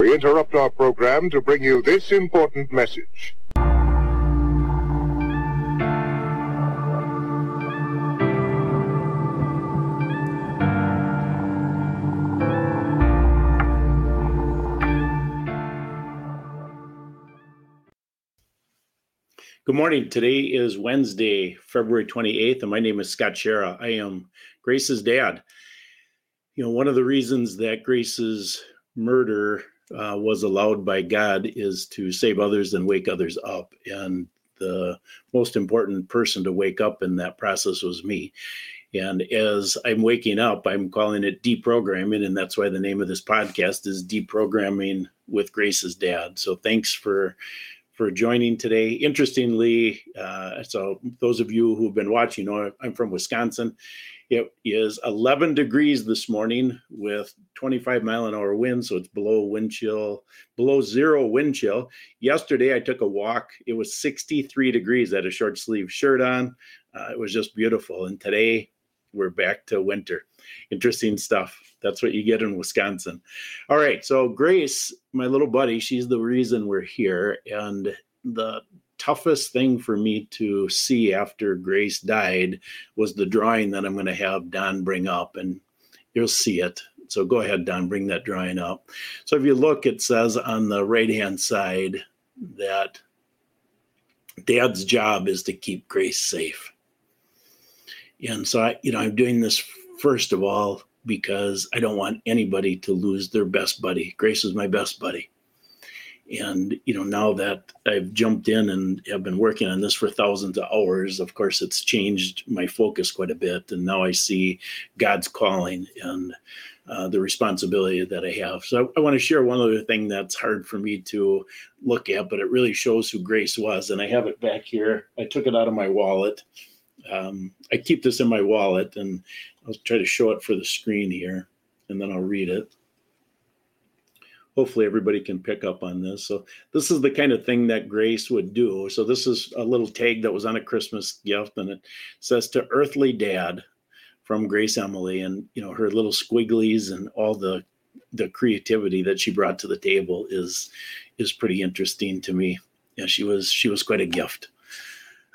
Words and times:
We 0.00 0.12
interrupt 0.12 0.56
our 0.56 0.70
program 0.70 1.30
to 1.30 1.40
bring 1.40 1.62
you 1.62 1.80
this 1.80 2.10
important 2.10 2.72
message. 2.72 3.36
Good 19.64 19.76
morning. 19.76 20.10
Today 20.10 20.40
is 20.40 20.76
Wednesday, 20.76 21.56
February 21.68 22.04
28th, 22.04 22.62
and 22.62 22.70
my 22.70 22.80
name 22.80 22.98
is 22.98 23.10
Scott 23.10 23.34
Schara. 23.34 23.80
I 23.80 23.90
am 23.90 24.28
Grace's 24.60 25.02
dad. 25.02 25.44
You 26.56 26.64
know, 26.64 26.70
one 26.70 26.88
of 26.88 26.96
the 26.96 27.04
reasons 27.04 27.56
that 27.58 27.84
Grace's 27.84 28.60
murder 28.96 29.62
uh, 29.90 30.16
was 30.18 30.42
allowed 30.42 30.84
by 30.84 31.02
God 31.02 31.50
is 31.56 31.86
to 31.86 32.10
save 32.12 32.38
others 32.38 32.74
and 32.74 32.86
wake 32.86 33.08
others 33.08 33.38
up. 33.44 33.74
And 33.86 34.26
the 34.58 34.98
most 35.32 35.56
important 35.56 36.08
person 36.08 36.44
to 36.44 36.52
wake 36.52 36.80
up 36.80 37.02
in 37.02 37.16
that 37.16 37.38
process 37.38 37.82
was 37.82 38.04
me. 38.04 38.32
And 38.94 39.22
as 39.22 39.76
I'm 39.84 40.02
waking 40.02 40.38
up, 40.38 40.66
I'm 40.66 40.88
calling 40.88 41.24
it 41.24 41.42
deprogramming. 41.42 42.24
And 42.24 42.36
that's 42.36 42.56
why 42.56 42.68
the 42.68 42.78
name 42.78 43.02
of 43.02 43.08
this 43.08 43.22
podcast 43.22 43.86
is 43.86 44.06
Deprogramming 44.06 45.06
with 45.26 45.52
Grace's 45.52 45.96
Dad. 45.96 46.38
So 46.38 46.56
thanks 46.56 46.92
for 46.92 47.36
for 47.92 48.10
joining 48.10 48.56
today. 48.56 48.90
Interestingly, 48.90 50.02
uh, 50.18 50.62
so 50.64 51.00
those 51.20 51.38
of 51.38 51.52
you 51.52 51.76
who've 51.76 51.94
been 51.94 52.10
watching 52.10 52.46
know 52.46 52.72
I'm 52.80 52.92
from 52.92 53.10
Wisconsin. 53.10 53.76
It 54.30 54.52
is 54.64 54.98
11 55.04 55.54
degrees 55.54 56.04
this 56.04 56.28
morning 56.28 56.78
with 56.90 57.34
25 57.56 58.02
mile 58.02 58.26
an 58.26 58.34
hour 58.34 58.54
wind, 58.54 58.84
so 58.84 58.96
it's 58.96 59.08
below 59.08 59.42
wind 59.42 59.70
chill, 59.70 60.24
below 60.56 60.80
zero 60.80 61.26
wind 61.26 61.54
chill. 61.54 61.90
Yesterday, 62.20 62.74
I 62.74 62.80
took 62.80 63.02
a 63.02 63.06
walk. 63.06 63.50
It 63.66 63.74
was 63.74 64.00
63 64.00 64.70
degrees. 64.70 65.12
I 65.12 65.16
had 65.16 65.26
a 65.26 65.30
short 65.30 65.58
sleeve 65.58 65.92
shirt 65.92 66.20
on. 66.20 66.56
Uh, 66.94 67.08
it 67.10 67.18
was 67.18 67.32
just 67.32 67.54
beautiful. 67.54 68.06
And 68.06 68.18
today, 68.20 68.70
we're 69.12 69.30
back 69.30 69.66
to 69.66 69.82
winter. 69.82 70.22
Interesting 70.70 71.16
stuff. 71.18 71.58
That's 71.82 72.02
what 72.02 72.12
you 72.12 72.22
get 72.24 72.42
in 72.42 72.56
Wisconsin. 72.56 73.20
All 73.68 73.76
right. 73.76 74.04
So, 74.04 74.28
Grace, 74.28 74.92
my 75.12 75.26
little 75.26 75.46
buddy, 75.46 75.78
she's 75.80 76.08
the 76.08 76.18
reason 76.18 76.66
we're 76.66 76.80
here. 76.80 77.38
And 77.46 77.94
the 78.24 78.62
toughest 78.98 79.52
thing 79.52 79.78
for 79.78 79.96
me 79.96 80.26
to 80.32 80.68
see 80.68 81.14
after 81.14 81.54
Grace 81.54 82.00
died 82.00 82.60
was 82.96 83.14
the 83.14 83.26
drawing 83.26 83.70
that 83.70 83.84
I'm 83.84 83.94
going 83.94 84.06
to 84.06 84.14
have 84.14 84.50
Don 84.50 84.84
bring 84.84 85.06
up. 85.08 85.36
And 85.36 85.60
you'll 86.14 86.28
see 86.28 86.60
it. 86.60 86.80
So, 87.08 87.24
go 87.24 87.40
ahead, 87.42 87.64
Don, 87.64 87.88
bring 87.88 88.06
that 88.08 88.24
drawing 88.24 88.58
up. 88.58 88.88
So, 89.24 89.36
if 89.36 89.44
you 89.44 89.54
look, 89.54 89.86
it 89.86 90.00
says 90.00 90.36
on 90.36 90.68
the 90.68 90.84
right 90.84 91.10
hand 91.10 91.38
side 91.38 92.02
that 92.56 93.00
dad's 94.44 94.84
job 94.84 95.28
is 95.28 95.42
to 95.44 95.52
keep 95.52 95.88
Grace 95.88 96.18
safe. 96.18 96.72
And 98.28 98.46
so 98.46 98.62
I, 98.62 98.76
you 98.82 98.92
know, 98.92 99.00
I'm 99.00 99.14
doing 99.14 99.40
this 99.40 99.62
first 99.98 100.32
of 100.32 100.42
all 100.42 100.82
because 101.06 101.68
I 101.74 101.80
don't 101.80 101.96
want 101.96 102.22
anybody 102.26 102.76
to 102.78 102.94
lose 102.94 103.28
their 103.28 103.44
best 103.44 103.80
buddy. 103.82 104.14
Grace 104.16 104.44
is 104.44 104.54
my 104.54 104.66
best 104.66 104.98
buddy. 104.98 105.30
And 106.40 106.78
you 106.84 106.94
know, 106.94 107.02
now 107.02 107.32
that 107.34 107.72
I've 107.86 108.12
jumped 108.12 108.48
in 108.48 108.70
and 108.70 109.02
have 109.10 109.22
been 109.22 109.38
working 109.38 109.68
on 109.68 109.80
this 109.80 109.94
for 109.94 110.08
thousands 110.08 110.58
of 110.58 110.64
hours, 110.72 111.20
of 111.20 111.34
course, 111.34 111.60
it's 111.60 111.84
changed 111.84 112.44
my 112.46 112.66
focus 112.66 113.12
quite 113.12 113.30
a 113.30 113.34
bit. 113.34 113.70
And 113.72 113.84
now 113.84 114.02
I 114.02 114.12
see 114.12 114.58
God's 114.96 115.28
calling 115.28 115.86
and 116.02 116.34
uh, 116.88 117.08
the 117.08 117.20
responsibility 117.20 118.04
that 118.04 118.24
I 118.24 118.30
have. 118.32 118.64
So 118.64 118.92
I, 118.96 118.98
I 118.98 119.02
want 119.02 119.14
to 119.14 119.18
share 119.18 119.42
one 119.42 119.60
other 119.60 119.82
thing 119.82 120.08
that's 120.08 120.34
hard 120.34 120.66
for 120.66 120.78
me 120.78 120.98
to 120.98 121.44
look 121.82 122.08
at, 122.08 122.28
but 122.30 122.40
it 122.40 122.50
really 122.50 122.72
shows 122.72 123.10
who 123.10 123.18
Grace 123.18 123.58
was. 123.58 123.90
And 123.90 124.00
I 124.00 124.06
have 124.08 124.26
it 124.26 124.40
back 124.40 124.64
here. 124.64 125.08
I 125.18 125.24
took 125.24 125.46
it 125.46 125.56
out 125.56 125.68
of 125.68 125.74
my 125.74 125.88
wallet 125.88 126.42
um, 127.10 127.52
I 127.72 127.76
keep 127.76 128.02
this 128.02 128.20
in 128.20 128.28
my 128.28 128.40
wallet 128.40 128.96
and 128.96 129.22
I'll 129.66 129.74
try 129.84 129.98
to 129.98 130.04
show 130.04 130.30
it 130.30 130.42
for 130.42 130.54
the 130.54 130.64
screen 130.64 131.10
here 131.10 131.48
and 131.88 132.00
then 132.00 132.10
I'll 132.10 132.20
read 132.20 132.48
it. 132.48 132.74
Hopefully, 134.54 134.86
everybody 134.86 135.20
can 135.20 135.40
pick 135.40 135.64
up 135.64 135.82
on 135.82 136.00
this. 136.00 136.26
So, 136.26 136.46
this 136.72 136.90
is 136.90 137.00
the 137.00 137.10
kind 137.10 137.32
of 137.32 137.44
thing 137.44 137.66
that 137.66 137.88
Grace 137.88 138.30
would 138.30 138.54
do. 138.54 138.88
So, 138.88 139.04
this 139.04 139.26
is 139.26 139.52
a 139.56 139.64
little 139.64 139.88
tag 139.88 140.22
that 140.22 140.32
was 140.32 140.46
on 140.46 140.56
a 140.56 140.60
Christmas 140.60 141.20
gift 141.24 141.58
and 141.58 141.70
it 141.70 141.80
says 142.20 142.48
to 142.50 142.66
Earthly 142.70 143.12
Dad 143.12 143.62
from 144.22 144.48
Grace 144.48 144.78
Emily 144.78 145.20
and, 145.20 145.46
you 145.54 145.62
know, 145.62 145.72
her 145.72 145.90
little 145.90 146.12
squigglies 146.12 146.92
and 146.92 147.08
all 147.14 147.34
the 147.34 147.64
the 148.14 148.28
creativity 148.28 149.02
that 149.02 149.18
she 149.20 149.32
brought 149.32 149.58
to 149.58 149.66
the 149.66 149.76
table 149.76 150.26
is 150.30 150.70
is 151.18 151.32
pretty 151.32 151.60
interesting 151.62 152.20
to 152.22 152.32
me. 152.32 152.58
Yeah, 152.96 153.06
she 153.06 153.24
was 153.24 153.50
she 153.50 153.68
was 153.68 153.82
quite 153.82 154.00
a 154.00 154.06
gift. 154.06 154.48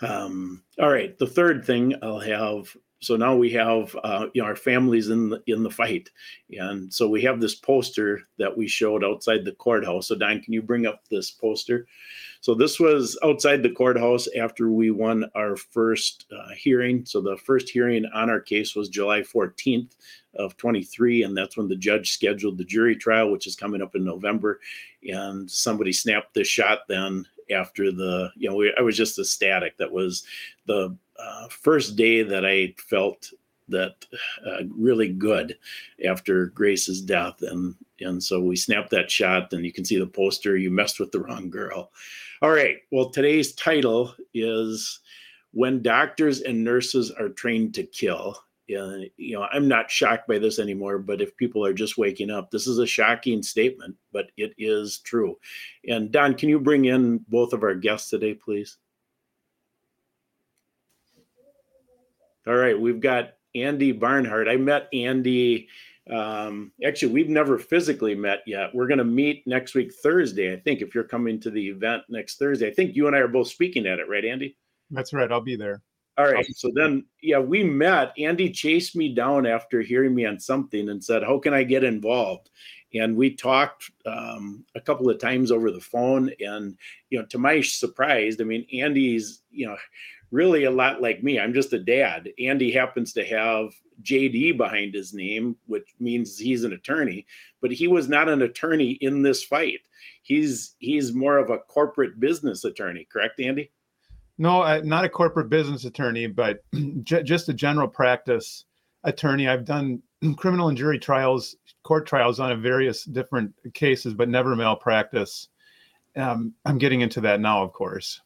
Um, 0.02 0.64
all 0.80 0.90
right, 0.90 1.18
the 1.20 1.28
third 1.28 1.66
thing 1.66 1.94
I'll 2.02 2.20
have. 2.20 2.76
So 3.02 3.16
now 3.16 3.36
we 3.36 3.50
have 3.52 3.96
uh, 4.04 4.28
you 4.34 4.42
know 4.42 4.48
our 4.48 4.56
families 4.56 5.10
in 5.10 5.30
the 5.30 5.42
in 5.48 5.64
the 5.64 5.70
fight, 5.70 6.10
and 6.52 6.94
so 6.94 7.08
we 7.08 7.22
have 7.22 7.40
this 7.40 7.56
poster 7.56 8.28
that 8.38 8.56
we 8.56 8.68
showed 8.68 9.04
outside 9.04 9.46
the 9.46 9.54
courthouse. 9.54 10.08
So 10.08 10.16
Don, 10.16 10.42
can 10.42 10.54
you 10.54 10.62
bring 10.62 10.86
up 10.86 11.04
this 11.10 11.32
poster? 11.32 11.88
So 12.42 12.54
this 12.54 12.80
was 12.80 13.18
outside 13.24 13.64
the 13.64 13.70
courthouse 13.70 14.28
after 14.38 14.70
we 14.70 14.92
won 14.92 15.26
our 15.36 15.56
first 15.56 16.26
uh, 16.32 16.54
hearing. 16.56 17.06
So 17.06 17.22
the 17.22 17.38
first 17.38 17.70
hearing 17.70 18.06
on 18.14 18.30
our 18.30 18.40
case 18.40 18.76
was 18.76 18.88
July 18.90 19.22
14th 19.22 19.92
of 20.36 20.56
23, 20.56 21.24
and 21.24 21.36
that's 21.36 21.58
when 21.58 21.68
the 21.68 21.76
judge 21.76 22.12
scheduled 22.12 22.58
the 22.58 22.64
jury 22.64 22.96
trial, 22.96 23.32
which 23.32 23.48
is 23.48 23.56
coming 23.56 23.82
up 23.82 23.96
in 23.96 24.06
November. 24.06 24.60
And 25.10 25.50
somebody 25.50 25.92
snapped 25.92 26.34
this 26.34 26.48
shot 26.48 26.80
then 26.88 27.26
after 27.52 27.92
the 27.92 28.32
you 28.36 28.50
know 28.50 28.56
we, 28.56 28.74
I 28.78 28.82
was 28.82 28.98
just 28.98 29.20
ecstatic. 29.20 29.78
That 29.78 29.92
was 29.92 30.24
the 30.66 30.96
uh, 31.18 31.48
first 31.50 31.96
day 31.96 32.24
that 32.24 32.46
I 32.46 32.74
felt 32.78 33.32
that 33.68 34.06
uh, 34.46 34.64
really 34.76 35.10
good 35.10 35.58
after 36.06 36.48
Grace's 36.48 37.02
death, 37.02 37.42
and 37.42 37.76
and 38.00 38.24
so 38.24 38.40
we 38.42 38.56
snapped 38.56 38.90
that 38.92 39.12
shot, 39.12 39.54
and 39.54 39.66
you 39.66 39.72
can 39.72 39.86
see 39.86 39.98
the 39.98 40.08
poster. 40.08 40.58
You 40.58 40.72
messed 40.72 41.00
with 41.00 41.12
the 41.12 41.22
wrong 41.22 41.50
girl. 41.50 41.92
All 42.42 42.52
right. 42.52 42.78
Well, 42.92 43.10
today's 43.10 43.54
title 43.54 44.16
is 44.34 45.00
when 45.52 45.82
doctors 45.82 46.42
and 46.42 46.64
nurses 46.64 47.12
are 47.12 47.30
trained 47.30 47.74
to 47.76 47.84
kill 47.84 48.38
uh, 48.70 49.06
you 49.18 49.36
know, 49.36 49.48
I'm 49.52 49.68
not 49.68 49.90
shocked 49.90 50.28
by 50.28 50.38
this 50.38 50.60
anymore, 50.60 51.00
but 51.00 51.22
if 51.22 51.36
people 51.38 51.66
are 51.66 51.74
just 51.74 51.98
waking 51.98 52.30
up, 52.30 52.52
this 52.52 52.68
is 52.68 52.78
a 52.78 52.88
shocking 52.88 53.42
statement, 53.42 53.96
but 54.12 54.32
it 54.38 54.54
is 54.58 55.00
true. 55.00 55.38
And 55.88 56.12
Don, 56.12 56.36
can 56.36 56.50
you 56.50 56.60
bring 56.60 56.86
in 56.86 57.20
both 57.30 57.54
of 57.54 57.64
our 57.64 57.76
guests 57.76 58.10
today, 58.10 58.34
please? 58.34 58.78
All 62.48 62.56
right, 62.56 62.80
we've 62.80 63.02
got 63.02 63.34
Andy 63.56 63.92
Barnhart. 63.92 64.48
I 64.48 64.58
met 64.58 64.88
Andy. 64.94 65.68
Um, 66.10 66.72
actually, 66.84 67.14
we've 67.14 67.30
never 67.30 67.60
physically 67.60 68.16
met 68.16 68.42
yet. 68.48 68.74
We're 68.74 68.88
going 68.88 68.98
to 68.98 69.04
meet 69.04 69.46
next 69.46 69.76
week, 69.76 69.94
Thursday, 69.94 70.54
I 70.54 70.60
think, 70.60 70.82
if 70.82 70.96
you're 70.96 71.04
coming 71.04 71.40
to 71.42 71.52
the 71.52 71.68
event 71.68 72.04
next 72.10 72.40
Thursday. 72.40 72.68
I 72.68 72.74
think 72.74 72.96
you 72.96 73.08
and 73.08 73.16
I 73.16 73.20
are 73.20 73.28
both 73.28 73.50
speaking 73.50 73.86
at 73.86 74.00
it, 74.00 74.10
right, 74.10 74.26
Andy? 74.26 74.58
That's 74.90 75.14
right. 75.14 75.32
I'll 75.32 75.42
be 75.42 75.56
there. 75.56 75.84
All 76.20 76.30
right. 76.30 76.46
So 76.54 76.70
then, 76.76 77.06
yeah, 77.22 77.40
we 77.40 77.64
met. 77.64 78.12
Andy 78.20 78.50
chased 78.50 78.94
me 78.94 79.16
down 79.16 79.46
after 79.46 79.80
hearing 79.80 80.14
me 80.14 80.26
on 80.26 80.38
something 80.38 80.90
and 80.90 81.02
said, 81.02 81.24
How 81.24 81.40
can 81.40 81.54
I 81.54 81.64
get 81.64 81.86
involved? 81.86 82.50
And 82.94 83.16
we 83.16 83.34
talked 83.36 83.90
um, 84.06 84.66
a 84.76 84.82
couple 84.82 85.10
of 85.10 85.18
times 85.18 85.50
over 85.50 85.72
the 85.72 85.80
phone. 85.80 86.30
And, 86.42 86.78
you 87.10 87.20
know, 87.20 87.26
to 87.28 87.38
my 87.38 87.62
surprise, 87.62 88.36
I 88.42 88.44
mean, 88.44 88.68
Andy's, 88.74 89.44
you 89.50 89.66
know, 89.66 89.78
really 90.32 90.66
a 90.66 90.72
lot 90.72 91.02
like 91.02 91.24
me. 91.24 91.40
I'm 91.40 91.54
just 91.54 91.72
a 91.72 91.80
dad. 91.80 92.30
Andy 92.38 92.70
happens 92.70 93.14
to 93.14 93.24
have 93.24 93.70
JD 94.04 94.58
behind 94.58 94.94
his 94.94 95.14
name, 95.14 95.56
which 95.68 95.88
means 96.02 96.38
he's 96.38 96.66
an 96.66 96.74
attorney, 96.74 97.28
but 97.62 97.72
he 97.72 97.88
was 97.88 98.10
not 98.10 98.28
an 98.28 98.42
attorney 98.42 98.92
in 99.00 99.22
this 99.22 99.42
fight. 99.42 99.80
He's 100.24 100.76
he's 100.80 101.14
more 101.14 101.38
of 101.38 101.50
a 101.50 101.60
corporate 101.60 102.20
business 102.20 102.66
attorney, 102.66 103.08
correct, 103.10 103.40
Andy? 103.40 103.72
No, 104.40 104.62
uh, 104.62 104.82
not 104.84 105.04
a 105.04 105.10
corporate 105.10 105.50
business 105.50 105.84
attorney, 105.84 106.26
but 106.26 106.64
j- 107.04 107.24
just 107.24 107.50
a 107.50 107.54
general 107.54 107.90
practice 107.90 108.64
attorney. 109.04 109.50
I've 109.50 109.66
done 109.66 110.02
criminal 110.38 110.70
and 110.70 110.78
jury 110.78 110.98
trials, 110.98 111.58
court 111.84 112.08
trials 112.08 112.40
on 112.40 112.60
various 112.62 113.04
different 113.04 113.54
cases, 113.74 114.14
but 114.14 114.30
never 114.30 114.56
malpractice. 114.56 115.50
Um, 116.16 116.54
I'm 116.66 116.78
getting 116.78 117.02
into 117.02 117.22
that 117.22 117.42
now, 117.42 117.62
of 117.62 117.74
course. 117.74 118.22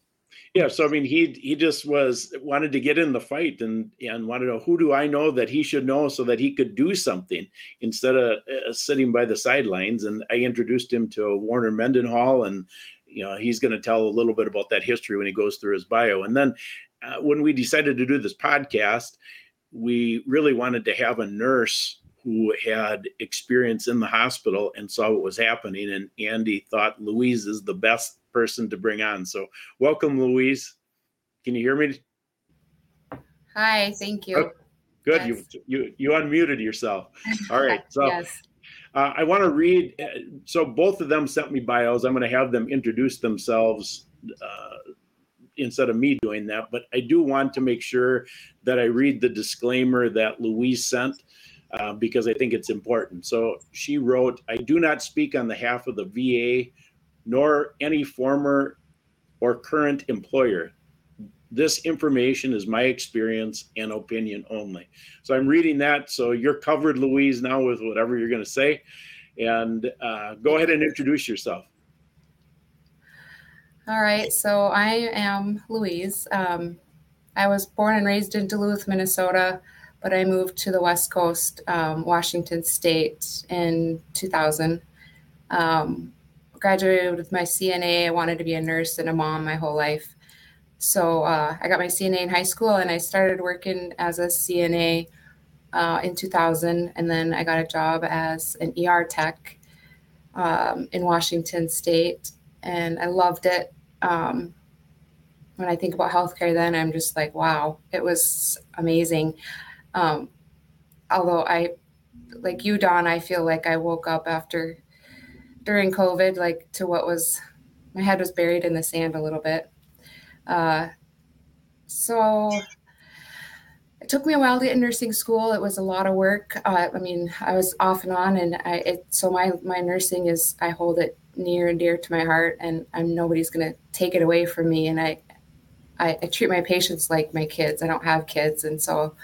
Yeah, 0.53 0.67
so 0.67 0.85
I 0.85 0.87
mean, 0.87 1.03
he 1.03 1.35
he 1.41 1.55
just 1.55 1.83
was 1.85 2.31
wanted 2.41 2.71
to 2.73 2.79
get 2.79 2.99
in 2.99 3.11
the 3.11 3.19
fight 3.19 3.61
and 3.61 3.89
and 4.01 4.27
wanted 4.27 4.45
to 4.45 4.51
know 4.53 4.59
who 4.59 4.77
do 4.77 4.93
I 4.93 5.07
know 5.07 5.31
that 5.31 5.49
he 5.49 5.63
should 5.63 5.85
know 5.85 6.09
so 6.09 6.23
that 6.25 6.39
he 6.39 6.53
could 6.53 6.75
do 6.75 6.93
something 6.93 7.47
instead 7.81 8.15
of 8.15 8.37
uh, 8.47 8.71
sitting 8.71 9.11
by 9.11 9.25
the 9.25 9.35
sidelines. 9.35 10.03
And 10.03 10.23
I 10.29 10.35
introduced 10.35 10.93
him 10.93 11.09
to 11.11 11.37
Warner 11.37 11.71
Mendenhall 11.71 12.43
and 12.43 12.67
you 13.13 13.23
know 13.23 13.37
he's 13.37 13.59
going 13.59 13.71
to 13.71 13.79
tell 13.79 14.01
a 14.01 14.09
little 14.09 14.33
bit 14.33 14.47
about 14.47 14.69
that 14.69 14.83
history 14.83 15.17
when 15.17 15.27
he 15.27 15.33
goes 15.33 15.57
through 15.57 15.73
his 15.73 15.85
bio 15.85 16.23
and 16.23 16.35
then 16.35 16.53
uh, 17.03 17.21
when 17.21 17.41
we 17.41 17.53
decided 17.53 17.97
to 17.97 18.05
do 18.05 18.17
this 18.17 18.35
podcast 18.35 19.17
we 19.71 20.23
really 20.27 20.53
wanted 20.53 20.85
to 20.85 20.93
have 20.93 21.19
a 21.19 21.27
nurse 21.27 21.99
who 22.23 22.53
had 22.63 23.09
experience 23.19 23.87
in 23.87 23.99
the 23.99 24.07
hospital 24.07 24.71
and 24.77 24.89
saw 24.89 25.11
what 25.11 25.21
was 25.21 25.37
happening. 25.37 25.91
And 25.91 26.09
Andy 26.19 26.65
thought 26.71 27.01
Louise 27.01 27.47
is 27.47 27.63
the 27.63 27.73
best 27.73 28.19
person 28.31 28.69
to 28.69 28.77
bring 28.77 29.01
on. 29.01 29.25
So, 29.25 29.47
welcome, 29.79 30.19
Louise. 30.19 30.75
Can 31.43 31.53
you 31.55 31.61
hear 31.61 31.75
me? 31.75 31.99
Hi, 33.55 33.93
thank 33.99 34.27
you. 34.27 34.37
Oh, 34.37 34.51
good. 35.03 35.21
Yes. 35.27 35.43
You, 35.51 35.61
you 35.67 35.93
you 35.97 36.09
unmuted 36.11 36.61
yourself. 36.61 37.09
All 37.49 37.61
right. 37.61 37.81
So 37.89 38.05
yes. 38.05 38.41
Uh, 38.95 39.13
I 39.15 39.23
want 39.23 39.43
to 39.43 39.49
read. 39.49 39.95
uh, 39.99 40.19
So 40.45 40.65
both 40.65 41.01
of 41.01 41.09
them 41.09 41.27
sent 41.27 41.51
me 41.51 41.59
bios. 41.59 42.03
I'm 42.03 42.13
going 42.13 42.29
to 42.29 42.37
have 42.37 42.51
them 42.51 42.69
introduce 42.69 43.17
themselves 43.17 44.07
uh, 44.41 44.93
instead 45.57 45.89
of 45.89 45.95
me 45.95 46.17
doing 46.21 46.45
that. 46.47 46.69
But 46.71 46.83
I 46.93 46.99
do 46.99 47.21
want 47.21 47.53
to 47.53 47.61
make 47.61 47.81
sure 47.81 48.25
that 48.63 48.79
I 48.79 48.83
read 48.83 49.21
the 49.21 49.29
disclaimer 49.29 50.09
that 50.09 50.39
Louise 50.39 50.85
sent 50.85 51.23
uh, 51.71 51.93
because 51.93 52.27
I 52.27 52.33
think 52.33 52.53
it's 52.53 52.69
important. 52.69 53.25
So 53.25 53.57
she 53.71 53.97
wrote, 53.97 54.41
"I 54.47 54.57
do 54.57 54.79
not 54.79 55.01
speak 55.01 55.35
on 55.35 55.47
behalf 55.47 55.87
of 55.87 55.95
the 55.95 56.05
VA 56.05 56.71
nor 57.25 57.75
any 57.81 58.03
former 58.03 58.77
or 59.39 59.55
current 59.55 60.05
employer." 60.07 60.71
This 61.53 61.85
information 61.85 62.51
is 62.51 62.65
my 62.65 62.83
experience 62.83 63.65
and 63.77 63.91
opinion 63.91 64.43
only. 64.49 64.89
So 65.21 65.35
I'm 65.35 65.47
reading 65.47 65.77
that. 65.77 66.09
So 66.09 66.31
you're 66.31 66.55
covered, 66.55 66.97
Louise, 66.97 67.43
now 67.43 67.61
with 67.61 67.79
whatever 67.79 68.17
you're 68.17 68.29
going 68.29 68.43
to 68.43 68.49
say. 68.49 68.81
And 69.37 69.91
uh, 70.01 70.35
go 70.35 70.57
ahead 70.57 70.71
and 70.71 70.81
introduce 70.81 71.27
yourself. 71.27 71.65
All 73.87 74.01
right. 74.01 74.33
So 74.33 74.67
I 74.67 75.09
am 75.13 75.63
Louise. 75.69 76.27
Um, 76.31 76.79
I 77.35 77.47
was 77.47 77.67
born 77.67 77.97
and 77.97 78.05
raised 78.07 78.33
in 78.33 78.47
Duluth, 78.47 78.87
Minnesota, 78.87 79.61
but 80.01 80.11
I 80.11 80.23
moved 80.23 80.57
to 80.59 80.71
the 80.71 80.81
West 80.81 81.11
Coast, 81.11 81.61
um, 81.67 82.03
Washington 82.03 82.63
State 82.63 83.43
in 83.49 84.01
2000. 84.13 84.81
Um, 85.51 86.13
graduated 86.59 87.15
with 87.15 87.31
my 87.31 87.41
CNA. 87.41 88.07
I 88.07 88.11
wanted 88.11 88.37
to 88.37 88.43
be 88.43 88.53
a 88.53 88.61
nurse 88.61 88.97
and 88.97 89.09
a 89.09 89.13
mom 89.13 89.43
my 89.43 89.55
whole 89.55 89.75
life. 89.75 90.12
So 90.83 91.23
uh, 91.23 91.55
I 91.61 91.69
got 91.69 91.79
my 91.79 91.85
CNA 91.85 92.23
in 92.23 92.29
high 92.29 92.43
school 92.43 92.75
and 92.75 92.91
I 92.91 92.97
started 92.97 93.39
working 93.39 93.93
as 93.99 94.19
a 94.19 94.27
CNA 94.27 95.07
uh, 95.71 96.01
in 96.03 96.13
2000. 96.13 96.91
And 96.97 97.09
then 97.09 97.33
I 97.33 97.45
got 97.45 97.57
a 97.59 97.65
job 97.65 98.03
as 98.03 98.55
an 98.55 98.73
ER 98.77 99.05
tech 99.05 99.59
um, 100.35 100.89
in 100.91 101.05
Washington 101.05 101.69
State. 101.69 102.31
And 102.63 102.99
I 102.99 103.05
loved 103.05 103.45
it. 103.45 103.73
Um, 104.01 104.53
when 105.55 105.69
I 105.69 105.77
think 105.77 105.93
about 105.93 106.11
healthcare, 106.11 106.53
then 106.53 106.75
I'm 106.75 106.91
just 106.91 107.15
like, 107.15 107.33
wow, 107.33 107.77
it 107.93 108.03
was 108.03 108.57
amazing. 108.77 109.35
Um, 109.93 110.27
although 111.09 111.45
I, 111.45 111.75
like 112.41 112.65
you, 112.65 112.77
Don, 112.77 113.07
I 113.07 113.19
feel 113.19 113.45
like 113.45 113.67
I 113.67 113.77
woke 113.77 114.05
up 114.05 114.27
after 114.27 114.83
during 115.63 115.93
COVID, 115.93 116.35
like 116.35 116.67
to 116.73 116.85
what 116.85 117.07
was 117.07 117.39
my 117.93 118.01
head 118.01 118.19
was 118.19 118.33
buried 118.33 118.65
in 118.65 118.73
the 118.73 118.83
sand 118.83 119.15
a 119.15 119.21
little 119.21 119.39
bit. 119.39 119.69
Uh, 120.47 120.89
so 121.87 122.49
it 124.03 124.09
took 124.09 124.25
me 124.25 124.33
a 124.33 124.39
while 124.39 124.59
to 124.59 124.65
get 124.65 124.75
in 124.75 124.81
nursing 124.81 125.13
school. 125.13 125.53
It 125.53 125.61
was 125.61 125.77
a 125.77 125.81
lot 125.81 126.05
of 126.05 126.13
work. 126.13 126.61
Uh, 126.65 126.89
I 126.93 126.99
mean, 126.99 127.33
I 127.39 127.53
was 127.53 127.73
off 127.79 128.03
and 128.03 128.11
on, 128.11 128.35
and 128.35 128.55
I 128.65 128.83
it, 128.85 129.05
so 129.09 129.31
my 129.31 129.53
my 129.63 129.79
nursing 129.79 130.27
is 130.27 130.55
I 130.59 130.71
hold 130.71 130.99
it 130.99 131.17
near 131.37 131.69
and 131.69 131.79
dear 131.79 131.97
to 131.97 132.11
my 132.11 132.25
heart, 132.25 132.57
and 132.59 132.85
I'm 132.93 133.15
nobody's 133.15 133.49
gonna 133.49 133.73
take 133.93 134.13
it 134.13 134.21
away 134.21 134.45
from 134.45 134.69
me. 134.69 134.87
And 134.87 134.99
I 134.99 135.21
I, 135.99 136.17
I 136.21 136.25
treat 136.27 136.49
my 136.49 136.59
patients 136.59 137.09
like 137.09 137.33
my 137.33 137.45
kids. 137.45 137.81
I 137.81 137.87
don't 137.87 138.03
have 138.03 138.27
kids, 138.27 138.65
and 138.65 138.81
so 138.81 139.15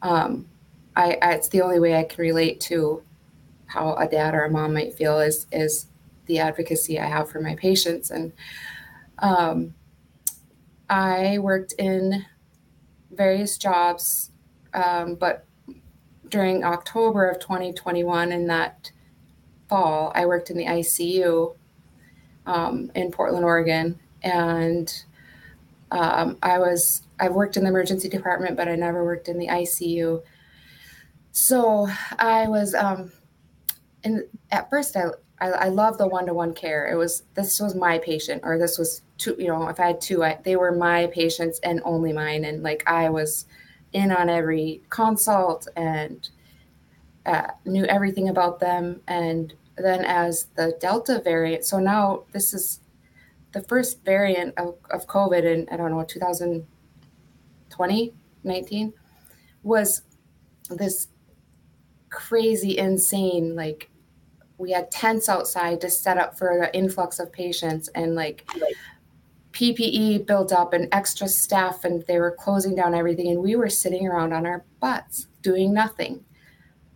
um, 0.00 0.48
I, 0.96 1.18
I 1.20 1.32
it's 1.32 1.48
the 1.48 1.60
only 1.60 1.78
way 1.78 1.94
I 1.96 2.04
can 2.04 2.22
relate 2.22 2.60
to 2.62 3.02
how 3.66 3.96
a 3.96 4.08
dad 4.08 4.34
or 4.34 4.44
a 4.44 4.50
mom 4.50 4.72
might 4.72 4.94
feel 4.94 5.20
is 5.20 5.46
is 5.52 5.88
the 6.24 6.38
advocacy 6.38 6.98
I 6.98 7.06
have 7.06 7.28
for 7.28 7.40
my 7.40 7.54
patients 7.54 8.10
and. 8.10 8.32
Um, 9.18 9.74
I 10.88 11.38
worked 11.38 11.74
in 11.78 12.24
various 13.10 13.58
jobs, 13.58 14.30
um, 14.74 15.16
but 15.16 15.46
during 16.28 16.64
October 16.64 17.28
of 17.28 17.40
2021, 17.40 18.32
in 18.32 18.46
that 18.48 18.90
fall, 19.68 20.12
I 20.14 20.26
worked 20.26 20.50
in 20.50 20.56
the 20.56 20.66
ICU 20.66 21.56
um, 22.46 22.90
in 22.94 23.10
Portland, 23.10 23.44
Oregon, 23.44 23.98
and 24.22 24.92
um, 25.90 26.38
I 26.42 26.58
was 26.58 27.02
I've 27.18 27.32
worked 27.32 27.56
in 27.56 27.64
the 27.64 27.70
emergency 27.70 28.08
department, 28.08 28.56
but 28.56 28.68
I 28.68 28.76
never 28.76 29.04
worked 29.04 29.28
in 29.28 29.38
the 29.38 29.48
ICU. 29.48 30.22
So 31.32 31.88
I 32.18 32.48
was, 32.48 32.74
um, 32.74 33.12
and 34.04 34.24
at 34.50 34.68
first 34.70 34.96
I 34.96 35.06
I, 35.40 35.48
I 35.48 35.68
love 35.68 35.98
the 35.98 36.08
one-to-one 36.08 36.54
care. 36.54 36.90
It 36.90 36.96
was 36.96 37.24
this 37.34 37.60
was 37.60 37.74
my 37.74 37.98
patient, 37.98 38.40
or 38.44 38.58
this 38.58 38.78
was 38.78 39.02
two. 39.18 39.36
You 39.38 39.48
know, 39.48 39.68
if 39.68 39.78
I 39.78 39.88
had 39.88 40.00
two, 40.00 40.24
I, 40.24 40.38
they 40.42 40.56
were 40.56 40.72
my 40.72 41.08
patients 41.08 41.60
and 41.62 41.82
only 41.84 42.12
mine, 42.12 42.44
and 42.44 42.62
like 42.62 42.82
I 42.86 43.10
was 43.10 43.44
in 43.92 44.10
on 44.12 44.28
every 44.28 44.82
consult 44.90 45.68
and 45.76 46.28
uh, 47.24 47.46
knew 47.64 47.84
everything 47.86 48.28
about 48.28 48.60
them. 48.60 49.00
And 49.08 49.54
then 49.76 50.04
as 50.04 50.48
the 50.56 50.76
Delta 50.80 51.20
variant, 51.22 51.64
so 51.64 51.78
now 51.78 52.24
this 52.32 52.52
is 52.54 52.80
the 53.52 53.62
first 53.62 54.04
variant 54.04 54.54
of, 54.58 54.74
of 54.90 55.06
COVID 55.06 55.44
in 55.44 55.68
I 55.70 55.76
don't 55.76 55.90
know 55.90 56.04
2020, 56.04 58.14
19 58.44 58.92
was 59.62 60.02
this 60.70 61.08
crazy, 62.10 62.78
insane 62.78 63.56
like 63.56 63.90
we 64.58 64.72
had 64.72 64.90
tents 64.90 65.28
outside 65.28 65.80
to 65.82 65.90
set 65.90 66.18
up 66.18 66.38
for 66.38 66.58
the 66.58 66.74
influx 66.76 67.18
of 67.18 67.32
patients 67.32 67.88
and 67.88 68.14
like 68.14 68.48
PPE 69.52 70.26
built 70.26 70.52
up 70.52 70.72
and 70.72 70.88
extra 70.92 71.28
staff 71.28 71.84
and 71.84 72.02
they 72.06 72.18
were 72.18 72.36
closing 72.38 72.74
down 72.74 72.94
everything 72.94 73.28
and 73.28 73.40
we 73.40 73.56
were 73.56 73.68
sitting 73.68 74.06
around 74.06 74.32
on 74.32 74.46
our 74.46 74.64
butts 74.80 75.28
doing 75.42 75.72
nothing. 75.72 76.24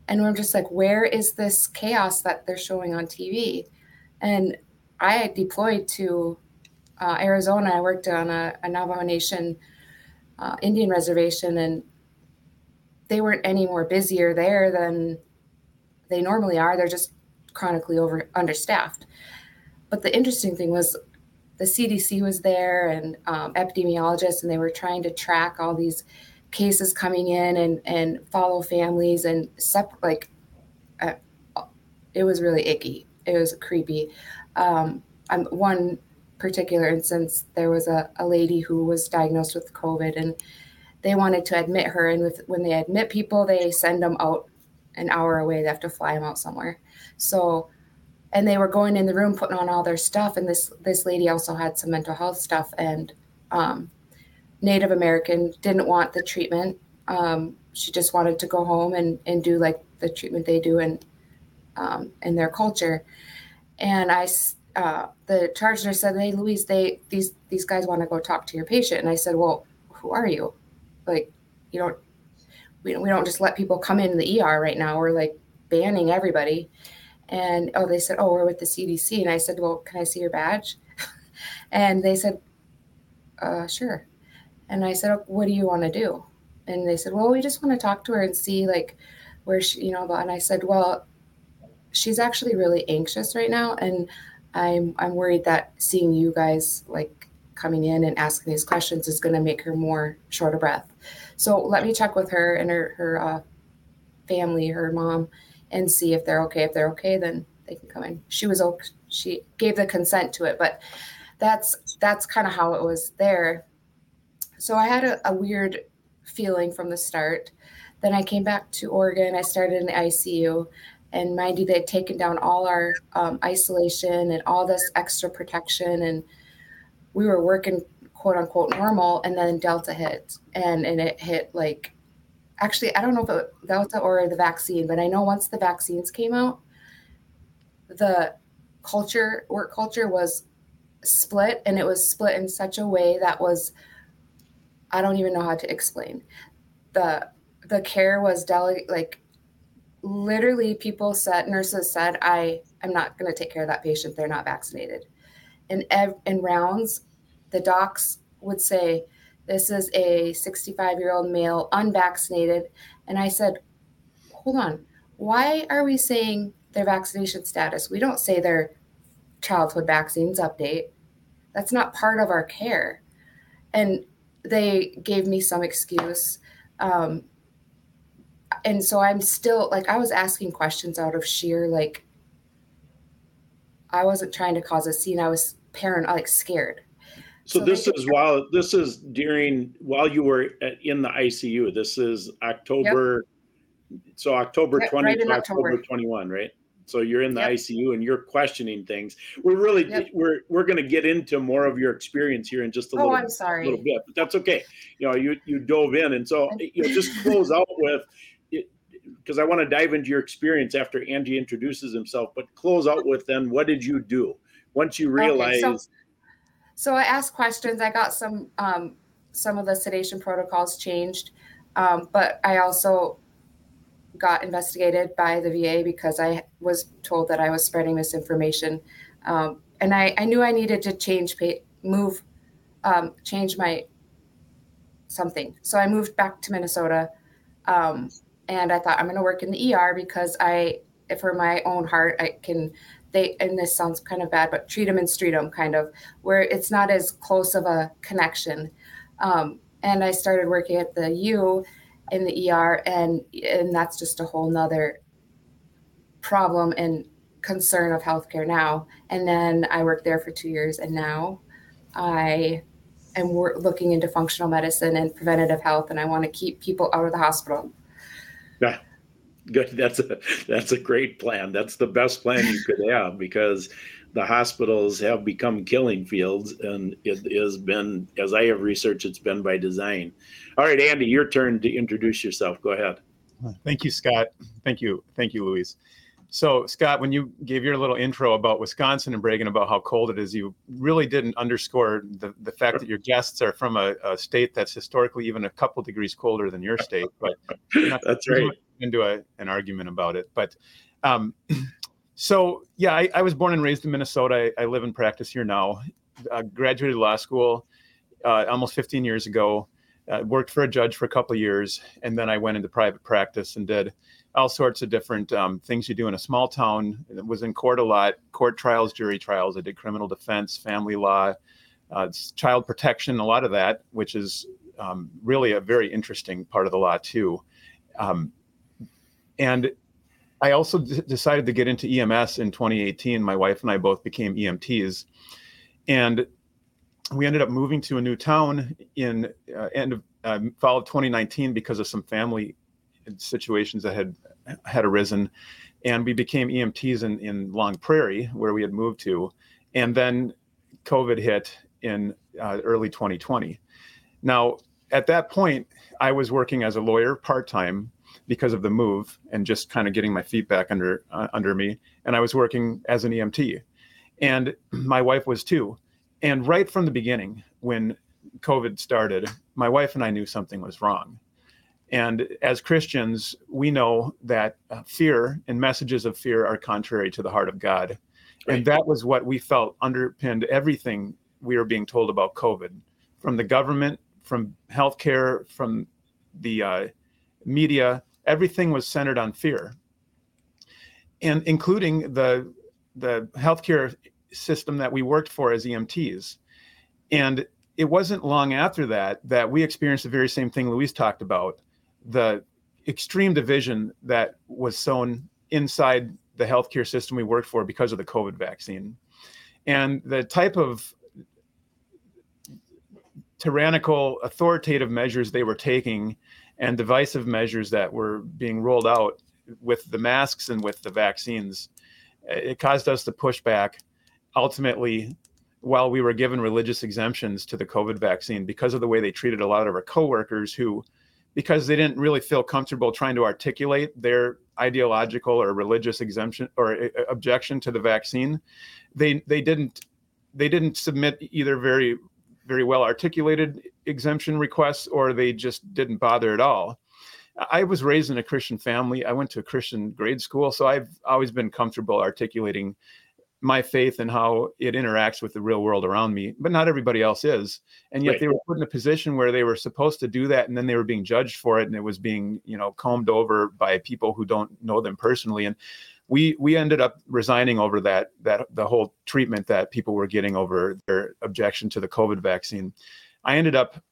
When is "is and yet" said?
457.24-458.12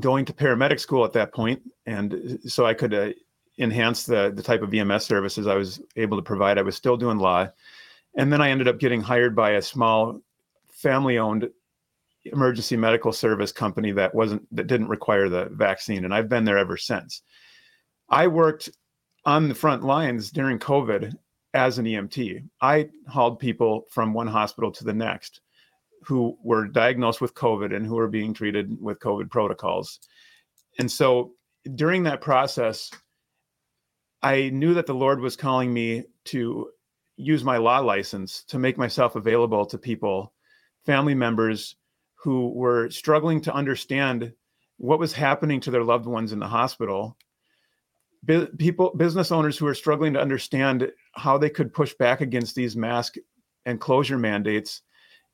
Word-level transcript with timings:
going 0.00 0.24
to 0.26 0.32
paramedic 0.32 0.80
school 0.80 1.04
at 1.04 1.12
that 1.14 1.32
point, 1.32 1.62
and 1.86 2.38
so 2.46 2.66
I 2.66 2.74
could 2.74 2.94
uh, 2.94 3.10
enhance 3.58 4.04
the 4.04 4.32
the 4.34 4.42
type 4.42 4.62
of 4.62 4.72
EMS 4.72 5.04
services 5.04 5.46
I 5.46 5.54
was 5.54 5.80
able 5.96 6.16
to 6.16 6.22
provide. 6.22 6.58
I 6.58 6.62
was 6.62 6.76
still 6.76 6.96
doing 6.96 7.18
law, 7.18 7.48
and 8.16 8.32
then 8.32 8.40
I 8.40 8.50
ended 8.50 8.68
up 8.68 8.78
getting 8.78 9.00
hired 9.00 9.34
by 9.34 9.52
a 9.52 9.62
small 9.62 10.20
family-owned 10.70 11.50
emergency 12.24 12.76
medical 12.76 13.12
service 13.12 13.52
company 13.52 13.92
that 13.92 14.14
wasn't 14.14 14.46
that 14.54 14.66
didn't 14.66 14.88
require 14.88 15.28
the 15.28 15.46
vaccine, 15.52 16.04
and 16.04 16.14
I've 16.14 16.28
been 16.28 16.44
there 16.44 16.58
ever 16.58 16.76
since. 16.76 17.22
I 18.08 18.26
worked 18.26 18.70
on 19.24 19.48
the 19.48 19.54
front 19.54 19.84
lines 19.84 20.30
during 20.30 20.58
COVID 20.58 21.14
as 21.54 21.78
an 21.78 21.84
EMT. 21.84 22.44
I 22.60 22.88
hauled 23.08 23.38
people 23.38 23.86
from 23.90 24.14
one 24.14 24.26
hospital 24.26 24.70
to 24.72 24.84
the 24.84 24.92
next 24.92 25.40
who 26.02 26.36
were 26.42 26.66
diagnosed 26.66 27.20
with 27.20 27.34
COVID 27.34 27.74
and 27.74 27.86
who 27.86 27.94
were 27.94 28.08
being 28.08 28.34
treated 28.34 28.80
with 28.80 29.00
COVID 29.00 29.30
protocols. 29.30 30.00
And 30.78 30.90
so 30.90 31.32
during 31.74 32.04
that 32.04 32.20
process, 32.20 32.90
I 34.22 34.50
knew 34.50 34.74
that 34.74 34.86
the 34.86 34.94
Lord 34.94 35.20
was 35.20 35.36
calling 35.36 35.72
me 35.72 36.04
to 36.26 36.70
use 37.16 37.44
my 37.44 37.56
law 37.56 37.80
license 37.80 38.44
to 38.44 38.58
make 38.58 38.78
myself 38.78 39.16
available 39.16 39.66
to 39.66 39.78
people, 39.78 40.32
family 40.86 41.14
members 41.14 41.76
who 42.14 42.50
were 42.50 42.90
struggling 42.90 43.40
to 43.42 43.54
understand 43.54 44.32
what 44.76 44.98
was 44.98 45.12
happening 45.12 45.60
to 45.60 45.70
their 45.70 45.84
loved 45.84 46.06
ones 46.06 46.32
in 46.32 46.38
the 46.38 46.46
hospital 46.46 47.16
people 48.58 48.90
business 48.96 49.30
owners 49.30 49.56
who 49.56 49.66
are 49.66 49.74
struggling 49.74 50.12
to 50.12 50.20
understand 50.20 50.90
how 51.12 51.38
they 51.38 51.50
could 51.50 51.72
push 51.72 51.94
back 51.94 52.20
against 52.20 52.54
these 52.54 52.76
mask 52.76 53.14
and 53.64 53.80
closure 53.80 54.18
mandates 54.18 54.82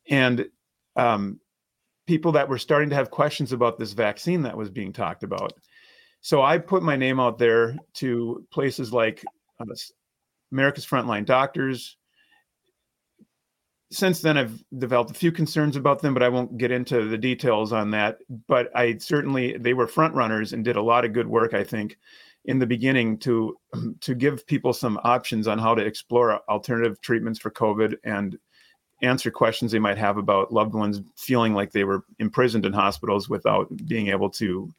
and 0.09 0.47
um, 0.97 1.41
people 2.07 2.33
that 2.33 2.49
were 2.49 2.59
starting 2.59 2.91
to 2.91 2.97
have 2.97 3.11
questions 3.11 3.53
about 3.53 3.79
this 3.79 3.93
vaccine 3.93 4.43
that 4.43 4.57
was 4.57 4.71
being 4.71 4.93
talked 4.93 5.23
about. 5.23 5.53
So 6.21 6.43
i 6.43 6.59
put 6.59 6.83
my 6.83 6.97
name 6.97 7.21
out 7.21 7.39
there 7.39 7.77
to 7.95 8.47
places 8.51 8.93
like 8.93 9.23
uh, 9.61 9.75
america's 10.53 10.87
frontline 10.87 11.25
doctors. 11.25 11.97
Since 13.91 14.21
then 14.21 14.39
i've 14.39 14.63
developed 14.79 15.11
a 15.11 15.15
few 15.15 15.33
concerns 15.33 15.77
about 15.77 16.01
them 16.01 16.15
but 16.15 16.23
i 16.23 16.29
won't 16.29 16.57
get 16.57 16.71
into 16.71 17.07
the 17.09 17.19
details 17.19 17.73
on 17.73 17.91
that. 17.91 18.19
But 18.49 18.75
i 18.77 18.97
certainly 18.99 19.57
they 19.59 19.75
were 19.75 19.87
front 19.87 20.15
runners 20.15 20.53
and 20.53 20.65
did 20.65 20.77
a 20.77 20.83
lot 20.83 21.05
of 21.05 21.13
good 21.13 21.29
work 21.29 21.55
i 21.55 21.65
think 21.65 21.99
in 22.47 22.59
the 22.59 22.67
beginning 22.67 23.19
to 23.19 23.57
to 24.01 24.15
give 24.15 24.47
people 24.47 24.73
some 24.73 24.99
options 25.05 25.47
on 25.47 25.59
how 25.59 25.75
to 25.75 25.85
explore 25.85 26.41
alternative 26.49 27.01
treatments 27.01 27.39
for 27.39 27.51
COVID 27.51 27.97
and 28.05 28.39
answer 29.03 29.31
questions 29.31 29.73
they 29.73 29.79
might 29.79 29.99
have 29.99 30.17
about 30.17 30.53
loved 30.53 30.75
ones 30.75 31.03
feeling 31.17 31.55
like 31.55 31.73
they 31.73 31.85
were 31.85 32.05
imprisoned 32.19 32.65
in 32.65 32.73
hospitals 32.73 33.29
without 33.29 33.69
being 33.87 34.09
able 34.09 34.31
to 34.31 34.73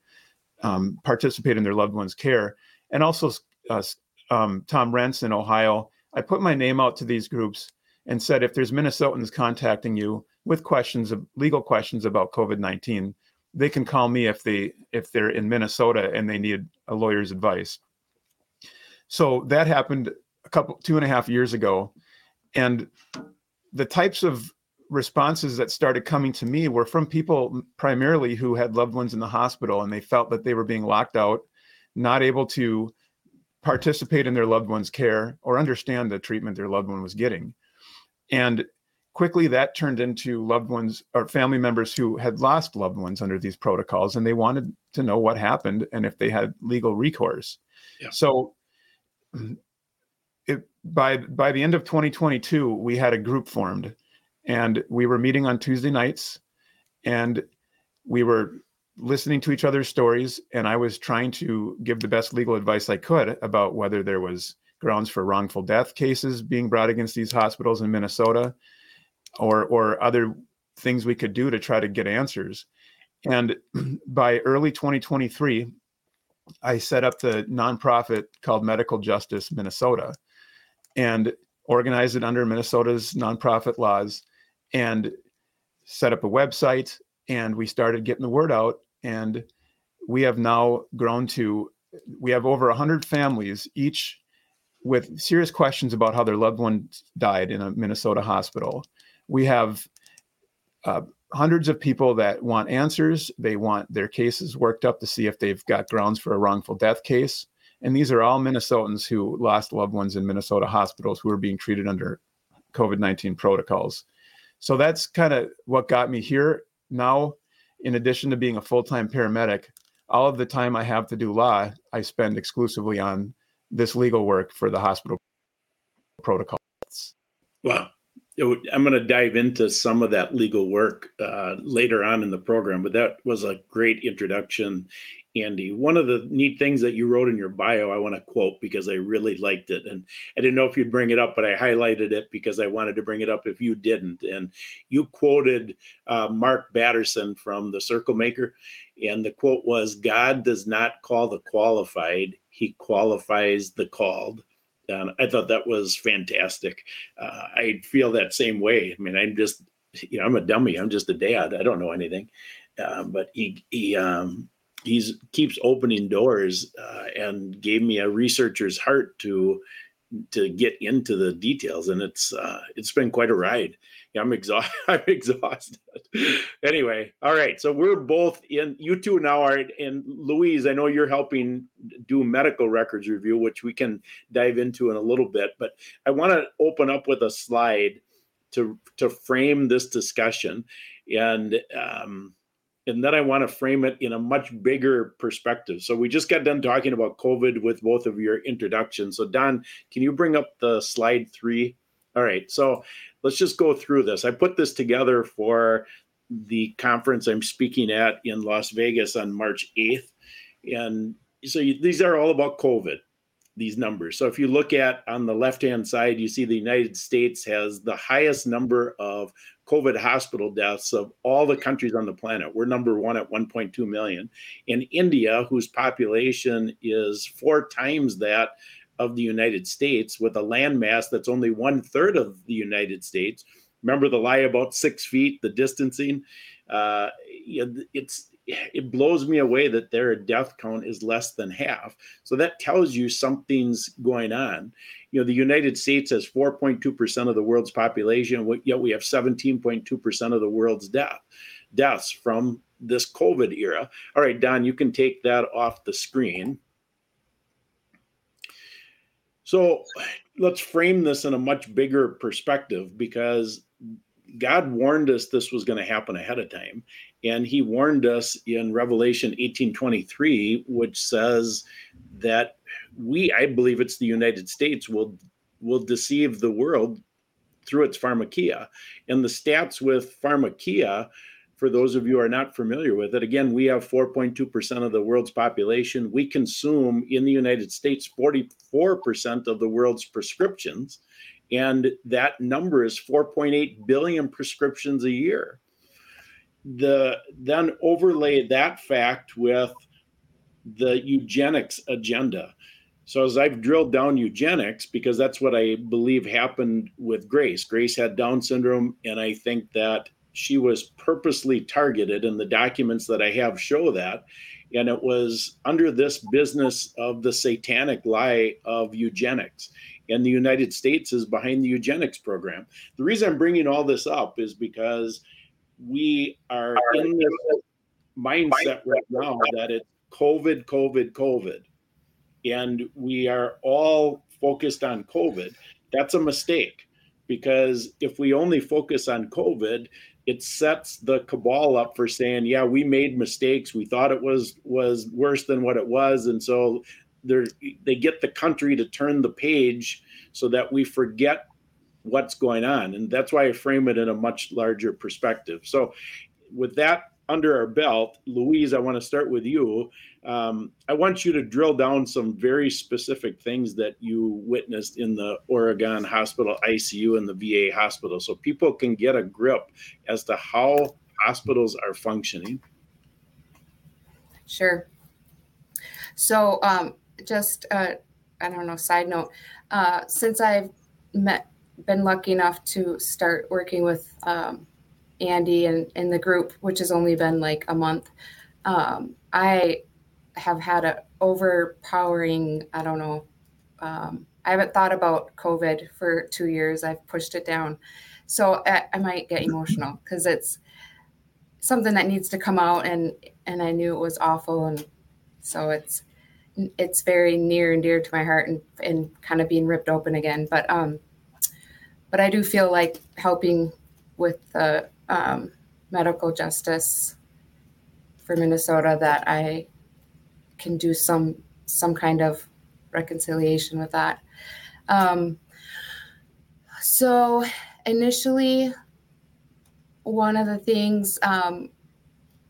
um, 0.64 0.98
participate 1.04 1.58
in 1.58 1.64
their 1.64 1.74
loved 1.74 1.94
ones' 1.94 2.16
care. 2.16 2.56
And 2.92 3.04
also, 3.04 3.32
uh, 3.70 3.84
um, 4.32 4.64
Tom 4.68 4.92
Renz 4.92 5.24
in 5.24 5.34
Ohio, 5.34 5.90
I 6.14 6.22
put 6.22 6.42
my 6.42 6.56
name 6.56 6.80
out 6.80 6.96
to 6.98 7.06
these 7.06 7.28
groups 7.28 7.72
and 8.08 8.22
said, 8.22 8.44
if 8.44 8.54
there's 8.54 8.72
Minnesotans 8.72 9.32
contacting 9.32 9.98
you 9.98 10.26
with 10.46 10.64
questions, 10.64 11.12
of 11.12 11.26
legal 11.36 11.62
questions 11.62 12.06
about 12.06 12.32
COVID 12.32 12.60
19, 12.60 13.14
they 13.54 13.70
can 13.70 13.86
call 13.86 14.10
me 14.10 14.28
if 14.28 14.44
they 14.44 14.74
if 14.92 15.12
they're 15.12 15.30
in 15.30 15.48
Minnesota 15.48 16.12
and 16.14 16.30
they 16.30 16.38
need 16.38 16.66
a 16.88 16.96
lawyer's 16.96 17.32
advice. 17.32 17.80
So 19.08 19.46
that 19.48 19.66
happened 19.68 20.12
a 20.46 20.50
couple 20.50 20.76
two 20.84 20.98
and 20.98 21.06
a 21.06 21.08
half 21.08 21.30
years 21.30 21.54
ago, 21.54 21.94
and 22.54 22.88
the 23.76 23.86
types 23.86 24.24
of 24.24 24.52
responses 24.90 25.58
that 25.58 25.70
started 25.70 26.06
coming 26.06 26.32
to 26.32 26.46
me 26.46 26.68
were 26.68 26.86
from 26.86 27.06
people 27.06 27.62
primarily 27.78 28.34
who 28.34 28.56
had 28.56 28.76
loved 28.76 28.94
ones 28.94 29.14
in 29.14 29.20
the 29.20 29.28
hospital 29.28 29.82
and 29.82 29.92
they 29.92 30.02
felt 30.02 30.30
that 30.30 30.44
they 30.44 30.54
were 30.54 30.64
being 30.64 30.84
locked 30.84 31.18
out, 31.18 31.42
not 31.96 32.24
able 32.24 32.46
to 32.46 32.92
participate 33.62 34.28
in 34.28 34.34
their 34.34 34.46
loved 34.46 34.70
one's 34.70 34.90
care 34.90 35.38
or 35.42 35.60
understand 35.60 36.12
the 36.12 36.20
treatment 36.20 36.56
their 36.56 36.70
loved 36.70 36.88
one 36.88 37.02
was 37.02 37.16
getting. 37.16 37.54
And 38.32 38.64
quickly 39.14 39.48
that 39.48 39.76
turned 39.76 40.00
into 40.00 40.46
loved 40.46 40.70
ones 40.70 41.04
or 41.14 41.28
family 41.28 41.58
members 41.58 41.94
who 41.96 42.18
had 42.18 42.40
lost 42.40 42.76
loved 42.76 42.98
ones 42.98 43.22
under 43.22 43.40
these 43.40 43.56
protocols 43.56 44.16
and 44.16 44.26
they 44.26 44.34
wanted 44.34 44.76
to 44.94 45.04
know 45.04 45.18
what 45.18 45.38
happened 45.38 45.88
and 45.94 46.06
if 46.06 46.18
they 46.18 46.30
had 46.30 46.54
legal 46.62 46.96
recourse 46.96 47.58
yeah. 48.02 48.10
so 48.12 48.54
by 50.86 51.18
by 51.18 51.52
the 51.52 51.62
end 51.62 51.74
of 51.74 51.84
2022 51.84 52.74
we 52.76 52.96
had 52.96 53.14
a 53.14 53.18
group 53.18 53.48
formed 53.48 53.94
and 54.46 54.84
we 54.90 55.06
were 55.06 55.18
meeting 55.18 55.46
on 55.46 55.60
tuesday 55.60 55.90
nights 55.90 56.40
and 57.04 57.44
we 58.08 58.24
were 58.24 58.54
listening 58.98 59.42
to 59.42 59.52
each 59.52 59.66
other's 59.66 59.90
stories 59.90 60.40
and 60.54 60.68
i 60.68 60.78
was 60.78 60.98
trying 60.98 61.32
to 61.32 61.78
give 61.84 62.00
the 62.00 62.08
best 62.08 62.34
legal 62.34 62.56
advice 62.56 62.88
i 62.90 62.98
could 62.98 63.38
about 63.42 63.76
whether 63.76 64.04
there 64.04 64.22
was 64.22 64.56
grounds 64.80 65.10
for 65.10 65.26
wrongful 65.26 65.64
death 65.64 65.96
cases 65.96 66.42
being 66.42 66.70
brought 66.70 66.90
against 66.90 67.16
these 67.16 67.32
hospitals 67.32 67.82
in 67.82 67.92
minnesota 67.92 68.54
or 69.40 69.66
or 69.66 70.02
other 70.04 70.36
things 70.78 71.06
we 71.06 71.16
could 71.16 71.34
do 71.34 71.50
to 71.50 71.60
try 71.60 71.80
to 71.80 71.88
get 71.88 72.08
answers. 72.08 72.66
And 73.26 73.56
by 74.08 74.40
early 74.40 74.72
2023, 74.72 75.68
I 76.62 76.78
set 76.78 77.04
up 77.04 77.20
the 77.20 77.44
nonprofit 77.44 78.26
called 78.42 78.64
Medical 78.64 79.00
Justice 79.00 79.52
Minnesota 79.52 80.14
and 80.96 81.34
organized 81.66 82.16
it 82.16 82.24
under 82.24 82.46
Minnesota's 82.46 83.14
nonprofit 83.14 83.78
laws 83.78 84.24
and 84.74 85.12
set 85.86 86.14
up 86.14 86.24
a 86.24 86.30
website 86.30 86.98
and 87.28 87.56
we 87.56 87.66
started 87.66 88.04
getting 88.04 88.22
the 88.22 88.30
word 88.30 88.52
out 88.52 88.80
and 89.04 89.44
we 90.08 90.22
have 90.22 90.38
now 90.38 90.84
grown 90.96 91.26
to 91.28 91.72
we 92.20 92.32
have 92.32 92.46
over 92.46 92.68
100 92.68 93.06
families 93.06 93.68
each 93.76 94.20
with 94.84 95.20
serious 95.20 95.50
questions 95.50 95.94
about 95.94 96.14
how 96.14 96.24
their 96.24 96.36
loved 96.36 96.60
one 96.60 96.88
died 97.18 97.52
in 97.52 97.62
a 97.62 97.72
Minnesota 97.72 98.22
hospital 98.22 98.84
we 99.28 99.46
have 99.46 99.88
uh, 100.86 101.02
hundreds 101.34 101.68
of 101.68 101.80
people 101.80 102.16
that 102.16 102.42
want 102.42 102.70
answers. 102.70 103.32
They 103.38 103.56
want 103.56 103.92
their 103.94 104.08
cases 104.08 104.56
worked 104.56 104.86
up 104.86 105.00
to 105.00 105.08
see 105.08 105.28
if 105.28 105.40
they've 105.40 105.64
got 105.66 105.90
grounds 105.90 106.20
for 106.20 106.34
a 106.34 106.38
wrongful 106.38 106.76
death 106.76 107.04
case. 107.04 107.48
And 107.82 107.96
these 107.96 108.12
are 108.12 108.22
all 108.22 108.40
Minnesotans 108.40 109.08
who 109.08 109.38
lost 109.40 109.74
loved 109.74 109.94
ones 109.94 110.16
in 110.16 110.26
Minnesota 110.26 110.66
hospitals 110.66 111.20
who 111.20 111.30
are 111.30 111.38
being 111.38 111.58
treated 111.58 111.88
under 111.88 112.20
COVID 112.74 113.00
19 113.00 113.36
protocols. 113.36 114.06
So 114.60 114.78
that's 114.78 115.08
kind 115.08 115.34
of 115.34 115.50
what 115.66 115.88
got 115.88 116.10
me 116.10 116.22
here. 116.22 116.64
Now, 116.90 117.34
in 117.82 117.96
addition 117.96 118.30
to 118.32 118.38
being 118.38 118.58
a 118.58 118.62
full 118.62 118.84
time 118.84 119.08
paramedic, 119.08 119.66
all 120.10 120.28
of 120.28 120.38
the 120.38 120.46
time 120.46 120.76
I 120.76 120.84
have 120.84 121.08
to 121.08 121.16
do 121.16 121.34
law, 121.34 121.72
I 121.94 122.02
spend 122.02 122.38
exclusively 122.38 123.00
on 123.00 123.34
this 123.72 123.96
legal 123.96 124.26
work 124.26 124.54
for 124.54 124.70
the 124.70 124.80
hospital 124.80 125.18
protocols. 126.24 126.60
Wow. 127.64 127.90
I'm 128.40 128.84
going 128.84 128.92
to 128.92 129.04
dive 129.04 129.36
into 129.36 129.70
some 129.70 130.04
of 130.04 130.12
that 130.12 130.36
legal 130.36 130.70
work 130.70 131.10
uh, 131.20 131.56
later 131.60 132.04
on 132.04 132.22
in 132.22 132.32
the 132.32 132.38
program, 132.38 132.84
but 132.84 132.94
that 132.94 133.18
was 133.24 133.44
a 133.44 133.62
great 133.70 134.04
introduction. 134.04 134.88
Andy. 135.36 135.74
One 135.74 135.98
of 135.98 136.08
the 136.08 136.28
neat 136.30 136.58
things 136.58 136.82
that 136.82 136.94
you 136.94 137.08
wrote 137.08 137.28
in 137.28 137.38
your 137.38 137.50
bio, 137.50 137.92
I 137.92 137.98
want 137.98 138.16
to 138.16 138.22
quote 138.22 138.62
because 138.62 138.88
I 138.88 138.94
really 138.94 139.38
liked 139.38 139.70
it. 139.70 139.86
And 139.86 140.06
I 140.38 140.42
didn't 140.42 140.56
know 140.56 140.66
if 140.66 140.78
you'd 140.78 140.92
bring 140.92 141.10
it 141.10 141.20
up, 141.20 141.36
but 141.36 141.46
I 141.46 141.56
highlighted 141.56 142.12
it 142.12 142.32
because 142.32 142.60
I 142.60 142.68
wanted 142.68 142.96
to 142.96 143.04
bring 143.04 143.22
it 143.22 143.30
up 143.30 143.46
if 143.46 143.60
you 143.60 143.76
didn't. 143.76 144.24
And 144.24 144.52
you 144.90 145.06
quoted 145.06 145.76
uh, 146.08 146.30
Mark 146.30 146.72
Batterson 146.74 147.36
from 147.36 147.72
The 147.72 147.82
Circle 147.82 148.16
Maker. 148.16 148.56
And 149.04 149.26
the 149.26 149.32
quote 149.32 149.66
was 149.66 149.96
God 149.96 150.44
does 150.44 150.66
not 150.66 151.02
call 151.02 151.28
the 151.28 151.40
qualified, 151.40 152.36
he 152.50 152.74
qualifies 152.78 153.72
the 153.72 153.88
called. 153.88 154.44
And 154.88 155.12
I 155.20 155.28
thought 155.28 155.48
that 155.48 155.68
was 155.68 155.98
fantastic. 155.98 156.84
Uh, 157.20 157.48
I 157.56 157.82
feel 157.84 158.12
that 158.12 158.34
same 158.34 158.60
way. 158.60 158.96
I 158.98 159.02
mean, 159.02 159.18
I'm 159.18 159.36
just, 159.36 159.64
you 159.94 160.20
know, 160.20 160.26
I'm 160.26 160.36
a 160.36 160.42
dummy. 160.42 160.76
I'm 160.76 160.90
just 160.90 161.10
a 161.10 161.14
dad. 161.14 161.54
I 161.54 161.64
don't 161.64 161.80
know 161.80 161.92
anything. 161.92 162.30
Uh, 162.78 163.04
but 163.04 163.32
he, 163.34 163.66
he, 163.72 163.96
um, 163.96 164.48
he's 164.86 165.14
keeps 165.32 165.58
opening 165.64 166.08
doors 166.08 166.74
uh, 166.82 167.06
and 167.16 167.60
gave 167.62 167.82
me 167.82 168.00
a 168.00 168.10
researcher's 168.10 168.78
heart 168.78 169.18
to 169.20 169.62
to 170.32 170.50
get 170.50 170.76
into 170.82 171.16
the 171.16 171.34
details 171.34 171.90
and 171.90 172.02
it's 172.02 172.32
uh, 172.34 172.62
it's 172.76 172.92
been 172.92 173.12
quite 173.12 173.30
a 173.30 173.36
ride. 173.36 173.78
Yeah, 174.14 174.22
i'm 174.22 174.32
exhausted 174.32 174.72
i'm 174.88 175.02
exhausted. 175.08 175.78
Anyway 176.64 177.12
all 177.22 177.36
right 177.36 177.60
so 177.60 177.74
we're 177.74 177.98
both 177.98 178.42
in 178.50 178.76
you 178.80 178.98
two 178.98 179.20
now 179.20 179.42
are 179.42 179.60
and 179.78 180.04
louise 180.08 180.66
i 180.66 180.72
know 180.72 180.88
you're 180.88 181.10
helping 181.10 181.66
do 182.08 182.24
medical 182.24 182.70
records 182.70 183.10
review 183.10 183.38
which 183.38 183.62
we 183.62 183.74
can 183.74 184.02
dive 184.32 184.58
into 184.58 184.90
in 184.90 184.96
a 184.96 185.02
little 185.02 185.28
bit 185.28 185.52
but 185.60 185.72
i 186.06 186.12
want 186.12 186.32
to 186.32 186.46
open 186.62 186.90
up 186.90 187.08
with 187.08 187.24
a 187.24 187.30
slide 187.30 188.00
to 188.56 188.80
to 188.98 189.10
frame 189.10 189.68
this 189.68 189.88
discussion. 189.88 190.66
And 191.14 191.62
um, 191.78 192.34
and 192.88 193.04
then 193.04 193.16
I 193.16 193.22
want 193.22 193.42
to 193.42 193.48
frame 193.48 193.84
it 193.84 193.98
in 194.02 194.14
a 194.14 194.20
much 194.20 194.52
bigger 194.62 195.16
perspective. 195.18 195.82
So 195.82 195.96
we 195.96 196.08
just 196.08 196.30
got 196.30 196.44
done 196.44 196.62
talking 196.62 196.94
about 196.94 197.18
COVID 197.18 197.62
with 197.62 197.82
both 197.82 198.06
of 198.06 198.20
your 198.20 198.40
introductions. 198.40 199.18
So 199.18 199.28
Don, 199.28 199.64
can 199.92 200.04
you 200.04 200.12
bring 200.12 200.36
up 200.36 200.50
the 200.60 200.82
slide 200.82 201.32
three? 201.34 201.76
All 202.16 202.24
right, 202.24 202.50
so 202.50 202.84
let's 203.24 203.38
just 203.38 203.58
go 203.58 203.74
through 203.74 204.04
this. 204.04 204.24
I 204.24 204.32
put 204.32 204.56
this 204.56 204.74
together 204.74 205.24
for 205.24 205.88
the 206.30 206.74
conference 206.78 207.28
I'm 207.28 207.42
speaking 207.42 207.92
at 207.92 208.22
in 208.24 208.42
Las 208.42 208.72
Vegas 208.72 209.16
on 209.16 209.34
March 209.34 209.68
8th. 209.78 210.10
And 210.74 211.16
so 211.44 211.60
you, 211.60 211.82
these 211.82 212.02
are 212.02 212.18
all 212.18 212.32
about 212.32 212.58
COVID, 212.58 212.98
these 213.58 213.78
numbers. 213.78 214.18
So 214.18 214.28
if 214.28 214.38
you 214.38 214.48
look 214.48 214.74
at 214.74 215.04
on 215.08 215.26
the 215.26 215.34
left 215.34 215.62
hand 215.62 215.88
side, 215.88 216.20
you 216.20 216.28
see 216.28 216.46
the 216.46 216.58
United 216.58 216.98
States 216.98 217.46
has 217.46 217.82
the 217.82 217.96
highest 217.96 218.46
number 218.48 218.96
of 219.00 219.32
COVID 219.66 219.98
hospital 219.98 220.52
deaths 220.52 220.94
of 220.94 221.12
all 221.24 221.46
the 221.46 221.58
countries 221.58 221.96
on 221.96 222.06
the 222.06 222.14
planet. 222.14 222.54
We're 222.54 222.66
number 222.66 223.00
one 223.00 223.18
at 223.18 223.32
1.2 223.32 223.78
million. 223.88 224.30
In 224.68 224.84
India, 224.84 225.46
whose 225.50 225.68
population 225.68 226.76
is 226.82 227.26
four 227.26 227.68
times 227.68 228.18
that 228.20 228.50
of 229.00 229.16
the 229.16 229.22
United 229.22 229.68
States, 229.68 230.20
with 230.20 230.38
a 230.38 230.42
landmass 230.42 231.10
that's 231.10 231.28
only 231.28 231.50
one 231.50 231.82
third 231.82 232.16
of 232.16 232.46
the 232.46 232.54
United 232.54 233.04
States. 233.04 233.44
Remember 233.84 234.10
the 234.10 234.18
lie 234.18 234.38
about 234.38 234.74
six 234.74 235.06
feet, 235.06 235.42
the 235.42 235.50
distancing. 235.50 236.24
Uh, 236.70 237.10
it's 237.28 238.30
it 238.48 238.92
blows 238.92 239.28
me 239.28 239.40
away 239.40 239.68
that 239.68 239.90
their 239.90 240.16
death 240.16 240.56
count 240.58 240.86
is 240.86 241.02
less 241.02 241.34
than 241.34 241.50
half. 241.50 241.96
So 242.24 242.36
that 242.36 242.60
tells 242.60 242.94
you 242.94 243.10
something's 243.10 243.90
going 244.04 244.32
on. 244.32 244.72
You 245.12 245.22
know, 245.22 245.26
the 245.26 245.34
United 245.34 245.78
States 245.78 246.12
has 246.12 246.30
4.2% 246.30 247.30
of 247.30 247.36
the 247.36 247.44
world's 247.44 247.72
population, 247.72 248.62
yet 248.64 248.80
we 248.80 248.92
have 248.92 249.02
17.2% 249.02 250.34
of 250.34 250.42
the 250.42 250.50
world's 250.50 250.88
death 250.88 251.22
deaths 251.74 252.12
from 252.12 252.62
this 252.80 253.12
COVID 253.12 253.58
era. 253.58 253.90
All 254.16 254.24
right, 254.24 254.40
Don, 254.40 254.64
you 254.64 254.74
can 254.74 254.92
take 254.92 255.24
that 255.24 255.46
off 255.54 255.84
the 255.84 255.94
screen. 255.94 256.58
So 259.44 259.84
let's 260.40 260.60
frame 260.60 261.04
this 261.04 261.26
in 261.26 261.34
a 261.34 261.40
much 261.40 261.74
bigger 261.74 262.10
perspective 262.10 262.98
because 262.98 263.62
God 264.38 264.72
warned 264.72 265.10
us 265.10 265.28
this 265.28 265.52
was 265.52 265.64
going 265.64 265.78
to 265.78 265.86
happen 265.86 266.16
ahead 266.16 266.40
of 266.40 266.50
time. 266.50 266.84
And 267.26 267.46
he 267.48 267.62
warned 267.62 268.06
us 268.06 268.38
in 268.46 268.72
Revelation 268.72 269.34
18:23, 269.40 270.64
which 270.68 271.02
says 271.02 271.64
that 272.20 272.58
we, 272.98 273.32
I 273.32 273.48
believe 273.48 273.82
it's 273.82 273.98
the 273.98 274.06
United 274.06 274.48
States, 274.48 274.88
will 274.88 275.18
will 275.60 275.80
deceive 275.80 276.40
the 276.40 276.52
world 276.52 277.02
through 277.66 277.84
its 277.84 277.98
pharmakia. 277.98 278.68
And 279.10 279.24
the 279.24 279.28
stats 279.28 279.82
with 279.82 280.22
pharmakia, 280.22 281.10
for 281.56 281.70
those 281.70 281.96
of 281.96 282.06
you 282.06 282.16
who 282.16 282.20
are 282.20 282.30
not 282.30 282.56
familiar 282.56 282.94
with 282.94 283.16
it, 283.16 283.24
again, 283.24 283.52
we 283.52 283.66
have 283.66 283.88
4.2% 283.88 284.84
of 284.84 284.92
the 284.92 285.02
world's 285.02 285.32
population. 285.32 286.12
We 286.12 286.28
consume 286.28 287.06
in 287.10 287.26
the 287.26 287.32
United 287.32 287.72
States 287.72 288.08
44% 288.18 289.48
of 289.48 289.60
the 289.60 289.70
world's 289.70 290.06
prescriptions. 290.06 291.00
And 291.52 291.92
that 292.06 292.40
number 292.40 292.84
is 292.84 293.00
4.8 293.00 293.88
billion 293.88 294.28
prescriptions 294.28 295.06
a 295.06 295.12
year. 295.12 295.60
The 296.66 297.18
then 297.38 297.72
overlay 297.82 298.48
that 298.48 298.80
fact 298.80 299.38
with 299.38 299.74
the 300.78 301.06
eugenics 301.06 301.80
agenda. 301.88 302.54
So 303.06 303.24
as 303.24 303.38
I've 303.38 303.62
drilled 303.62 303.94
down 303.94 304.18
eugenics, 304.18 304.88
because 304.88 305.16
that's 305.16 305.40
what 305.40 305.56
I 305.56 305.76
believe 305.76 306.26
happened 306.26 306.90
with 306.98 307.28
Grace. 307.28 307.64
Grace 307.64 307.96
had 307.96 308.16
Down 308.16 308.42
syndrome, 308.42 308.96
and 309.06 309.20
I 309.20 309.36
think 309.36 309.72
that 309.74 310.10
she 310.34 310.58
was 310.58 310.90
purposely 310.98 311.62
targeted, 311.62 312.26
and 312.26 312.40
the 312.40 312.46
documents 312.46 313.06
that 313.08 313.22
I 313.22 313.30
have 313.32 313.62
show 313.62 313.92
that. 313.92 314.26
And 314.74 314.90
it 314.90 315.02
was 315.02 315.58
under 315.66 315.92
this 315.92 316.26
business 316.32 316.96
of 316.98 317.22
the 317.22 317.32
satanic 317.32 318.06
lie 318.06 318.56
of 318.66 318.96
eugenics 318.96 319.70
and 320.10 320.26
the 320.26 320.30
United 320.30 320.74
States 320.74 321.14
is 321.14 321.26
behind 321.26 321.64
the 321.64 321.70
eugenics 321.70 322.18
program. 322.18 322.66
The 322.98 323.04
reason 323.04 323.30
I'm 323.30 323.38
bringing 323.38 323.68
all 323.68 323.84
this 323.84 324.08
up 324.08 324.40
is 324.40 324.54
because 324.54 325.22
we 325.80 326.38
are 326.50 326.76
in 326.94 327.18
this 327.18 327.62
mindset 328.18 328.82
right 328.86 329.04
now 329.10 329.40
that 329.54 329.72
it's 329.72 329.86
COVID, 330.12 330.66
COVID, 330.66 331.12
COVID, 331.12 331.62
and 332.46 332.84
we 332.96 333.28
are 333.28 333.56
all 333.62 334.24
focused 334.40 334.84
on 334.84 335.04
COVID. 335.06 335.54
That's 335.92 336.14
a 336.14 336.20
mistake 336.20 336.88
because 337.28 337.94
if 338.00 338.20
we 338.20 338.34
only 338.34 338.60
focus 338.60 339.08
on 339.08 339.30
COVID, 339.30 339.88
it 340.26 340.42
sets 340.42 340.98
the 340.98 341.20
cabal 341.22 341.78
up 341.78 341.96
for 341.96 342.08
saying, 342.08 342.46
"Yeah, 342.46 342.64
we 342.64 342.84
made 342.84 343.18
mistakes. 343.18 343.74
We 343.74 343.86
thought 343.86 344.12
it 344.12 344.22
was 344.22 344.56
was 344.64 345.08
worse 345.10 345.46
than 345.46 345.62
what 345.62 345.78
it 345.78 345.88
was, 345.88 346.28
and 346.28 346.42
so 346.42 346.84
they 347.24 347.96
get 347.96 348.22
the 348.22 348.28
country 348.28 348.76
to 348.76 348.86
turn 348.86 349.22
the 349.22 349.30
page 349.30 350.04
so 350.32 350.48
that 350.50 350.72
we 350.72 350.84
forget 350.84 351.48
what's 352.06 352.36
going 352.36 352.64
on. 352.64 352.96
And 352.96 353.10
that's 353.10 353.32
why 353.32 353.46
i 353.46 353.52
frame 353.52 353.88
it 353.88 353.98
in 353.98 354.10
a 354.10 354.14
much 354.14 354.52
larger 354.52 354.94
perspective. 354.94 355.62
So 355.64 355.94
with 356.54 356.76
that 356.76 357.04
under 357.28 357.58
our 357.58 357.66
belt 357.66 358.20
louise 358.28 358.72
i 358.72 358.78
want 358.78 358.96
to 358.96 359.02
start 359.02 359.32
with 359.32 359.46
you. 359.46 359.90
Um, 360.24 360.72
i 360.88 360.94
want 360.94 361.26
you 361.26 361.32
to 361.34 361.42
drill 361.42 361.74
down 361.74 362.06
some 362.06 362.38
very 362.38 362.70
specific 362.70 363.42
things 363.42 363.74
that 363.76 363.96
you 364.00 364.42
witnessed 364.46 364.98
in 364.98 365.16
the 365.16 365.40
oregon 365.48 366.04
hospital 366.04 366.56
icu 366.68 367.18
and 367.18 367.28
the 367.28 367.34
va 367.34 367.76
hospital 367.76 368.20
so 368.20 368.36
people 368.36 368.72
can 368.74 368.94
get 368.94 369.16
a 369.16 369.24
grip 369.24 369.72
as 370.08 370.24
to 370.26 370.36
how 370.36 370.96
hospitals 371.20 371.76
are 371.76 371.94
functioning. 371.94 372.60
Sure. 374.46 374.88
So 376.16 376.60
um, 376.62 376.96
just 377.26 377.66
uh, 377.72 377.94
I 378.42 378.50
don't 378.50 378.68
know. 378.68 378.76
Side 378.76 379.08
note: 379.08 379.32
uh, 379.72 380.02
since 380.08 380.40
I've 380.42 380.70
met, 381.14 381.48
been 381.86 382.04
lucky 382.04 382.32
enough 382.32 382.64
to 382.66 383.00
start 383.00 383.48
working 383.50 383.84
with 383.84 384.14
um, 384.24 384.66
Andy 385.22 385.66
and 385.66 385.92
in 385.96 386.10
the 386.10 386.20
group, 386.20 386.54
which 386.62 386.80
has 386.80 386.92
only 386.92 387.16
been 387.16 387.40
like 387.40 387.66
a 387.68 387.76
month, 387.76 388.10
um, 388.66 389.16
I 389.34 389.84
have 390.36 390.60
had 390.60 390.86
a 390.86 391.04
overpowering. 391.22 392.64
I 392.74 392.84
don't 392.84 393.00
know. 393.00 393.26
Um, 393.80 394.26
I 394.44 394.52
haven't 394.52 394.74
thought 394.74 394.94
about 394.94 395.36
COVID 395.36 395.90
for 395.98 396.28
two 396.32 396.48
years. 396.48 396.84
I've 396.84 397.06
pushed 397.08 397.36
it 397.36 397.46
down, 397.46 397.78
so 398.26 398.62
I, 398.66 398.84
I 398.94 399.00
might 399.00 399.30
get 399.30 399.44
emotional 399.44 400.00
because 400.04 400.26
it's 400.26 400.60
something 401.60 401.94
that 401.94 402.08
needs 402.08 402.30
to 402.30 402.38
come 402.38 402.60
out, 402.60 402.86
and 402.86 403.14
and 403.46 403.62
I 403.62 403.72
knew 403.72 403.96
it 403.96 404.00
was 404.00 404.18
awful, 404.20 404.66
and 404.66 404.86
so 405.42 405.70
it's 405.70 406.04
it's 406.78 407.02
very 407.02 407.38
near 407.38 407.74
and 407.74 407.84
dear 407.84 408.02
to 408.02 408.10
my 408.14 408.24
heart 408.24 408.48
and, 408.48 408.62
and 408.82 409.10
kind 409.22 409.42
of 409.42 409.50
being 409.50 409.66
ripped 409.66 409.90
open 409.90 410.16
again. 410.16 410.48
But 410.50 410.70
um, 410.70 411.00
but 412.16 412.24
I 412.24 412.30
do 412.30 412.46
feel 412.46 412.72
like 412.72 413.02
helping 413.18 413.74
with 414.16 414.38
the 414.54 414.88
um, 415.10 415.52
medical 415.92 416.32
justice 416.32 417.18
for 418.24 418.38
Minnesota 418.38 418.98
that 419.02 419.26
I 419.28 419.68
can 420.58 420.78
do 420.78 420.94
some 420.94 421.36
some 421.66 421.94
kind 421.94 422.22
of 422.22 422.48
reconciliation 422.92 423.80
with 423.80 423.92
that. 423.92 424.24
Um, 424.88 425.40
so 426.80 427.44
initially, 427.86 428.74
one 430.04 430.38
of 430.38 430.48
the 430.48 430.58
things 430.58 431.20
um, 431.22 431.70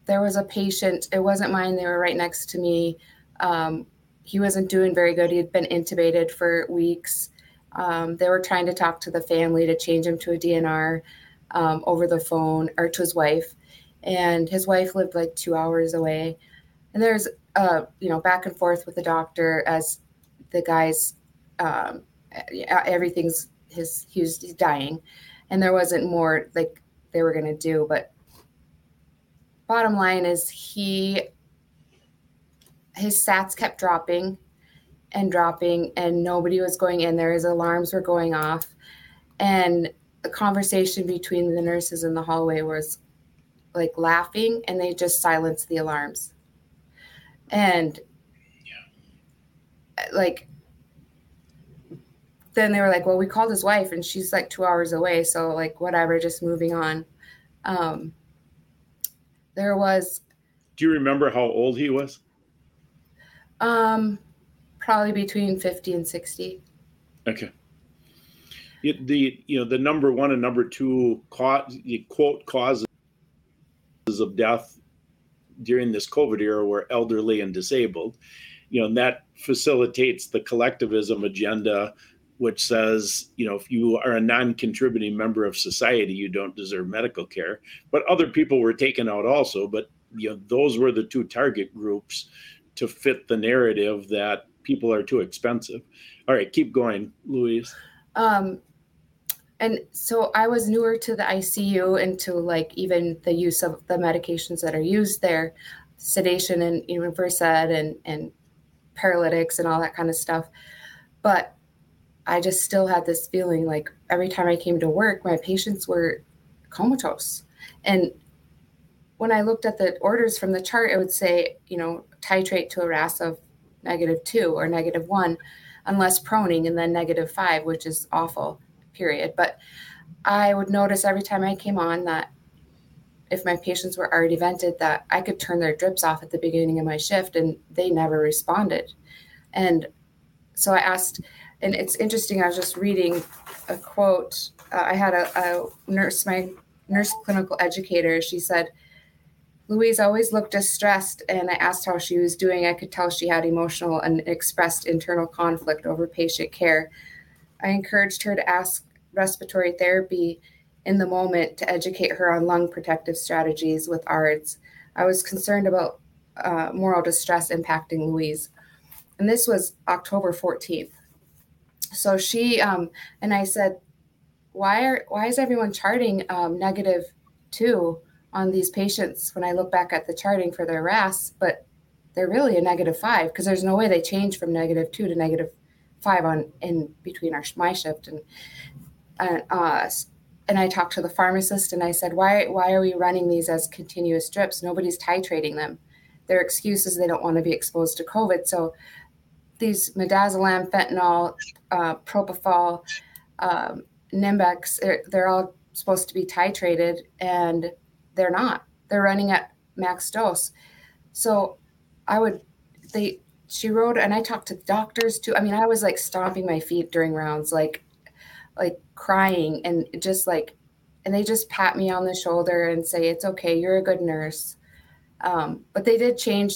there 0.05 0.21
was 0.21 0.35
a 0.35 0.43
patient, 0.43 1.07
it 1.11 1.23
wasn't 1.23 1.51
mine, 1.51 1.75
they 1.75 1.87
were 1.87 1.97
right 1.97 2.15
next 2.15 2.51
to 2.51 2.59
me. 2.59 2.99
Um, 3.39 3.87
he 4.25 4.39
wasn't 4.39 4.69
doing 4.69 4.93
very 4.93 5.15
good. 5.15 5.31
He 5.31 5.37
had 5.37 5.51
been 5.51 5.65
intubated 5.65 6.29
for 6.29 6.67
weeks. 6.69 7.31
Um, 7.75 8.17
they 8.17 8.29
were 8.29 8.39
trying 8.39 8.65
to 8.67 8.73
talk 8.73 8.99
to 9.01 9.11
the 9.11 9.21
family 9.21 9.65
to 9.65 9.77
change 9.77 10.05
him 10.05 10.17
to 10.19 10.31
a 10.31 10.37
DNR 10.37 11.01
um, 11.51 11.83
over 11.85 12.07
the 12.07 12.19
phone 12.19 12.69
or 12.77 12.89
to 12.89 13.01
his 13.01 13.15
wife. 13.15 13.55
And 14.03 14.47
his 14.47 14.67
wife 14.67 14.95
lived 14.95 15.15
like 15.15 15.35
two 15.35 15.55
hours 15.55 15.93
away. 15.93 16.37
And 16.93 17.03
there's, 17.03 17.27
uh, 17.55 17.83
you 17.99 18.09
know, 18.09 18.21
back 18.21 18.45
and 18.45 18.55
forth 18.55 18.85
with 18.85 18.95
the 18.95 19.01
doctor 19.03 19.63
as 19.67 19.99
the 20.51 20.61
guy's, 20.61 21.15
um, 21.59 22.03
everything's 22.67 23.49
his, 23.69 24.05
he 24.09 24.21
was 24.21 24.37
dying. 24.37 25.01
And 25.49 25.61
there 25.61 25.73
wasn't 25.73 26.09
more 26.09 26.49
like 26.55 26.81
they 27.11 27.23
were 27.23 27.33
going 27.33 27.45
to 27.45 27.57
do. 27.57 27.85
But 27.89 28.11
bottom 29.67 29.95
line 29.95 30.25
is 30.25 30.49
he 30.49 31.21
his 32.95 33.25
sats 33.25 33.55
kept 33.55 33.79
dropping 33.79 34.37
and 35.11 35.31
dropping 35.31 35.91
and 35.95 36.23
nobody 36.23 36.61
was 36.61 36.77
going 36.77 37.01
in. 37.01 37.15
There 37.15 37.33
his 37.33 37.45
alarms 37.45 37.93
were 37.93 38.01
going 38.01 38.33
off. 38.33 38.67
And 39.39 39.91
the 40.23 40.29
conversation 40.29 41.05
between 41.05 41.53
the 41.53 41.61
nurses 41.61 42.03
in 42.03 42.13
the 42.13 42.23
hallway 42.23 42.61
was 42.61 42.99
like 43.73 43.93
laughing 43.97 44.61
and 44.67 44.79
they 44.79 44.93
just 44.93 45.21
silenced 45.21 45.67
the 45.69 45.77
alarms. 45.77 46.33
And 47.49 47.99
yeah. 48.65 50.05
like 50.13 50.47
then 52.53 52.71
they 52.71 52.79
were 52.79 52.89
like 52.89 53.05
well 53.05 53.17
we 53.17 53.27
called 53.27 53.51
his 53.51 53.63
wife 53.63 53.91
and 53.91 54.03
she's 54.03 54.31
like 54.31 54.49
two 54.49 54.63
hours 54.63 54.93
away 54.93 55.25
so 55.25 55.49
like 55.49 55.81
whatever 55.81 56.19
just 56.19 56.41
moving 56.41 56.73
on. 56.73 57.05
Um 57.65 58.13
there 59.55 59.77
was 59.77 60.21
do 60.75 60.85
you 60.85 60.91
remember 60.91 61.29
how 61.29 61.43
old 61.43 61.77
he 61.77 61.89
was? 61.89 62.19
Um, 63.61 64.19
probably 64.85 65.11
between 65.11 65.59
50 65.59 65.93
and 65.93 66.07
60. 66.07 66.61
Okay. 67.27 67.51
It, 68.83 69.07
the 69.07 69.43
you 69.47 69.57
know 69.57 69.65
the 69.65 69.79
number 69.79 70.11
one 70.11 70.31
and 70.31 70.39
number 70.39 70.63
two 70.63 71.23
cause, 71.31 71.75
quote 72.07 72.45
causes 72.45 72.85
of 74.19 74.35
death 74.35 74.79
during 75.63 75.91
this 75.91 76.07
COVID 76.07 76.39
era 76.39 76.63
were 76.63 76.85
elderly 76.91 77.41
and 77.41 77.51
disabled. 77.51 78.19
You 78.69 78.81
know, 78.81 78.87
and 78.87 78.97
that 78.97 79.23
facilitates 79.37 80.27
the 80.27 80.41
collectivism 80.41 81.23
agenda, 81.23 81.95
which 82.37 82.63
says, 82.63 83.31
you 83.37 83.47
know, 83.47 83.55
if 83.55 83.71
you 83.71 83.97
are 84.05 84.13
a 84.13 84.21
non-contributing 84.21 85.17
member 85.17 85.45
of 85.45 85.57
society, 85.57 86.13
you 86.13 86.29
don't 86.29 86.55
deserve 86.55 86.87
medical 86.87 87.25
care. 87.25 87.61
But 87.89 88.05
other 88.07 88.27
people 88.27 88.59
were 88.59 88.73
taken 88.73 89.09
out 89.09 89.25
also. 89.25 89.67
But 89.67 89.89
you 90.15 90.29
know, 90.29 90.39
those 90.45 90.77
were 90.77 90.91
the 90.91 91.05
two 91.05 91.23
target 91.23 91.73
groups 91.73 92.29
to 92.75 92.87
fit 92.87 93.27
the 93.27 93.37
narrative 93.37 94.07
that 94.09 94.45
people 94.65 94.93
are 94.93 95.03
too 95.03 95.21
expensive. 95.21 95.81
All 96.27 96.35
right, 96.35 96.51
keep 96.51 96.73
going, 96.73 97.13
Louise. 97.25 97.73
Um, 98.15 98.59
and 99.59 99.79
so 99.91 100.31
I 100.35 100.47
was 100.47 100.67
newer 100.67 100.97
to 100.97 101.15
the 101.15 101.23
ICU 101.23 102.01
and 102.01 102.19
to 102.19 102.33
like 102.33 102.73
even 102.75 103.17
the 103.23 103.33
use 103.33 103.63
of 103.63 103.85
the 103.87 103.95
medications 103.95 104.61
that 104.61 104.75
are 104.75 104.81
used 104.81 105.21
there, 105.21 105.53
sedation 105.97 106.61
and 106.61 106.83
even 106.89 107.13
Versed 107.13 107.41
and 107.41 107.95
and 108.03 108.31
paralytics 108.95 109.59
and 109.59 109.67
all 109.67 109.79
that 109.79 109.95
kind 109.95 110.09
of 110.09 110.15
stuff. 110.15 110.49
But 111.21 111.55
I 112.27 112.41
just 112.41 112.63
still 112.63 112.87
had 112.87 113.05
this 113.05 113.27
feeling 113.27 113.65
like 113.65 113.91
every 114.09 114.29
time 114.29 114.47
I 114.47 114.55
came 114.55 114.79
to 114.79 114.89
work, 114.89 115.23
my 115.23 115.37
patients 115.37 115.87
were 115.87 116.23
comatose. 116.69 117.43
And 117.83 118.11
when 119.17 119.31
I 119.31 119.41
looked 119.41 119.65
at 119.65 119.77
the 119.77 119.97
orders 119.99 120.37
from 120.37 120.51
the 120.51 120.61
chart, 120.61 120.91
it 120.91 120.97
would 120.97 121.11
say, 121.11 121.57
you 121.67 121.77
know, 121.77 122.05
titrate 122.21 122.69
to 122.71 122.81
a 122.81 122.87
RASS 122.87 123.21
of 123.21 123.39
negative 123.85 124.23
two 124.23 124.53
or 124.53 124.67
negative 124.67 125.07
one, 125.07 125.37
unless 125.85 126.21
proning, 126.21 126.67
and 126.67 126.77
then 126.77 126.91
negative 126.91 127.31
five, 127.31 127.63
which 127.63 127.85
is 127.85 128.07
awful, 128.11 128.59
period. 128.93 129.33
But 129.37 129.57
I 130.25 130.53
would 130.53 130.69
notice 130.69 131.05
every 131.05 131.21
time 131.21 131.43
I 131.43 131.55
came 131.55 131.77
on 131.77 132.03
that 132.05 132.31
if 133.31 133.45
my 133.45 133.55
patients 133.55 133.97
were 133.97 134.13
already 134.13 134.35
vented, 134.35 134.77
that 134.79 135.05
I 135.09 135.21
could 135.21 135.39
turn 135.39 135.59
their 135.59 135.75
drips 135.75 136.03
off 136.03 136.23
at 136.23 136.31
the 136.31 136.37
beginning 136.37 136.79
of 136.79 136.85
my 136.85 136.97
shift 136.97 137.35
and 137.35 137.57
they 137.71 137.89
never 137.89 138.19
responded. 138.19 138.93
And 139.53 139.87
so 140.53 140.73
I 140.73 140.79
asked, 140.79 141.21
and 141.61 141.73
it's 141.73 141.95
interesting, 141.95 142.41
I 142.41 142.47
was 142.47 142.55
just 142.55 142.77
reading 142.77 143.23
a 143.67 143.77
quote. 143.77 144.51
Uh, 144.71 144.83
I 144.83 144.95
had 144.95 145.13
a, 145.13 145.39
a 145.39 145.67
nurse, 145.87 146.25
my 146.25 146.49
nurse 146.87 147.13
clinical 147.23 147.57
educator, 147.59 148.21
she 148.21 148.39
said, 148.39 148.69
Louise 149.67 149.99
always 149.99 150.31
looked 150.31 150.51
distressed, 150.51 151.23
and 151.27 151.49
I 151.49 151.55
asked 151.55 151.85
how 151.85 151.97
she 151.97 152.19
was 152.19 152.35
doing. 152.35 152.65
I 152.65 152.73
could 152.73 152.91
tell 152.91 153.09
she 153.09 153.27
had 153.27 153.45
emotional 153.45 153.99
and 153.99 154.21
expressed 154.27 154.85
internal 154.85 155.25
conflict 155.25 155.85
over 155.85 156.07
patient 156.07 156.51
care. 156.51 156.91
I 157.63 157.69
encouraged 157.69 158.21
her 158.23 158.35
to 158.35 158.49
ask 158.49 158.85
respiratory 159.13 159.71
therapy 159.71 160.39
in 160.85 160.99
the 160.99 161.07
moment 161.07 161.57
to 161.57 161.69
educate 161.69 162.11
her 162.11 162.31
on 162.33 162.45
lung 162.45 162.69
protective 162.69 163.17
strategies 163.17 163.87
with 163.87 164.03
ARDS. 164.05 164.59
I 164.95 165.05
was 165.05 165.23
concerned 165.23 165.67
about 165.67 165.99
uh, 166.37 166.69
moral 166.73 167.01
distress 167.01 167.49
impacting 167.49 168.07
Louise. 168.07 168.49
And 169.17 169.27
this 169.27 169.47
was 169.47 169.73
October 169.87 170.31
14th. 170.31 170.91
So 171.91 172.17
she 172.17 172.61
um, 172.61 172.91
and 173.21 173.33
I 173.33 173.45
said, 173.45 173.79
why 174.51 174.85
are 174.85 175.05
why 175.07 175.27
is 175.27 175.39
everyone 175.39 175.73
charting 175.73 176.23
um, 176.29 176.59
negative 176.59 177.05
two? 177.51 177.99
On 178.35 178.51
these 178.51 178.69
patients 178.69 179.33
when 179.33 179.43
I 179.43 179.53
look 179.53 179.71
back 179.71 179.93
at 179.93 180.05
the 180.05 180.13
charting 180.13 180.51
for 180.51 180.65
their 180.65 180.83
RASS, 180.83 181.33
but 181.39 181.65
they're 182.13 182.29
really 182.29 182.57
a 182.57 182.61
negative 182.61 182.99
five 182.99 183.27
because 183.27 183.45
there's 183.45 183.63
no 183.63 183.75
way 183.75 183.87
they 183.87 184.01
change 184.01 184.37
from 184.37 184.53
negative 184.53 184.91
two 184.91 185.07
to 185.07 185.15
negative 185.15 185.49
five 186.01 186.25
on 186.25 186.51
in 186.61 186.93
between 187.01 187.33
our 187.33 187.43
my 187.55 187.73
shift 187.73 188.07
and 188.07 188.19
and 189.19 189.43
uh, 189.49 189.89
and 190.47 190.59
I 190.59 190.67
talked 190.67 190.93
to 190.93 191.01
the 191.01 191.09
pharmacist 191.09 191.73
and 191.73 191.83
I 191.83 191.91
said, 191.91 192.13
why 192.13 192.45
why 192.45 192.73
are 192.73 192.81
we 192.81 192.93
running 192.93 193.29
these 193.29 193.49
as 193.49 193.67
continuous 193.67 194.29
drips? 194.29 194.61
Nobody's 194.61 194.99
titrating 194.99 195.55
them. 195.55 195.79
Their 196.27 196.41
excuse 196.41 196.85
is 196.85 196.97
they 196.97 197.07
don't 197.07 197.23
want 197.23 197.37
to 197.37 197.41
be 197.41 197.51
exposed 197.53 197.97
to 197.97 198.03
COVID. 198.03 198.47
So 198.47 198.73
these 199.59 199.93
midazolam, 199.93 200.69
fentanyl, 200.69 201.35
uh, 201.71 201.95
propofol, 202.05 202.83
um, 203.39 203.83
Nimbex, 204.13 204.79
they're, 204.81 205.03
they're 205.07 205.27
all 205.27 205.55
supposed 205.73 206.07
to 206.09 206.13
be 206.13 206.25
titrated 206.25 206.99
and 207.19 207.71
they're 208.15 208.31
not. 208.31 208.63
They're 208.89 209.01
running 209.01 209.31
at 209.31 209.51
max 209.75 210.09
dose. 210.09 210.51
So 211.11 211.57
I 212.07 212.19
would 212.19 212.41
they 212.93 213.19
she 213.47 213.69
wrote 213.69 213.97
and 213.97 214.13
I 214.13 214.21
talked 214.21 214.47
to 214.49 214.55
doctors 214.55 215.19
too. 215.19 215.35
I 215.35 215.41
mean, 215.41 215.53
I 215.53 215.65
was 215.65 215.83
like 215.83 215.97
stomping 215.97 216.45
my 216.45 216.59
feet 216.59 216.91
during 216.91 217.13
rounds, 217.13 217.51
like 217.51 217.83
like 218.57 218.77
crying 218.95 219.61
and 219.65 219.87
just 219.99 220.27
like 220.27 220.55
and 221.05 221.13
they 221.13 221.23
just 221.23 221.49
pat 221.49 221.77
me 221.77 221.89
on 221.89 222.05
the 222.05 222.15
shoulder 222.15 222.69
and 222.69 222.85
say, 222.85 223.07
It's 223.07 223.25
okay, 223.25 223.59
you're 223.59 223.77
a 223.77 223.83
good 223.83 224.01
nurse. 224.01 224.57
Um, 225.21 225.63
but 225.73 225.85
they 225.85 225.97
did 225.97 226.17
change 226.17 226.55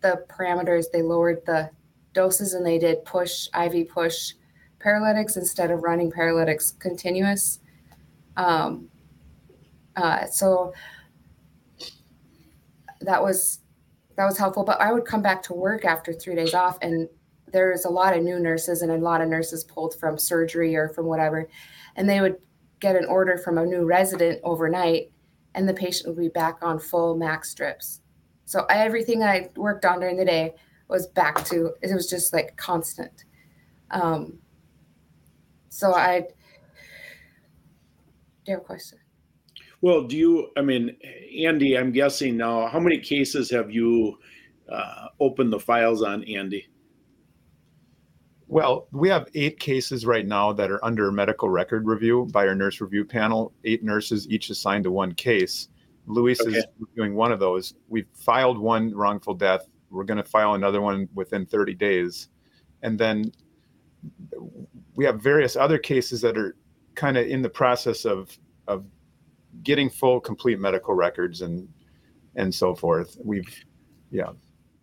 the 0.00 0.24
parameters. 0.28 0.86
They 0.92 1.02
lowered 1.02 1.44
the 1.46 1.70
doses 2.12 2.54
and 2.54 2.66
they 2.66 2.78
did 2.78 3.04
push 3.04 3.48
IV 3.58 3.88
push 3.88 4.32
paralytics 4.80 5.36
instead 5.36 5.70
of 5.70 5.82
running 5.82 6.10
paralytics 6.10 6.72
continuous. 6.72 7.60
Um, 8.36 8.88
uh, 9.98 10.26
so 10.26 10.72
that 13.00 13.22
was 13.22 13.60
that 14.16 14.24
was 14.24 14.38
helpful. 14.38 14.64
But 14.64 14.80
I 14.80 14.92
would 14.92 15.04
come 15.04 15.22
back 15.22 15.42
to 15.44 15.54
work 15.54 15.84
after 15.84 16.12
three 16.12 16.34
days 16.36 16.54
off, 16.54 16.78
and 16.82 17.08
there's 17.50 17.84
a 17.84 17.90
lot 17.90 18.16
of 18.16 18.22
new 18.22 18.38
nurses 18.38 18.82
and 18.82 18.92
a 18.92 18.96
lot 18.96 19.20
of 19.20 19.28
nurses 19.28 19.64
pulled 19.64 19.94
from 19.98 20.16
surgery 20.16 20.76
or 20.76 20.88
from 20.88 21.06
whatever, 21.06 21.48
and 21.96 22.08
they 22.08 22.20
would 22.20 22.36
get 22.80 22.94
an 22.94 23.06
order 23.06 23.36
from 23.36 23.58
a 23.58 23.66
new 23.66 23.84
resident 23.84 24.40
overnight, 24.44 25.10
and 25.54 25.68
the 25.68 25.74
patient 25.74 26.08
would 26.08 26.22
be 26.22 26.28
back 26.28 26.58
on 26.62 26.78
full 26.78 27.16
max 27.16 27.50
strips. 27.50 28.00
So 28.44 28.64
everything 28.70 29.22
I 29.22 29.50
worked 29.56 29.84
on 29.84 30.00
during 30.00 30.16
the 30.16 30.24
day 30.24 30.54
was 30.86 31.08
back 31.08 31.44
to 31.46 31.72
it 31.82 31.92
was 31.92 32.08
just 32.08 32.32
like 32.32 32.56
constant. 32.56 33.24
Um, 33.90 34.38
so 35.70 35.92
I. 35.92 36.20
Do 38.44 38.52
you 38.52 38.54
have 38.54 38.62
a 38.62 38.64
question? 38.64 38.98
Well, 39.80 40.02
do 40.04 40.16
you, 40.16 40.50
I 40.56 40.62
mean, 40.62 40.96
Andy, 41.44 41.78
I'm 41.78 41.92
guessing 41.92 42.36
now, 42.36 42.66
how 42.66 42.80
many 42.80 42.98
cases 42.98 43.50
have 43.50 43.70
you 43.70 44.18
uh, 44.68 45.06
opened 45.20 45.52
the 45.52 45.60
files 45.60 46.02
on, 46.02 46.24
Andy? 46.24 46.66
Well, 48.48 48.88
we 48.92 49.08
have 49.10 49.28
eight 49.34 49.60
cases 49.60 50.06
right 50.06 50.26
now 50.26 50.52
that 50.54 50.70
are 50.70 50.82
under 50.84 51.12
medical 51.12 51.50
record 51.50 51.86
review 51.86 52.26
by 52.32 52.46
our 52.48 52.54
nurse 52.54 52.80
review 52.80 53.04
panel. 53.04 53.52
Eight 53.64 53.84
nurses, 53.84 54.26
each 54.30 54.48
assigned 54.48 54.84
to 54.84 54.90
one 54.90 55.12
case. 55.12 55.68
Louise 56.06 56.40
okay. 56.40 56.56
is 56.56 56.64
doing 56.96 57.14
one 57.14 57.30
of 57.30 57.38
those. 57.38 57.74
We've 57.88 58.08
filed 58.14 58.58
one 58.58 58.94
wrongful 58.94 59.34
death. 59.34 59.66
We're 59.90 60.04
going 60.04 60.16
to 60.16 60.24
file 60.24 60.54
another 60.54 60.80
one 60.80 61.08
within 61.14 61.44
30 61.44 61.74
days. 61.74 62.28
And 62.82 62.98
then 62.98 63.32
we 64.94 65.04
have 65.04 65.20
various 65.20 65.54
other 65.54 65.78
cases 65.78 66.22
that 66.22 66.38
are 66.38 66.56
kind 66.94 67.18
of 67.18 67.26
in 67.26 67.42
the 67.42 67.50
process 67.50 68.06
of, 68.06 68.36
of 68.66 68.86
getting 69.62 69.90
full 69.90 70.20
complete 70.20 70.58
medical 70.58 70.94
records 70.94 71.42
and 71.42 71.68
and 72.36 72.54
so 72.54 72.74
forth. 72.74 73.16
We've, 73.24 73.64
yeah. 74.10 74.30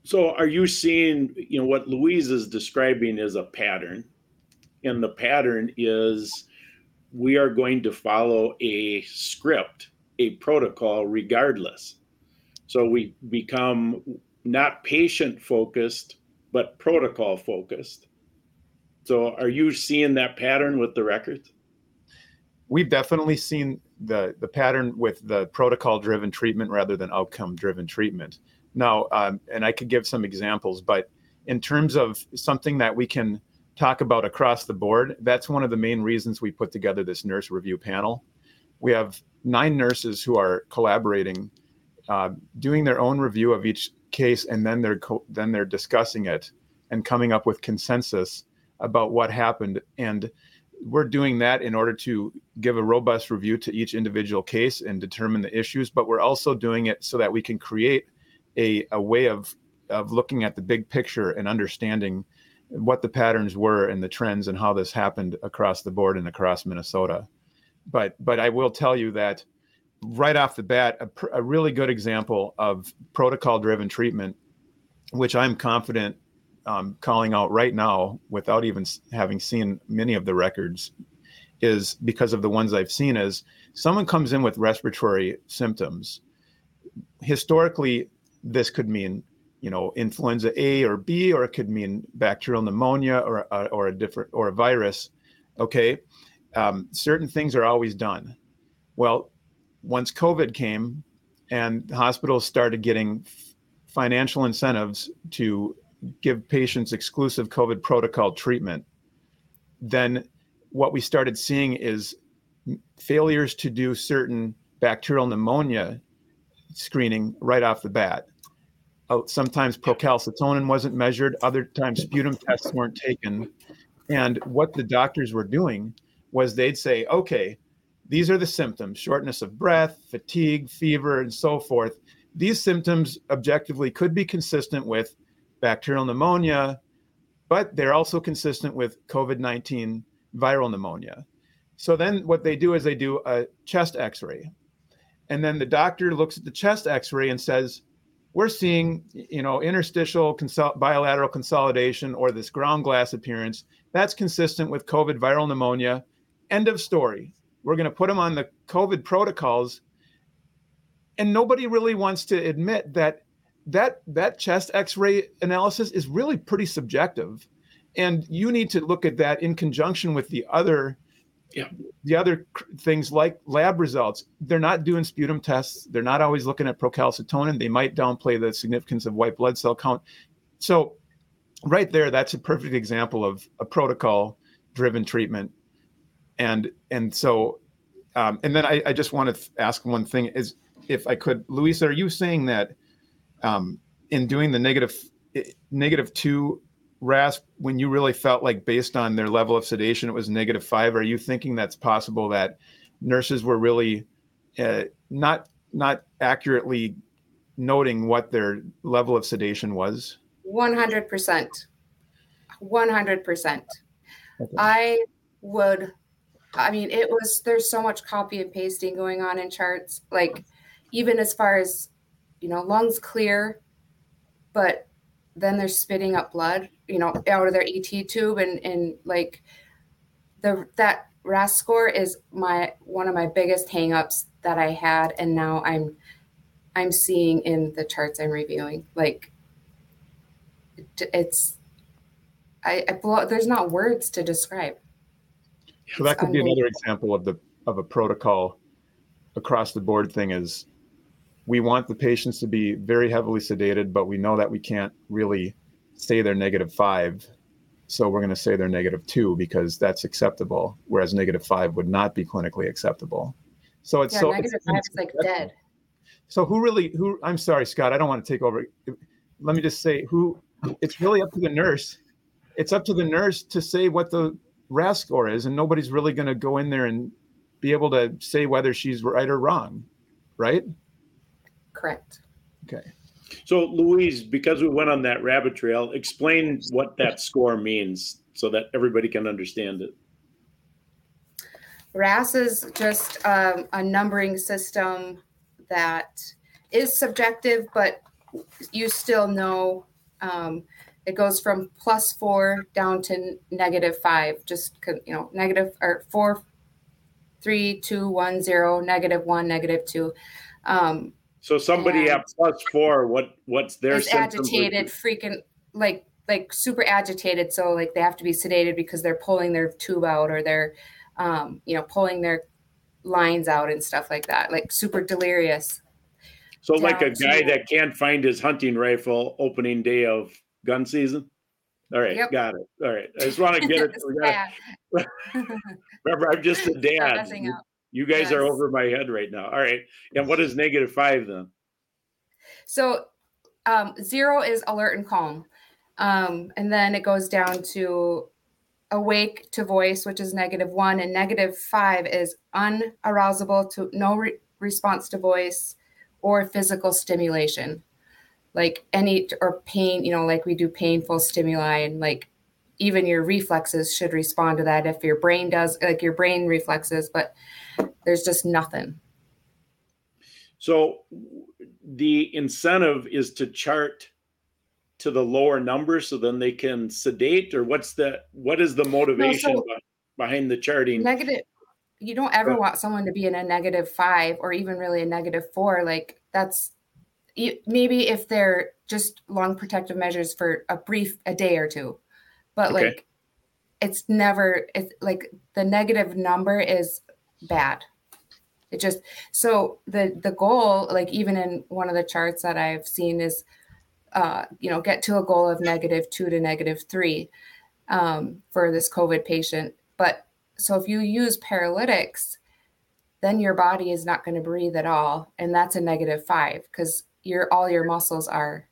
So 0.04 0.36
are 0.36 0.48
you 0.48 0.68
seeing, 0.68 1.34
you 1.36 1.60
know, 1.60 1.66
what 1.66 1.88
Louise 1.88 2.30
is 2.30 2.48
describing 2.48 3.18
is 3.18 3.36
a 3.36 3.44
pattern, 3.44 4.04
and 4.84 5.02
the 5.02 5.10
pattern 5.10 5.72
is 5.78 6.48
we 7.12 7.38
are 7.38 7.50
going 7.50 7.82
to 7.84 7.92
follow 7.92 8.56
a 8.60 9.02
script, 9.04 9.90
a 10.20 10.32
protocol, 10.32 11.08
regardless. 11.08 11.96
So 12.68 12.86
we 12.86 13.16
become 13.30 14.02
not 14.44 14.84
patient 14.84 15.42
focused, 15.42 16.18
but 16.52 16.78
protocol 16.78 17.38
focused. 17.38 18.08
So 19.06 19.36
are 19.36 19.50
you 19.50 19.72
seeing 19.72 20.14
that 20.16 20.36
pattern 20.36 20.78
with 20.80 20.94
the 20.94 21.04
records? 21.04 21.52
We've 22.68 22.90
definitely 22.90 23.38
seen 23.38 23.80
the 24.02 24.36
the 24.40 24.48
pattern 24.48 24.98
with 24.98 25.26
the 25.28 25.48
protocol 25.48 26.00
driven 26.00 26.32
treatment 26.32 26.70
rather 26.72 26.98
than 26.98 27.12
outcome 27.12 27.56
driven 27.56 27.88
treatment. 27.88 28.40
Now, 28.74 29.08
um, 29.12 29.40
and 29.52 29.64
I 29.64 29.72
could 29.72 29.88
give 29.88 30.06
some 30.06 30.26
examples, 30.26 30.82
but 30.82 31.10
in 31.48 31.62
terms 31.62 31.96
of 31.96 32.26
something 32.36 32.78
that 32.80 32.96
we 32.96 33.08
can 33.08 33.40
talk 33.76 34.02
about 34.02 34.26
across 34.26 34.66
the 34.66 34.74
board, 34.74 35.16
that's 35.22 35.48
one 35.48 35.64
of 35.64 35.70
the 35.70 35.78
main 35.78 36.02
reasons 36.02 36.42
we 36.42 36.52
put 36.52 36.72
together 36.72 37.04
this 37.04 37.24
nurse 37.24 37.52
review 37.52 37.78
panel. 37.78 38.24
We 38.80 38.92
have 38.92 39.22
nine 39.44 39.78
nurses 39.78 40.24
who 40.24 40.38
are 40.38 40.66
collaborating, 40.70 41.50
uh, 42.10 42.32
doing 42.60 42.84
their 42.84 43.00
own 43.00 43.20
review 43.20 43.54
of 43.54 43.66
each 43.66 43.92
case, 44.12 44.46
and 44.46 44.66
then 44.66 44.82
they're 44.82 45.00
co- 45.00 45.24
then 45.30 45.52
they're 45.52 45.66
discussing 45.66 46.26
it 46.26 46.52
and 46.92 47.06
coming 47.06 47.32
up 47.32 47.46
with 47.46 47.62
consensus 47.62 48.46
about 48.80 49.12
what 49.12 49.32
happened. 49.32 49.82
And 49.98 50.30
we're 50.86 51.04
doing 51.04 51.40
that 51.40 51.64
in 51.64 51.74
order 51.74 51.94
to 51.94 52.32
give 52.62 52.78
a 52.78 52.84
robust 52.84 53.32
review 53.32 53.58
to 53.58 53.74
each 53.76 53.96
individual 53.96 54.44
case 54.44 54.82
and 54.82 55.02
determine 55.02 55.42
the 55.42 55.58
issues. 55.58 55.90
But 55.90 56.08
we're 56.08 56.20
also 56.20 56.54
doing 56.54 56.86
it 56.86 57.04
so 57.04 57.18
that 57.18 57.32
we 57.32 57.42
can 57.42 57.58
create 57.58 58.06
a, 58.56 58.86
a 58.92 59.02
way 59.02 59.28
of 59.28 59.56
of 59.90 60.12
looking 60.12 60.44
at 60.44 60.56
the 60.56 60.62
big 60.62 60.90
picture 60.90 61.32
and 61.32 61.48
understanding 61.48 62.26
what 62.70 63.02
the 63.02 63.10
patterns 63.10 63.56
were 63.56 63.88
and 63.88 64.02
the 64.02 64.10
trends 64.10 64.48
and 64.48 64.58
how 64.58 64.74
this 64.74 64.92
happened 64.92 65.38
across 65.44 65.84
the 65.84 65.92
board 65.92 66.18
and 66.18 66.28
across 66.28 66.66
Minnesota. 66.66 67.28
But 67.92 68.16
but 68.24 68.40
I 68.40 68.50
will 68.50 68.70
tell 68.70 68.96
you 68.96 69.12
that 69.12 69.44
right 70.04 70.36
off 70.36 70.56
the 70.56 70.64
bat, 70.64 70.98
a, 71.00 71.08
pr- 71.08 71.28
a 71.34 71.42
really 71.42 71.72
good 71.72 71.90
example 71.90 72.54
of 72.60 72.94
protocol 73.14 73.60
driven 73.60 73.90
treatment, 73.90 74.36
which 75.12 75.36
I'm 75.36 75.56
confident 75.56 76.18
um, 76.66 76.98
calling 77.02 77.34
out 77.34 77.52
right 77.52 77.74
now 77.74 78.20
without 78.30 78.66
even 78.66 78.86
having 79.12 79.40
seen 79.40 79.80
many 79.88 80.14
of 80.14 80.26
the 80.26 80.36
records, 80.36 80.92
is 81.62 81.96
because 82.04 82.34
of 82.34 82.42
the 82.42 82.50
ones 82.50 82.74
I've 82.74 82.92
seen 82.92 83.18
is 83.18 83.44
someone 83.74 84.06
comes 84.06 84.34
in 84.34 84.42
with 84.42 84.58
respiratory 84.58 85.38
symptoms. 85.48 86.22
Historically, 87.22 88.10
this 88.44 88.70
could 88.70 88.90
mean 88.90 89.24
you 89.62 89.70
know 89.70 89.92
influenza 89.96 90.52
A 90.62 90.84
or 90.84 90.98
B, 90.98 91.34
or 91.34 91.44
it 91.44 91.54
could 91.54 91.70
mean 91.70 92.06
bacterial 92.16 92.62
pneumonia 92.62 93.18
or 93.18 93.48
uh, 93.52 93.68
or 93.72 93.88
a 93.88 93.98
different 93.98 94.30
or 94.34 94.50
a 94.50 94.54
virus. 94.54 95.10
Okay, 95.60 96.00
um, 96.56 96.88
certain 96.92 97.28
things 97.28 97.56
are 97.56 97.64
always 97.64 97.96
done. 97.96 98.36
Well, 98.96 99.32
once 99.84 100.12
COVID 100.12 100.54
came, 100.54 101.04
and 101.52 101.90
hospitals 101.92 102.46
started 102.46 102.82
getting 102.82 103.26
financial 103.88 104.46
incentives 104.46 105.10
to 105.32 105.76
give 106.22 106.48
patients 106.48 106.94
exclusive 106.94 107.50
COVID 107.50 107.82
protocol 107.82 108.34
treatment, 108.34 108.86
then 109.82 110.28
what 110.70 110.94
we 110.94 111.02
started 111.02 111.38
seeing 111.38 111.74
is 111.74 112.16
failures 113.00 113.56
to 113.56 113.70
do 113.70 113.96
certain 113.96 114.56
bacterial 114.80 115.28
pneumonia 115.28 116.02
screening 116.74 117.36
right 117.40 117.64
off 117.64 117.82
the 117.82 117.90
bat. 117.90 118.26
Uh, 119.10 119.20
sometimes 119.28 119.78
procalcitonin 119.78 120.68
wasn't 120.68 120.94
measured, 120.94 121.36
other 121.44 121.64
times 121.64 122.02
sputum 122.02 122.36
tests 122.36 122.74
weren't 122.74 122.96
taken. 122.96 123.50
And 124.10 124.44
what 124.46 124.74
the 124.74 124.84
doctors 124.84 125.34
were 125.34 125.44
doing 125.44 125.94
was 126.32 126.56
they'd 126.56 126.78
say, 126.78 127.06
okay, 127.06 127.58
these 128.10 128.30
are 128.30 128.38
the 128.38 128.48
symptoms 128.48 129.00
shortness 129.00 129.42
of 129.42 129.58
breath, 129.58 130.00
fatigue, 130.10 130.70
fever, 130.70 131.22
and 131.22 131.34
so 131.34 131.60
forth. 131.60 132.00
These 132.36 132.62
symptoms 132.62 133.18
objectively 133.30 133.92
could 133.92 134.14
be 134.14 134.26
consistent 134.26 134.86
with 134.86 135.16
bacterial 135.62 136.06
pneumonia, 136.06 136.80
but 137.50 137.76
they're 137.76 137.94
also 137.94 138.20
consistent 138.20 138.76
with 138.76 139.06
COVID 139.08 139.40
19 139.40 140.04
viral 140.36 140.70
pneumonia. 140.70 141.26
So 141.78 141.96
then 141.96 142.26
what 142.26 142.44
they 142.44 142.56
do 142.56 142.74
is 142.74 142.84
they 142.84 142.96
do 142.96 143.22
a 143.26 143.46
chest 143.66 143.96
x 143.96 144.24
ray. 144.24 144.52
And 145.30 145.44
then 145.44 145.60
the 145.60 145.66
doctor 145.66 146.14
looks 146.14 146.38
at 146.38 146.46
the 146.46 146.52
chest 146.52 146.88
x 146.88 147.12
ray 147.12 147.30
and 147.30 147.40
says, 147.40 147.82
we're 148.34 148.50
seeing, 148.50 149.06
you 149.14 149.42
know, 149.42 149.62
interstitial 149.62 150.36
consol- 150.36 150.78
bilateral 150.78 151.30
consolidation 151.30 152.14
or 152.14 152.32
this 152.32 152.50
ground 152.50 152.84
glass 152.84 153.14
appearance. 153.14 153.64
That's 153.94 154.14
consistent 154.14 154.70
with 154.70 154.86
COVID 154.86 155.18
viral 155.18 155.48
pneumonia. 155.48 156.04
End 156.52 156.68
of 156.68 156.82
story. 156.82 157.34
We're 157.64 157.78
going 157.78 157.86
to 157.86 157.96
put 157.96 158.10
them 158.10 158.20
on 158.20 158.36
the 158.36 158.50
COVID 158.68 159.06
protocols. 159.06 159.82
And 161.18 161.32
nobody 161.32 161.66
really 161.66 161.96
wants 161.96 162.26
to 162.26 162.38
admit 162.38 162.94
that 162.94 163.22
that 163.68 164.02
that 164.08 164.38
chest 164.38 164.72
x-ray 164.74 165.30
analysis 165.42 165.92
is 165.92 166.08
really 166.08 166.38
pretty 166.38 166.66
subjective. 166.66 167.48
And 167.98 168.26
you 168.30 168.52
need 168.52 168.70
to 168.72 168.82
look 168.82 169.06
at 169.06 169.18
that 169.18 169.42
in 169.42 169.56
conjunction 169.56 170.14
with 170.14 170.28
the 170.30 170.46
other 170.50 170.98
yeah. 171.54 171.70
the 172.04 172.16
other 172.16 172.46
things 172.80 173.12
like 173.12 173.40
lab 173.46 173.80
results. 173.80 174.26
They're 174.42 174.60
not 174.60 174.84
doing 174.84 175.04
sputum 175.04 175.40
tests. 175.40 175.86
They're 175.86 176.04
not 176.04 176.22
always 176.22 176.46
looking 176.46 176.68
at 176.68 176.80
procalcitonin. 176.80 177.60
They 177.60 177.70
might 177.70 177.96
downplay 177.96 178.40
the 178.40 178.54
significance 178.54 179.06
of 179.06 179.14
white 179.14 179.38
blood 179.38 179.58
cell 179.58 179.76
count. 179.76 180.02
So 180.60 180.96
right 181.64 181.90
there 181.92 182.12
that's 182.12 182.34
a 182.34 182.40
perfect 182.40 182.74
example 182.76 183.24
of 183.24 183.48
a 183.60 183.66
protocol 183.66 184.38
driven 184.74 185.06
treatment. 185.06 185.52
And 186.38 186.70
and 186.92 187.14
so 187.14 187.60
um, 188.16 188.40
and 188.44 188.56
then 188.56 188.66
I, 188.66 188.82
I 188.86 188.94
just 188.94 189.14
want 189.14 189.34
to 189.34 189.50
ask 189.58 189.86
one 189.86 190.06
thing 190.06 190.28
is 190.28 190.56
if 190.88 191.08
i 191.08 191.16
could 191.16 191.44
louisa 191.48 191.88
are 191.88 191.92
you 191.92 192.10
saying 192.10 192.46
that 192.46 192.76
um, 193.46 193.80
in 194.10 194.28
doing 194.28 194.52
the 194.52 194.60
negative 194.60 194.94
negative 195.72 196.14
two 196.14 196.62
RASS 197.02 197.42
when 197.58 197.78
you 197.78 197.90
really 197.90 198.14
felt 198.14 198.42
like 198.42 198.66
based 198.66 198.96
on 198.96 199.16
their 199.16 199.28
level 199.28 199.56
of 199.56 199.66
sedation 199.66 200.10
it 200.10 200.14
was 200.14 200.30
negative 200.30 200.64
five? 200.64 200.96
Are 200.96 201.04
you 201.04 201.18
thinking 201.18 201.56
that's 201.56 201.76
possible 201.76 202.28
that 202.30 202.58
nurses 203.02 203.44
were 203.44 203.58
really 203.58 204.06
uh, 204.58 204.84
not 205.10 205.48
not 205.72 206.04
accurately 206.22 206.96
noting 207.58 208.08
what 208.08 208.32
their 208.32 208.62
level 208.84 209.16
of 209.16 209.26
sedation 209.26 209.76
was? 209.76 210.18
One 210.44 210.74
hundred 210.74 211.08
percent. 211.08 211.50
One 212.60 212.90
hundred 212.90 213.24
percent. 213.24 213.64
I 214.58 215.00
would. 215.42 215.92
I 216.56 216.72
mean, 216.72 216.90
it 216.90 217.10
was. 217.10 217.42
There's 217.46 217.70
so 217.70 217.82
much 217.82 218.04
copy 218.04 218.42
and 218.42 218.52
pasting 218.52 218.96
going 218.96 219.22
on 219.22 219.38
in 219.38 219.50
charts. 219.52 220.02
Like, 220.12 220.46
even 220.92 221.20
as 221.20 221.34
far 221.34 221.58
as 221.58 221.90
you 222.46 222.52
know, 222.52 222.62
lungs 222.62 223.00
clear, 223.00 223.60
but 224.54 224.88
then 225.36 225.58
they're 225.58 225.68
spitting 225.68 226.16
up 226.16 226.32
blood, 226.32 226.70
you 226.88 227.00
know, 227.00 227.12
out 227.28 227.48
of 227.48 227.54
their 227.54 227.66
ET 227.68 228.08
tube 228.08 228.38
and 228.38 228.64
and 228.64 228.94
like 229.04 229.42
the 230.42 230.68
that 230.76 231.08
RASS 231.24 231.56
score 231.56 231.90
is 231.90 232.18
my 232.32 232.74
one 232.82 233.08
of 233.08 233.16
my 233.16 233.26
biggest 233.26 233.68
hangups 233.68 234.26
that 234.44 234.60
I 234.60 234.70
had 234.70 235.16
and 235.18 235.34
now 235.34 235.64
I'm 235.66 235.98
I'm 236.76 236.92
seeing 236.92 237.40
in 237.40 237.74
the 237.74 237.84
charts 237.84 238.20
I'm 238.20 238.30
reviewing. 238.30 238.86
Like 238.94 239.32
it's 241.00 241.58
I, 242.64 242.86
I 242.88 242.92
blow, 242.92 243.26
there's 243.26 243.48
not 243.48 243.72
words 243.72 244.12
to 244.12 244.22
describe. 244.22 244.78
So 245.96 246.04
that 246.04 246.20
could 246.20 246.32
be 246.32 246.42
another 246.42 246.68
example 246.68 247.16
of 247.16 247.26
the 247.26 247.40
of 247.66 247.80
a 247.80 247.84
protocol 247.84 248.60
across 249.36 249.72
the 249.72 249.82
board 249.82 250.12
thing 250.12 250.30
is 250.30 250.68
we 251.46 251.60
want 251.60 251.88
the 251.88 251.96
patients 251.96 252.40
to 252.40 252.48
be 252.48 252.74
very 252.74 253.10
heavily 253.10 253.40
sedated, 253.40 253.94
but 253.94 254.06
we 254.06 254.18
know 254.18 254.36
that 254.36 254.50
we 254.50 254.60
can't 254.60 254.94
really 255.10 255.56
say 255.94 256.22
they're 256.22 256.36
negative 256.36 256.74
five. 256.74 257.26
So 257.88 258.10
we're 258.10 258.20
going 258.20 258.32
to 258.32 258.36
say 258.36 258.56
they're 258.56 258.68
negative 258.68 259.06
two 259.06 259.36
because 259.36 259.78
that's 259.78 260.06
acceptable, 260.06 260.78
whereas 260.86 261.14
negative 261.14 261.46
five 261.46 261.76
would 261.76 261.88
not 261.88 262.16
be 262.16 262.26
clinically 262.26 262.68
acceptable. 262.68 263.36
So 263.84 264.02
it's 264.02 264.16
yeah, 264.16 264.22
so 264.22 264.32
negative 264.32 264.54
it's, 264.56 264.66
five 264.66 264.78
is 264.78 264.96
like 264.98 265.12
dead. 265.22 265.54
So 266.28 266.46
who 266.46 266.60
really 266.60 266.90
who 266.98 267.20
I'm 267.22 267.38
sorry, 267.38 267.66
Scott, 267.66 267.94
I 267.94 268.00
don't 268.00 268.10
want 268.10 268.26
to 268.26 268.34
take 268.34 268.42
over. 268.42 268.66
Let 269.40 269.56
me 269.56 269.62
just 269.62 269.82
say 269.84 270.04
who 270.06 270.42
it's 270.82 271.00
really 271.00 271.22
up 271.22 271.32
to 271.34 271.40
the 271.40 271.50
nurse. 271.50 272.00
It's 272.58 272.74
up 272.74 272.84
to 272.86 272.94
the 272.96 273.04
nurse 273.04 273.44
to 273.44 273.62
say 273.62 273.90
what 273.90 274.10
the 274.10 274.36
RASS 274.70 275.02
score 275.02 275.30
is, 275.30 275.46
and 275.46 275.56
nobody's 275.56 275.92
really 275.92 276.14
going 276.14 276.26
to 276.26 276.34
go 276.34 276.58
in 276.58 276.72
there 276.72 276.88
and 276.88 277.12
be 277.62 277.72
able 277.72 277.92
to 277.92 278.16
say 278.20 278.48
whether 278.48 278.74
she's 278.74 279.04
right 279.04 279.30
or 279.30 279.40
wrong, 279.40 279.84
right? 280.38 280.64
Correct. 281.76 282.20
Okay. 282.66 282.92
So, 283.46 283.66
Louise, 283.66 284.24
because 284.24 284.62
we 284.62 284.70
went 284.70 284.90
on 284.90 285.02
that 285.04 285.24
rabbit 285.24 285.56
trail, 285.56 285.92
explain 285.92 286.62
what 286.72 286.96
that 286.98 287.20
score 287.20 287.58
means 287.58 288.22
so 288.34 288.50
that 288.50 288.66
everybody 288.74 289.08
can 289.08 289.28
understand 289.28 289.82
it. 289.82 289.96
RASS 291.94 292.36
is 292.36 292.72
just 292.76 293.26
um, 293.26 293.68
a 293.74 293.82
numbering 293.82 294.38
system 294.38 295.24
that 295.70 296.22
is 296.72 297.00
subjective, 297.00 297.68
but 297.74 298.02
you 298.72 298.90
still 298.90 299.28
know 299.28 299.86
um, 300.22 300.64
it 301.06 301.16
goes 301.16 301.40
from 301.40 301.70
plus 301.80 302.12
four 302.14 302.68
down 302.74 303.02
to 303.04 303.38
negative 303.52 303.98
five. 304.02 304.44
Just 304.46 304.78
you 305.06 305.14
know, 305.14 305.30
negative 305.34 305.74
or 305.82 306.04
four, 306.10 306.44
three, 307.42 307.80
two, 307.80 308.10
one, 308.10 308.42
zero, 308.42 308.80
negative 308.82 309.24
one, 309.26 309.48
negative 309.48 309.86
two. 309.86 310.14
Um, 310.66 311.14
so 311.46 311.60
somebody 311.60 312.10
at 312.10 312.26
plus 312.36 312.56
four, 312.72 313.06
what 313.06 313.36
what's 313.46 313.76
their 313.76 313.98
is 313.98 314.08
agitated, 314.08 314.88
freaking 314.88 315.44
like 315.74 316.04
like 316.28 316.52
super 316.52 316.84
agitated. 316.84 317.54
So 317.54 317.70
like 317.74 317.94
they 317.94 318.02
have 318.02 318.18
to 318.18 318.24
be 318.24 318.32
sedated 318.32 318.76
because 318.76 319.04
they're 319.04 319.20
pulling 319.24 319.54
their 319.54 319.72
tube 319.72 320.06
out 320.06 320.32
or 320.32 320.42
they're 320.42 320.74
um, 321.18 321.62
you 321.66 321.76
know 321.76 321.84
pulling 321.84 322.22
their 322.22 322.46
lines 323.04 323.48
out 323.48 323.72
and 323.72 323.84
stuff 323.84 324.10
like 324.10 324.26
that. 324.26 324.52
Like 324.52 324.72
super 324.72 325.02
delirious. 325.04 325.84
So 326.62 326.74
like 326.74 327.04
a 327.04 327.12
guy 327.12 327.42
to, 327.42 327.48
that 327.50 327.70
can't 327.70 327.96
find 327.96 328.24
his 328.24 328.42
hunting 328.42 328.74
rifle 328.74 329.36
opening 329.38 329.84
day 329.84 330.08
of 330.08 330.32
gun 330.66 330.84
season. 330.84 331.30
All 331.94 332.02
right, 332.02 332.16
yep. 332.16 332.32
got 332.32 332.56
it. 332.56 332.68
All 332.84 332.92
right, 332.92 333.10
I 333.20 333.24
just 333.24 333.38
want 333.38 333.62
to 333.62 333.68
get 333.68 333.84
it. 333.84 333.96
Remember, 336.06 336.32
I'm 336.32 336.42
just 336.42 336.66
a 336.66 336.74
dad. 336.74 337.30
You 337.96 338.06
guys 338.06 338.24
yes. 338.24 338.34
are 338.34 338.44
over 338.44 338.70
my 338.70 338.84
head 338.84 339.10
right 339.10 339.32
now. 339.32 339.46
All 339.46 339.58
right. 339.58 339.86
And 340.16 340.28
what 340.28 340.42
is 340.42 340.54
negative 340.54 340.92
five 340.92 341.28
then? 341.28 341.48
So 342.66 343.06
um, 343.66 343.94
zero 344.04 344.44
is 344.44 344.66
alert 344.68 344.98
and 344.98 345.08
calm. 345.08 345.46
Um, 345.98 346.52
and 346.58 346.70
then 346.70 346.94
it 346.94 347.04
goes 347.04 347.30
down 347.30 347.64
to 347.72 348.28
awake 348.92 349.50
to 349.52 349.64
voice, 349.64 350.06
which 350.06 350.20
is 350.20 350.34
negative 350.34 350.68
one, 350.68 351.00
and 351.00 351.14
negative 351.14 351.58
five 351.58 352.06
is 352.06 352.36
unarousable 352.54 353.72
to 353.76 353.90
no 353.94 354.18
re- 354.18 354.40
response 354.60 355.08
to 355.10 355.18
voice 355.18 355.76
or 356.22 356.50
physical 356.50 356.92
stimulation, 356.92 357.82
like 358.54 358.84
any 358.92 359.30
or 359.40 359.62
pain. 359.62 360.04
You 360.04 360.12
know, 360.12 360.26
like 360.26 360.46
we 360.46 360.54
do 360.54 360.68
painful 360.68 361.20
stimuli, 361.20 361.78
and 361.78 362.02
like 362.02 362.28
even 362.78 363.06
your 363.06 363.24
reflexes 363.24 363.96
should 363.96 364.12
respond 364.12 364.58
to 364.58 364.66
that 364.66 364.86
if 364.86 365.02
your 365.02 365.22
brain 365.22 365.50
does, 365.50 365.78
like 365.82 366.02
your 366.02 366.12
brain 366.12 366.46
reflexes, 366.46 367.10
but 367.10 367.34
there's 368.06 368.24
just 368.24 368.46
nothing. 368.46 369.00
So 370.60 371.00
the 371.84 372.36
incentive 372.36 373.08
is 373.08 373.34
to 373.34 373.48
chart 373.48 374.10
to 374.98 375.12
the 375.12 375.24
lower 375.24 375.60
number 375.60 376.00
so 376.00 376.18
then 376.18 376.40
they 376.40 376.52
can 376.52 376.90
sedate 376.90 377.54
or 377.54 377.64
what's 377.64 377.94
the 377.94 378.22
what 378.32 378.62
is 378.62 378.76
the 378.76 378.86
motivation 378.86 379.54
no, 379.54 379.64
so 379.68 379.76
behind 380.18 380.50
the 380.50 380.58
charting 380.58 381.04
negative 381.04 381.42
you 382.00 382.16
don't 382.16 382.34
ever 382.34 382.58
want 382.58 382.78
someone 382.78 383.06
to 383.06 383.12
be 383.12 383.26
in 383.26 383.36
a 383.36 383.44
negative 383.44 383.90
five 383.90 384.38
or 384.40 384.54
even 384.54 384.78
really 384.78 385.02
a 385.02 385.06
negative 385.06 385.44
four 385.54 385.84
like 385.84 386.20
that's 386.32 386.72
maybe 387.68 388.08
if 388.08 388.28
they're 388.28 388.72
just 388.88 389.22
lung 389.28 389.56
protective 389.56 389.98
measures 389.98 390.34
for 390.34 390.66
a 390.70 390.78
brief 390.78 391.18
a 391.26 391.36
day 391.36 391.58
or 391.58 391.68
two 391.68 391.98
but 392.56 392.72
okay. 392.72 392.86
like 392.86 393.06
it's 393.82 394.06
never 394.08 394.68
it's 394.74 394.94
like 395.02 395.30
the 395.56 395.64
negative 395.64 396.16
number 396.16 396.60
is 396.60 397.02
bad 397.44 397.84
it 398.72 398.80
just 398.80 399.00
so 399.32 399.80
the 399.88 400.20
the 400.22 400.32
goal, 400.32 400.88
like 400.92 401.10
even 401.10 401.38
in 401.38 401.64
one 401.70 401.90
of 401.90 401.96
the 401.96 402.04
charts 402.04 402.42
that 402.44 402.58
I've 402.58 402.88
seen, 402.88 403.22
is 403.22 403.44
uh, 404.14 404.46
you 404.60 404.70
know 404.70 404.82
get 404.82 405.02
to 405.04 405.18
a 405.18 405.24
goal 405.24 405.50
of 405.50 405.60
negative 405.60 406.10
two 406.10 406.30
to 406.30 406.40
negative 406.40 406.84
three 406.90 407.30
um, 407.90 408.42
for 408.52 408.72
this 408.72 408.92
COVID 408.92 409.26
patient. 409.26 409.74
But 409.98 410.26
so 410.58 410.76
if 410.76 410.88
you 410.88 411.00
use 411.00 411.38
paralytics, 411.38 412.38
then 413.22 413.40
your 413.40 413.54
body 413.54 413.92
is 413.92 414.06
not 414.06 414.24
going 414.24 414.36
to 414.36 414.42
breathe 414.42 414.76
at 414.76 414.86
all, 414.86 415.32
and 415.38 415.54
that's 415.54 415.76
a 415.76 415.82
negative 415.82 416.26
five 416.26 416.64
because 416.72 417.04
your 417.24 417.52
all 417.54 417.70
your 417.70 417.84
muscles 417.84 418.28
are 418.28 418.68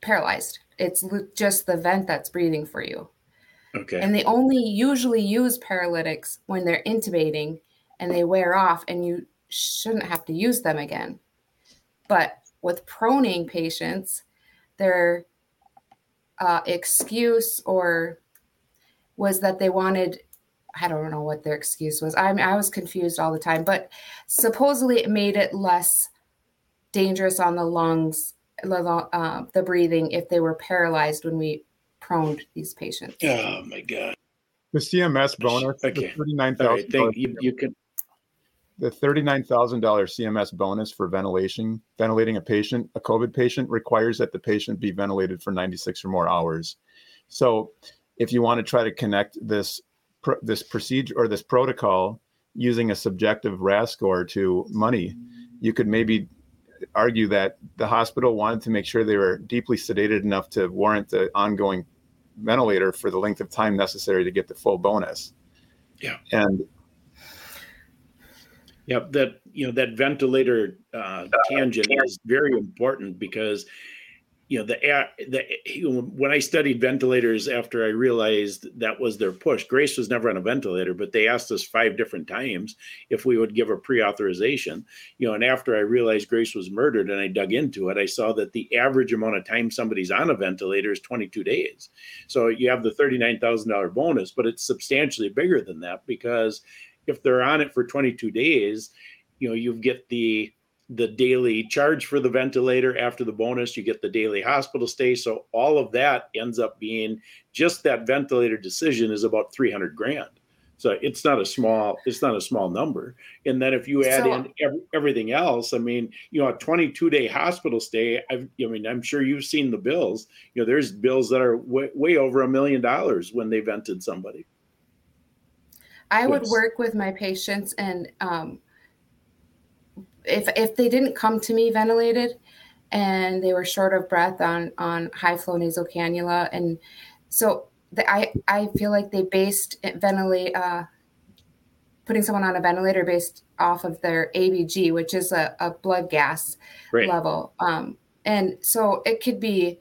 paralyzed. 0.00 0.60
It's 0.78 1.04
just 1.34 1.66
the 1.66 1.76
vent 1.76 2.06
that's 2.06 2.30
breathing 2.30 2.66
for 2.66 2.82
you. 2.82 3.08
Okay. 3.78 4.00
And 4.00 4.14
they 4.14 4.24
only 4.24 4.56
usually 4.56 5.20
use 5.20 5.58
paralytics 5.58 6.40
when 6.46 6.64
they're 6.64 6.82
intubating 6.86 7.60
and 8.00 8.10
they 8.10 8.24
wear 8.24 8.54
off 8.54 8.84
and 8.88 9.04
you 9.04 9.26
shouldn't 9.48 10.04
have 10.04 10.24
to 10.26 10.32
use 10.32 10.62
them 10.62 10.78
again. 10.78 11.18
But 12.08 12.38
with 12.62 12.86
proning 12.86 13.46
patients, 13.46 14.22
their 14.76 15.24
uh, 16.40 16.60
excuse 16.66 17.60
or 17.66 18.20
was 19.16 19.40
that 19.40 19.58
they 19.58 19.68
wanted 19.68 20.20
I 20.80 20.86
don't 20.86 21.10
know 21.10 21.22
what 21.22 21.42
their 21.42 21.54
excuse 21.54 22.00
was. 22.00 22.14
I 22.14 22.30
I 22.30 22.54
was 22.54 22.70
confused 22.70 23.18
all 23.18 23.32
the 23.32 23.38
time, 23.38 23.64
but 23.64 23.90
supposedly 24.26 25.00
it 25.00 25.10
made 25.10 25.36
it 25.36 25.54
less 25.54 26.08
dangerous 26.92 27.40
on 27.40 27.56
the 27.56 27.64
lungs, 27.64 28.34
uh, 28.64 29.44
the 29.52 29.62
breathing, 29.62 30.10
if 30.12 30.28
they 30.28 30.40
were 30.40 30.54
paralyzed 30.54 31.24
when 31.24 31.36
we 31.36 31.64
proned 32.00 32.42
these 32.54 32.74
patients. 32.74 33.16
Oh 33.22 33.62
my 33.66 33.80
god! 33.80 34.14
The 34.72 34.80
CMS 34.80 35.38
bonus, 35.38 35.82
okay. 35.84 36.12
thirty 36.16 36.34
nine 36.34 36.56
thousand. 36.56 36.94
Right, 36.94 37.16
you, 37.16 37.36
you 37.40 37.52
can 37.52 37.74
the 38.78 38.90
$39,000 38.90 39.80
CMS 39.80 40.52
bonus 40.52 40.92
for 40.92 41.08
ventilation, 41.08 41.82
ventilating 41.98 42.36
a 42.36 42.40
patient, 42.40 42.88
a 42.94 43.00
COVID 43.00 43.34
patient 43.34 43.68
requires 43.68 44.18
that 44.18 44.30
the 44.30 44.38
patient 44.38 44.78
be 44.78 44.92
ventilated 44.92 45.42
for 45.42 45.52
96 45.52 46.04
or 46.04 46.08
more 46.08 46.28
hours. 46.28 46.76
So 47.26 47.72
if 48.18 48.32
you 48.32 48.40
want 48.40 48.58
to 48.58 48.62
try 48.62 48.84
to 48.84 48.92
connect 48.92 49.36
this 49.42 49.80
this 50.42 50.64
procedure 50.64 51.14
or 51.16 51.28
this 51.28 51.42
protocol 51.42 52.20
using 52.54 52.90
a 52.90 52.94
subjective 52.94 53.60
RASS 53.60 53.92
score 53.92 54.24
to 54.24 54.66
money, 54.68 55.14
you 55.60 55.72
could 55.72 55.86
maybe 55.86 56.28
argue 56.94 57.28
that 57.28 57.58
the 57.76 57.86
hospital 57.86 58.34
wanted 58.34 58.62
to 58.62 58.70
make 58.70 58.86
sure 58.86 59.04
they 59.04 59.16
were 59.16 59.38
deeply 59.38 59.76
sedated 59.76 60.22
enough 60.22 60.50
to 60.50 60.68
warrant 60.68 61.08
the 61.08 61.30
ongoing 61.34 61.84
ventilator 62.42 62.92
for 62.92 63.10
the 63.10 63.18
length 63.18 63.40
of 63.40 63.50
time 63.50 63.76
necessary 63.76 64.24
to 64.24 64.30
get 64.30 64.48
the 64.48 64.54
full 64.54 64.78
bonus. 64.78 65.32
Yeah. 66.00 66.18
And 66.32 66.64
yeah, 68.86 69.00
that 69.10 69.40
you 69.52 69.66
know 69.66 69.72
that 69.72 69.96
ventilator 69.96 70.78
uh, 70.94 71.26
tangent 71.50 71.88
is 72.04 72.18
very 72.24 72.52
important 72.52 73.18
because 73.18 73.66
you 74.48 74.58
know 74.58 74.64
the 74.64 74.82
air 74.82 75.10
the 75.28 75.44
when 75.84 76.30
I 76.30 76.38
studied 76.38 76.80
ventilators 76.80 77.48
after 77.48 77.84
I 77.84 77.88
realized 77.88 78.66
that 78.80 78.98
was 78.98 79.18
their 79.18 79.32
push. 79.32 79.64
Grace 79.64 79.98
was 79.98 80.08
never 80.08 80.30
on 80.30 80.38
a 80.38 80.40
ventilator, 80.42 80.94
but 80.94 81.12
they 81.12 81.28
asked 81.28 81.52
us 81.52 81.62
five 81.62 81.98
different 81.98 82.26
times 82.26 82.76
if 83.10 83.26
we 83.26 83.36
would 83.36 83.54
give 83.54 83.68
a 83.68 83.76
pre-authorization. 83.76 84.86
You 85.18 85.28
know, 85.28 85.34
and 85.34 85.44
after 85.44 85.76
I 85.76 85.80
realized 85.80 86.30
Grace 86.30 86.54
was 86.54 86.70
murdered 86.70 87.10
and 87.10 87.20
I 87.20 87.28
dug 87.28 87.52
into 87.52 87.90
it, 87.90 87.98
I 87.98 88.06
saw 88.06 88.32
that 88.34 88.52
the 88.52 88.74
average 88.74 89.12
amount 89.12 89.36
of 89.36 89.44
time 89.44 89.70
somebody's 89.70 90.10
on 90.10 90.30
a 90.30 90.34
ventilator 90.34 90.92
is 90.92 91.00
22 91.00 91.44
days. 91.44 91.90
So 92.26 92.48
you 92.48 92.70
have 92.70 92.82
the 92.82 92.90
$39,000 92.90 93.92
bonus, 93.92 94.30
but 94.30 94.46
it's 94.46 94.62
substantially 94.62 95.28
bigger 95.28 95.60
than 95.60 95.80
that 95.80 96.06
because 96.06 96.62
if 97.06 97.22
they're 97.22 97.42
on 97.42 97.60
it 97.60 97.74
for 97.74 97.84
22 97.84 98.30
days, 98.30 98.90
you 99.38 99.48
know, 99.48 99.54
you 99.54 99.74
get 99.74 100.08
the 100.08 100.52
the 100.90 101.08
daily 101.08 101.64
charge 101.64 102.06
for 102.06 102.18
the 102.18 102.30
ventilator 102.30 102.96
after 102.98 103.24
the 103.24 103.32
bonus, 103.32 103.76
you 103.76 103.82
get 103.82 104.00
the 104.00 104.08
daily 104.08 104.40
hospital 104.40 104.86
stay. 104.86 105.14
So 105.14 105.44
all 105.52 105.78
of 105.78 105.92
that 105.92 106.30
ends 106.34 106.58
up 106.58 106.80
being 106.80 107.20
just 107.52 107.82
that 107.82 108.06
ventilator 108.06 108.56
decision 108.56 109.10
is 109.12 109.24
about 109.24 109.52
300 109.52 109.94
grand. 109.94 110.30
So 110.78 110.96
it's 111.02 111.24
not 111.24 111.40
a 111.40 111.44
small 111.44 111.98
it's 112.06 112.22
not 112.22 112.36
a 112.36 112.40
small 112.40 112.70
number. 112.70 113.16
And 113.44 113.60
then 113.60 113.74
if 113.74 113.88
you 113.88 114.04
add 114.04 114.22
so, 114.22 114.32
in 114.32 114.52
every, 114.62 114.80
everything 114.94 115.32
else, 115.32 115.72
I 115.72 115.78
mean, 115.78 116.10
you 116.30 116.40
know, 116.40 116.48
a 116.48 116.52
22 116.52 117.10
day 117.10 117.26
hospital 117.26 117.80
stay. 117.80 118.22
I've, 118.30 118.48
I 118.62 118.66
mean, 118.66 118.86
I'm 118.86 119.02
sure 119.02 119.22
you've 119.22 119.44
seen 119.44 119.72
the 119.72 119.76
bills. 119.76 120.28
You 120.54 120.62
know, 120.62 120.66
there's 120.66 120.92
bills 120.92 121.28
that 121.30 121.40
are 121.40 121.56
way, 121.56 121.90
way 121.94 122.16
over 122.16 122.42
a 122.42 122.48
million 122.48 122.80
dollars 122.80 123.32
when 123.32 123.50
they 123.50 123.58
vented 123.58 124.02
somebody. 124.02 124.46
I 126.10 126.26
would 126.26 126.46
work 126.46 126.78
with 126.78 126.94
my 126.94 127.10
patients, 127.10 127.74
and 127.74 128.10
um, 128.22 128.60
if 130.28 130.48
if 130.56 130.76
they 130.76 130.88
didn't 130.88 131.14
come 131.14 131.40
to 131.40 131.54
me 131.54 131.70
ventilated, 131.70 132.38
and 132.92 133.42
they 133.42 133.52
were 133.52 133.64
short 133.64 133.94
of 133.94 134.08
breath 134.08 134.40
on 134.40 134.72
on 134.78 135.10
high 135.14 135.36
flow 135.36 135.56
nasal 135.56 135.86
cannula, 135.86 136.48
and 136.52 136.78
so 137.28 137.68
the, 137.92 138.08
I 138.10 138.32
I 138.46 138.68
feel 138.76 138.90
like 138.90 139.10
they 139.10 139.22
based 139.22 139.76
ventilate 139.96 140.54
uh, 140.54 140.84
putting 142.04 142.22
someone 142.22 142.44
on 142.44 142.56
a 142.56 142.60
ventilator 142.60 143.04
based 143.04 143.44
off 143.58 143.84
of 143.84 144.00
their 144.00 144.30
ABG, 144.34 144.92
which 144.92 145.14
is 145.14 145.32
a, 145.32 145.54
a 145.60 145.70
blood 145.70 146.10
gas 146.10 146.56
right. 146.92 147.08
level, 147.08 147.52
um, 147.60 147.96
and 148.24 148.56
so 148.60 149.02
it 149.04 149.22
could 149.22 149.40
be 149.40 149.80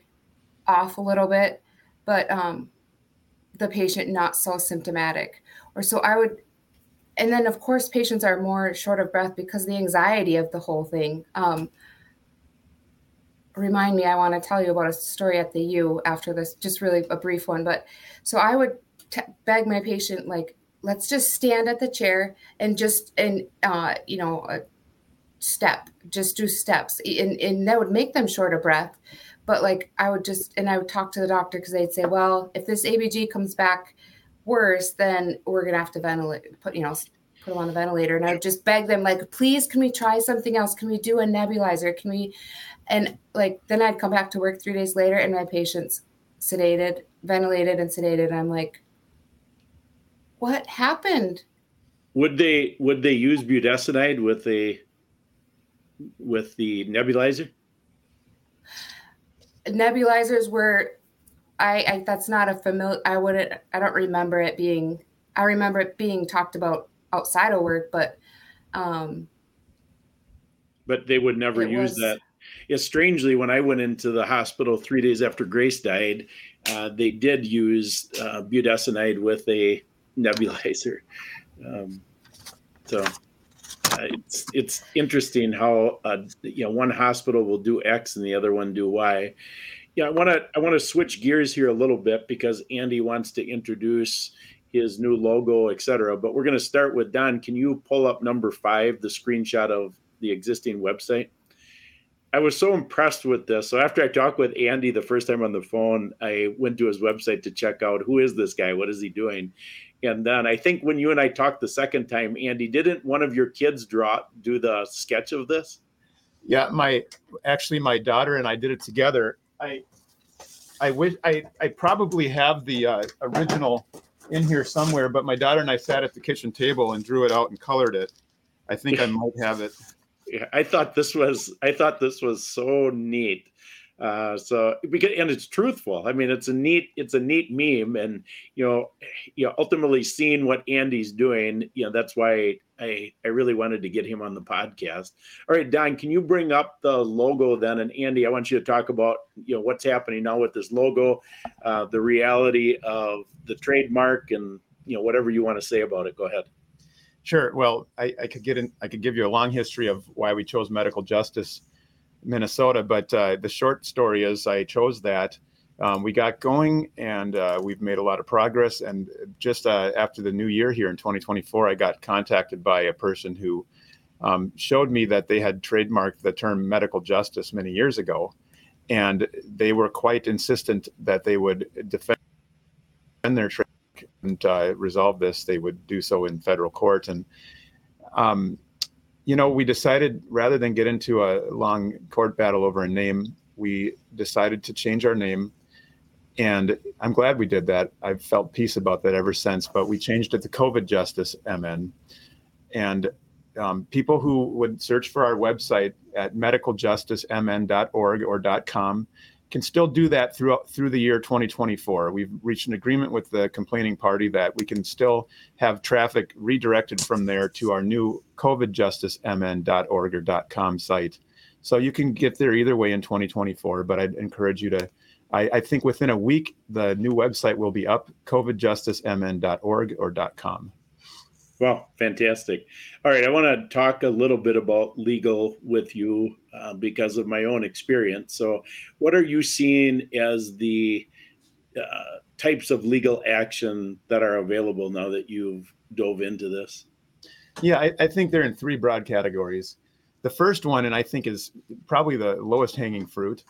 off 0.68 0.98
a 0.98 1.02
little 1.02 1.28
bit, 1.28 1.62
but 2.06 2.30
um, 2.30 2.70
the 3.58 3.68
patient 3.68 4.10
not 4.10 4.36
so 4.36 4.58
symptomatic 4.58 5.42
or 5.76 5.84
so 5.84 6.00
I 6.00 6.18
would 6.18 6.38
and 7.18 7.32
then 7.32 7.48
of 7.48 7.60
course 7.60 7.90
patients 7.90 8.24
are 8.24 8.42
more 8.42 8.74
short 8.74 9.00
of 9.00 9.12
breath 9.12 9.36
because 9.36 9.66
the 9.66 9.76
anxiety 9.76 10.36
of 10.36 10.52
the 10.52 10.60
whole 10.60 10.84
thing 10.84 11.26
um, 11.36 11.70
remind 13.56 13.96
me 13.96 14.06
i 14.06 14.16
want 14.16 14.34
to 14.34 14.48
tell 14.48 14.64
you 14.64 14.72
about 14.72 14.88
a 14.88 14.94
story 14.94 15.38
at 15.38 15.52
the 15.54 15.62
u 15.62 16.02
after 16.06 16.34
this 16.34 16.54
just 16.56 16.82
really 16.82 17.04
a 17.10 17.16
brief 17.16 17.48
one 17.48 17.64
but 17.64 17.86
so 18.24 18.38
i 18.38 18.56
would 18.56 18.78
t- 19.10 19.22
beg 19.46 19.66
my 19.66 19.80
patient 19.80 20.28
like 20.28 20.56
let's 20.84 21.10
just 21.10 21.34
stand 21.34 21.68
at 21.68 21.80
the 21.80 21.88
chair 21.88 22.36
and 22.60 22.78
just 22.78 23.12
and 23.18 23.48
uh, 23.64 23.96
you 24.06 24.18
know 24.18 24.42
uh, 24.42 24.60
step, 25.40 25.90
just 26.10 26.38
do 26.38 26.48
steps. 26.48 27.00
And, 27.06 27.40
and 27.40 27.68
that 27.68 27.80
would 27.80 27.92
make 27.92 28.14
them 28.14 28.28
short 28.28 28.54
of 28.54 28.64
breath. 28.64 28.98
But 29.46 29.64
like 29.64 29.92
I 29.98 30.10
would 30.10 30.26
just, 30.26 30.54
and 30.58 30.70
I 30.70 30.78
would 30.78 30.90
talk 30.90 31.12
to 31.14 31.22
the 31.22 31.28
doctor 31.28 31.60
because 31.60 31.74
they'd 31.74 31.94
say, 31.94 32.06
well, 32.06 32.52
if 32.54 32.66
this 32.66 32.86
ABG 32.86 33.30
comes 33.30 33.56
back 33.56 33.96
worse, 34.48 34.94
then 34.94 35.38
we're 35.46 35.62
going 35.62 35.74
to 35.74 35.80
have 35.80 35.92
to 35.92 36.00
ventilate, 36.00 36.60
put, 36.62 36.76
you 36.76 36.82
know, 36.82 36.96
put 37.44 37.52
them 37.52 37.58
on 37.58 37.68
the 37.68 37.74
ventilator. 37.74 38.18
And 38.18 38.26
I 38.26 38.34
would 38.34 38.42
just 38.42 38.66
beg 38.66 38.88
them, 38.88 39.04
like, 39.04 39.30
please, 39.30 39.68
can 39.68 39.80
we 39.80 39.92
try 39.92 40.18
something 40.20 40.58
else? 40.58 40.74
Can 40.74 40.90
we 40.90 40.98
do 40.98 41.20
a 41.20 41.26
nebulizer? 41.26 41.96
Can 41.96 42.10
we? 42.10 42.34
And 42.88 43.18
like, 43.36 43.62
then 43.68 43.82
I'd 43.82 44.00
come 44.00 44.12
back 44.12 44.32
to 44.32 44.40
work 44.40 44.62
three 44.62 44.74
days 44.74 44.96
later 44.96 45.18
and 45.18 45.34
my 45.34 45.46
patient's 45.46 46.02
sedated, 46.40 47.02
ventilated, 47.24 47.80
and 47.80 47.90
sedated. 47.90 48.28
And 48.28 48.36
I'm 48.36 48.50
like, 48.50 48.82
what 50.40 50.66
happened? 50.68 51.44
Would 52.14 52.38
they 52.38 52.76
would 52.80 53.04
they 53.04 53.14
use 53.14 53.44
budesonide 53.44 54.24
with 54.24 54.44
the 54.44 54.80
with 56.18 56.56
the 56.56 56.86
nebulizer? 56.86 57.50
Nebulizers 59.66 60.50
were, 60.50 60.97
I, 61.60 61.84
I 61.88 62.04
that's 62.06 62.30
not 62.30 62.50
a 62.50 62.56
familiar. 62.56 63.02
I 63.06 63.18
wouldn't. 63.18 63.54
I 63.74 63.80
don't 63.80 63.94
remember 63.94 64.42
it 64.42 64.58
being. 64.58 65.04
I 65.36 65.44
remember 65.44 65.80
it 65.80 65.98
being 65.98 66.26
talked 66.26 66.56
about 66.56 66.90
outside 67.14 67.54
of 67.54 67.62
work, 67.62 67.92
but. 67.92 68.18
um 68.74 69.28
But 70.86 71.08
they 71.08 71.20
would 71.20 71.38
never 71.38 71.64
use 71.64 71.92
was, 71.92 72.00
that. 72.00 72.20
Yeah, 72.68 72.78
strangely, 72.78 73.36
when 73.36 73.50
I 73.50 73.60
went 73.60 73.82
into 73.82 74.12
the 74.12 74.26
hospital 74.26 74.78
three 74.78 75.02
days 75.02 75.22
after 75.22 75.46
Grace 75.46 75.82
died, 75.82 76.28
uh, 76.70 76.90
they 76.90 77.12
did 77.12 77.46
use 77.46 78.10
uh, 78.20 78.42
budesonide 78.42 79.22
with 79.22 79.48
a 79.48 79.84
nebulizer. 80.18 81.00
Um, 81.66 82.02
so 82.86 83.04
uh, 83.04 83.98
it's 84.02 84.46
it's 84.54 84.84
interesting 84.96 85.52
how 85.52 86.00
uh, 86.04 86.24
you 86.42 86.66
know 86.66 86.72
one 86.72 86.90
hospital 86.90 87.44
will 87.44 87.58
do 87.58 87.82
X 87.84 88.16
and 88.16 88.26
the 88.26 88.36
other 88.36 88.54
one 88.54 88.74
do 88.74 88.90
Y. 88.90 89.34
Yeah, 89.98 90.06
I 90.06 90.10
want 90.12 90.30
to 90.30 90.48
I 90.56 90.60
want 90.60 90.74
to 90.74 90.80
switch 90.80 91.22
gears 91.22 91.56
here 91.56 91.70
a 91.70 91.74
little 91.74 91.98
bit 91.98 92.28
because 92.28 92.62
Andy 92.70 93.02
wants 93.02 93.32
to 93.32 93.50
introduce 93.50 94.32
his 94.72 95.00
new 95.00 95.16
logo, 95.16 95.70
etc. 95.70 96.16
But 96.16 96.36
we're 96.36 96.44
going 96.44 96.54
to 96.54 96.60
start 96.60 96.94
with 96.94 97.12
Don. 97.12 97.40
Can 97.40 97.56
you 97.56 97.82
pull 97.84 98.06
up 98.06 98.22
number 98.22 98.52
five, 98.52 99.02
the 99.02 99.08
screenshot 99.08 99.72
of 99.72 99.96
the 100.20 100.30
existing 100.30 100.82
website? 100.82 101.30
I 102.32 102.38
was 102.38 102.56
so 102.56 102.76
impressed 102.76 103.26
with 103.26 103.48
this. 103.48 103.70
So 103.70 103.80
after 103.80 104.04
I 104.04 104.08
talked 104.08 104.38
with 104.38 104.54
Andy 104.56 104.92
the 104.92 105.02
first 105.02 105.26
time 105.26 105.42
on 105.42 105.52
the 105.52 105.64
phone, 105.64 106.14
I 106.22 106.54
went 106.60 106.78
to 106.78 106.86
his 106.86 107.00
website 107.00 107.42
to 107.44 107.52
check 107.52 107.82
out 107.82 108.04
who 108.06 108.20
is 108.20 108.36
this 108.36 108.54
guy, 108.54 108.74
what 108.74 108.90
is 108.90 109.02
he 109.02 109.10
doing, 109.10 109.52
and 110.04 110.24
then 110.24 110.46
I 110.46 110.56
think 110.56 110.84
when 110.84 111.00
you 111.00 111.10
and 111.10 111.20
I 111.20 111.28
talked 111.28 111.60
the 111.60 111.68
second 111.68 112.08
time, 112.08 112.38
Andy, 112.40 112.68
didn't 112.68 113.04
one 113.04 113.24
of 113.24 113.34
your 113.34 113.48
kids 113.48 113.88
draw 113.88 114.20
do 114.42 114.60
the 114.60 114.86
sketch 114.86 115.32
of 115.32 115.48
this? 115.48 115.80
Yeah, 116.46 116.70
my 116.72 117.04
actually 117.46 117.80
my 117.80 117.98
daughter 117.98 118.36
and 118.36 118.48
I 118.48 118.56
did 118.56 118.70
it 118.70 118.82
together. 118.82 119.40
I 119.60 119.84
I 120.80 120.92
wish 120.92 121.16
I 121.24 121.44
I 121.60 121.68
probably 121.70 122.28
have 122.28 122.66
the 122.66 122.86
uh, 122.86 123.04
original 123.22 123.88
in 124.30 124.44
here 124.44 124.64
somewhere, 124.64 125.10
but 125.10 125.26
my 125.26 125.36
daughter 125.36 125.62
and 125.62 125.72
I 125.72 125.78
sat 125.78 126.04
at 126.04 126.14
the 126.14 126.20
kitchen 126.20 126.52
table 126.52 126.94
and 126.94 127.04
drew 127.04 127.26
it 127.26 127.32
out 127.32 127.50
and 127.50 127.60
colored 127.60 127.96
it. 127.96 128.12
I 128.70 128.76
think 128.76 129.00
I 129.00 129.06
might 129.06 129.34
have 129.42 129.62
it. 129.62 129.74
Yeah, 130.30 130.44
I 130.52 130.62
thought 130.62 130.94
this 130.94 131.16
was 131.16 131.54
I 131.62 131.72
thought 131.72 132.02
this 132.02 132.22
was 132.22 132.46
so 132.46 132.90
neat. 132.90 133.48
Uh, 134.00 134.38
so 134.38 134.76
because 134.92 135.10
and 135.18 135.32
it's 135.32 135.48
truthful. 135.48 136.08
I 136.08 136.14
mean, 136.14 136.30
it's 136.30 136.48
a 136.48 136.54
neat 136.54 136.92
it's 136.98 137.16
a 137.16 137.20
neat 137.20 137.52
meme, 137.52 137.96
and 137.96 138.24
you 138.54 138.64
know, 138.64 138.92
you 139.36 139.48
know, 139.48 139.56
ultimately 139.58 140.04
seeing 140.04 140.46
what 140.46 140.64
Andy's 140.68 141.12
doing, 141.12 141.70
you 141.74 141.86
know, 141.86 141.92
that's 141.92 142.16
why 142.16 142.60
I 142.80 143.12
I 143.26 143.30
really 143.30 143.56
wanted 143.56 143.82
to 143.82 143.90
get 143.90 144.06
him 144.06 144.22
on 144.22 144.36
the 144.36 144.42
podcast. 144.42 145.14
All 145.50 145.56
right, 145.56 145.70
Don, 145.70 145.96
can 145.96 146.12
you 146.12 146.22
bring 146.22 146.52
up 146.52 146.80
the 146.82 146.96
logo 146.96 147.56
then? 147.56 147.80
And 147.80 147.92
Andy, 147.94 148.28
I 148.28 148.30
want 148.30 148.52
you 148.52 148.60
to 148.60 148.66
talk 148.66 148.90
about 148.90 149.18
you 149.46 149.56
know 149.56 149.62
what's 149.62 149.84
happening 149.84 150.22
now 150.24 150.38
with 150.38 150.54
this 150.54 150.72
logo, 150.72 151.24
uh, 151.66 151.86
the 151.86 152.02
reality 152.02 152.78
of 152.84 153.22
the 153.46 153.56
trademark, 153.56 154.30
and 154.30 154.60
you 154.86 154.96
know 154.96 155.02
whatever 155.02 155.32
you 155.32 155.44
want 155.44 155.60
to 155.60 155.66
say 155.66 155.82
about 155.82 156.06
it. 156.06 156.16
Go 156.16 156.26
ahead. 156.26 156.44
Sure. 157.24 157.54
Well, 157.56 157.88
I, 157.98 158.14
I 158.22 158.28
could 158.28 158.44
get 158.44 158.60
in. 158.60 158.72
I 158.80 158.88
could 158.88 159.02
give 159.02 159.16
you 159.16 159.26
a 159.26 159.28
long 159.28 159.50
history 159.50 159.88
of 159.88 160.06
why 160.14 160.34
we 160.34 160.44
chose 160.44 160.70
medical 160.70 161.02
justice 161.02 161.62
Minnesota. 162.24 162.84
But 162.84 163.14
uh, 163.14 163.38
the 163.42 163.50
short 163.50 163.86
story 163.86 164.24
is 164.24 164.48
I 164.48 164.64
chose 164.64 165.02
that. 165.02 165.38
Um, 165.80 166.02
we 166.02 166.12
got 166.12 166.40
going 166.40 166.90
and 166.98 167.36
uh, 167.36 167.60
we've 167.64 167.82
made 167.82 168.00
a 168.00 168.04
lot 168.04 168.20
of 168.20 168.26
progress. 168.26 168.82
And 168.82 169.10
just 169.40 169.68
uh, 169.68 169.92
after 169.96 170.22
the 170.22 170.32
new 170.32 170.48
year 170.48 170.72
here 170.72 170.90
in 170.90 170.98
2024, 170.98 171.70
I 171.70 171.76
got 171.76 172.02
contacted 172.02 172.64
by 172.64 172.82
a 172.82 172.94
person 172.94 173.36
who 173.36 173.66
um, 174.22 174.52
showed 174.56 174.90
me 174.90 175.06
that 175.06 175.28
they 175.28 175.40
had 175.40 175.62
trademarked 175.62 176.22
the 176.22 176.32
term 176.32 176.68
medical 176.68 177.00
justice 177.00 177.54
many 177.54 177.72
years 177.72 178.00
ago. 178.00 178.34
And 178.90 179.28
they 179.44 179.74
were 179.74 179.90
quite 179.90 180.28
insistent 180.28 180.88
that 181.00 181.24
they 181.24 181.38
would 181.38 181.70
defend 181.90 182.18
their 183.24 183.50
trade 183.50 183.68
and 184.24 184.44
uh, 184.46 184.74
resolve 184.76 185.20
this. 185.20 185.44
They 185.44 185.58
would 185.58 185.86
do 185.86 186.02
so 186.02 186.26
in 186.26 186.40
federal 186.40 186.72
court. 186.72 187.08
And 187.08 187.26
um, 188.14 188.58
you 189.28 189.36
know, 189.36 189.50
we 189.50 189.66
decided 189.66 190.24
rather 190.30 190.58
than 190.58 190.74
get 190.74 190.88
into 190.88 191.22
a 191.22 191.44
long 191.52 191.92
court 192.10 192.38
battle 192.38 192.64
over 192.64 192.84
a 192.84 192.88
name, 192.88 193.36
we 193.58 193.94
decided 194.16 194.64
to 194.64 194.72
change 194.72 195.06
our 195.06 195.16
name. 195.16 195.52
And 196.38 196.80
I'm 197.02 197.12
glad 197.12 197.38
we 197.38 197.46
did 197.46 197.68
that. 197.68 197.92
I've 198.02 198.22
felt 198.22 198.54
peace 198.54 198.78
about 198.78 199.04
that 199.04 199.14
ever 199.14 199.34
since. 199.34 199.68
But 199.68 199.90
we 199.90 199.98
changed 199.98 200.34
it 200.34 200.42
to 200.44 200.50
COVID 200.50 200.86
Justice 200.86 201.36
MN. 201.46 201.92
And 202.74 203.10
um, 203.60 203.86
people 203.92 204.18
who 204.18 204.46
would 204.46 204.82
search 204.82 205.10
for 205.10 205.26
our 205.26 205.36
website 205.36 205.92
at 206.16 206.34
medicaljusticemn.org 206.34 208.24
or 208.24 208.62
.com 208.62 209.08
can 209.50 209.62
still 209.62 209.88
do 209.88 210.10
that 210.10 210.36
throughout 210.36 210.70
through 210.70 210.90
the 210.90 211.00
year 211.00 211.20
2024. 211.20 212.12
We've 212.12 212.32
reached 212.42 212.68
an 212.68 212.74
agreement 212.74 213.12
with 213.12 213.30
the 213.30 213.50
complaining 213.50 213.96
party 213.96 214.28
that 214.30 214.56
we 214.58 214.66
can 214.66 214.84
still 214.84 215.30
have 215.58 215.82
traffic 215.82 216.34
redirected 216.36 217.02
from 217.02 217.26
there 217.26 217.48
to 217.50 217.72
our 217.72 217.82
new 217.82 218.24
covidjusticemn.org 218.36 220.16
or 220.16 220.44
.com 220.50 220.80
site. 220.80 221.20
So 221.62 221.78
you 221.78 221.92
can 221.92 222.14
get 222.14 222.38
there 222.38 222.54
either 222.54 222.76
way 222.76 222.92
in 222.92 223.02
2024, 223.02 223.84
but 223.84 224.00
I'd 224.00 224.16
encourage 224.16 224.62
you 224.62 224.70
to. 224.72 224.90
I, 225.34 225.50
I 225.54 225.60
think 225.60 225.84
within 225.84 226.10
a 226.10 226.18
week, 226.18 226.56
the 226.70 226.96
new 226.96 227.12
website 227.12 227.58
will 227.58 227.72
be 227.72 227.86
up, 227.86 228.10
covidjusticemn.org 228.26 229.96
or 230.00 230.14
.com. 230.38 230.72
Well, 231.60 231.90
fantastic. 231.98 232.68
All 233.04 233.12
right, 233.12 233.24
I 233.24 233.30
want 233.30 233.46
to 233.46 233.76
talk 233.76 234.04
a 234.04 234.10
little 234.10 234.38
bit 234.38 234.56
about 234.56 234.98
legal 234.98 235.58
with 235.64 235.96
you 235.96 236.36
uh, 236.54 236.74
because 236.76 237.18
of 237.18 237.26
my 237.26 237.46
own 237.46 237.64
experience. 237.64 238.36
So, 238.36 238.64
what 239.00 239.16
are 239.16 239.24
you 239.24 239.42
seeing 239.42 240.08
as 240.14 240.56
the 240.58 241.08
uh, 241.76 242.18
types 242.38 242.70
of 242.70 242.86
legal 242.86 243.24
action 243.28 243.98
that 244.08 244.22
are 244.22 244.38
available 244.38 244.90
now 244.92 245.10
that 245.10 245.30
you've 245.30 245.74
dove 245.96 246.22
into 246.22 246.50
this? 246.50 246.86
Yeah, 247.62 247.80
I, 247.80 247.94
I 248.00 248.08
think 248.08 248.32
they're 248.32 248.44
in 248.44 248.56
three 248.56 248.78
broad 248.78 249.06
categories. 249.06 249.78
The 250.22 250.30
first 250.30 250.66
one, 250.66 250.86
and 250.86 250.94
I 250.94 251.02
think 251.02 251.26
is 251.26 251.52
probably 251.88 252.18
the 252.18 252.36
lowest 252.36 252.76
hanging 252.76 253.08
fruit, 253.08 253.44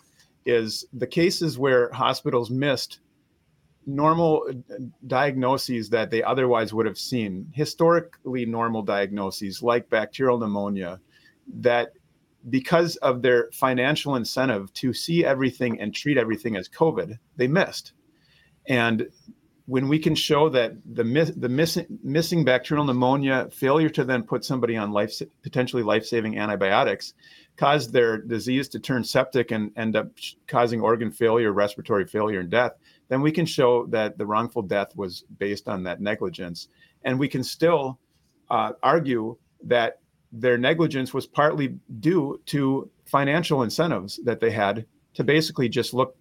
is 0.45 0.85
the 0.93 1.07
cases 1.07 1.57
where 1.57 1.91
hospitals 1.91 2.49
missed 2.49 2.99
normal 3.87 4.45
uh, 4.49 4.75
diagnoses 5.07 5.89
that 5.89 6.11
they 6.11 6.21
otherwise 6.21 6.73
would 6.73 6.85
have 6.85 6.97
seen, 6.97 7.49
historically 7.53 8.45
normal 8.45 8.83
diagnoses 8.83 9.63
like 9.63 9.89
bacterial 9.89 10.37
pneumonia, 10.37 10.99
that 11.47 11.93
because 12.49 12.97
of 12.97 13.21
their 13.21 13.49
financial 13.53 14.15
incentive 14.15 14.71
to 14.73 14.93
see 14.93 15.25
everything 15.25 15.79
and 15.79 15.95
treat 15.95 16.17
everything 16.17 16.55
as 16.55 16.69
COVID, 16.69 17.17
they 17.37 17.47
missed. 17.47 17.93
And 18.67 19.07
when 19.65 19.87
we 19.87 19.99
can 19.99 20.15
show 20.15 20.47
that 20.49 20.73
the 20.85 21.03
miss, 21.03 21.31
the 21.31 21.49
missing 21.49 21.85
missing 22.03 22.45
bacterial 22.45 22.85
pneumonia, 22.85 23.49
failure 23.51 23.89
to 23.89 24.03
then 24.03 24.23
put 24.23 24.45
somebody 24.45 24.77
on 24.77 24.91
life 24.91 25.13
potentially 25.43 25.83
life 25.83 26.05
saving 26.05 26.37
antibiotics, 26.37 27.13
caused 27.57 27.91
their 27.91 28.17
disease 28.17 28.69
to 28.69 28.79
turn 28.79 29.03
septic 29.03 29.51
and 29.51 29.71
end 29.77 29.95
up 29.95 30.07
causing 30.47 30.79
organ 30.79 31.11
failure, 31.11 31.51
respiratory 31.51 32.05
failure, 32.05 32.41
and 32.41 32.49
death 32.49 32.73
then 33.09 33.21
we 33.21 33.31
can 33.31 33.45
show 33.45 33.85
that 33.87 34.17
the 34.17 34.25
wrongful 34.25 34.61
death 34.61 34.95
was 34.95 35.23
based 35.37 35.67
on 35.67 35.83
that 35.83 36.01
negligence. 36.01 36.67
And 37.03 37.17
we 37.17 37.27
can 37.27 37.43
still 37.43 37.99
uh, 38.49 38.73
argue 38.83 39.37
that 39.63 39.99
their 40.31 40.57
negligence 40.57 41.13
was 41.13 41.25
partly 41.25 41.77
due 41.99 42.41
to 42.47 42.89
financial 43.05 43.63
incentives 43.63 44.19
that 44.23 44.39
they 44.39 44.51
had 44.51 44.85
to 45.13 45.23
basically 45.23 45.69
just 45.69 45.93
look 45.93 46.17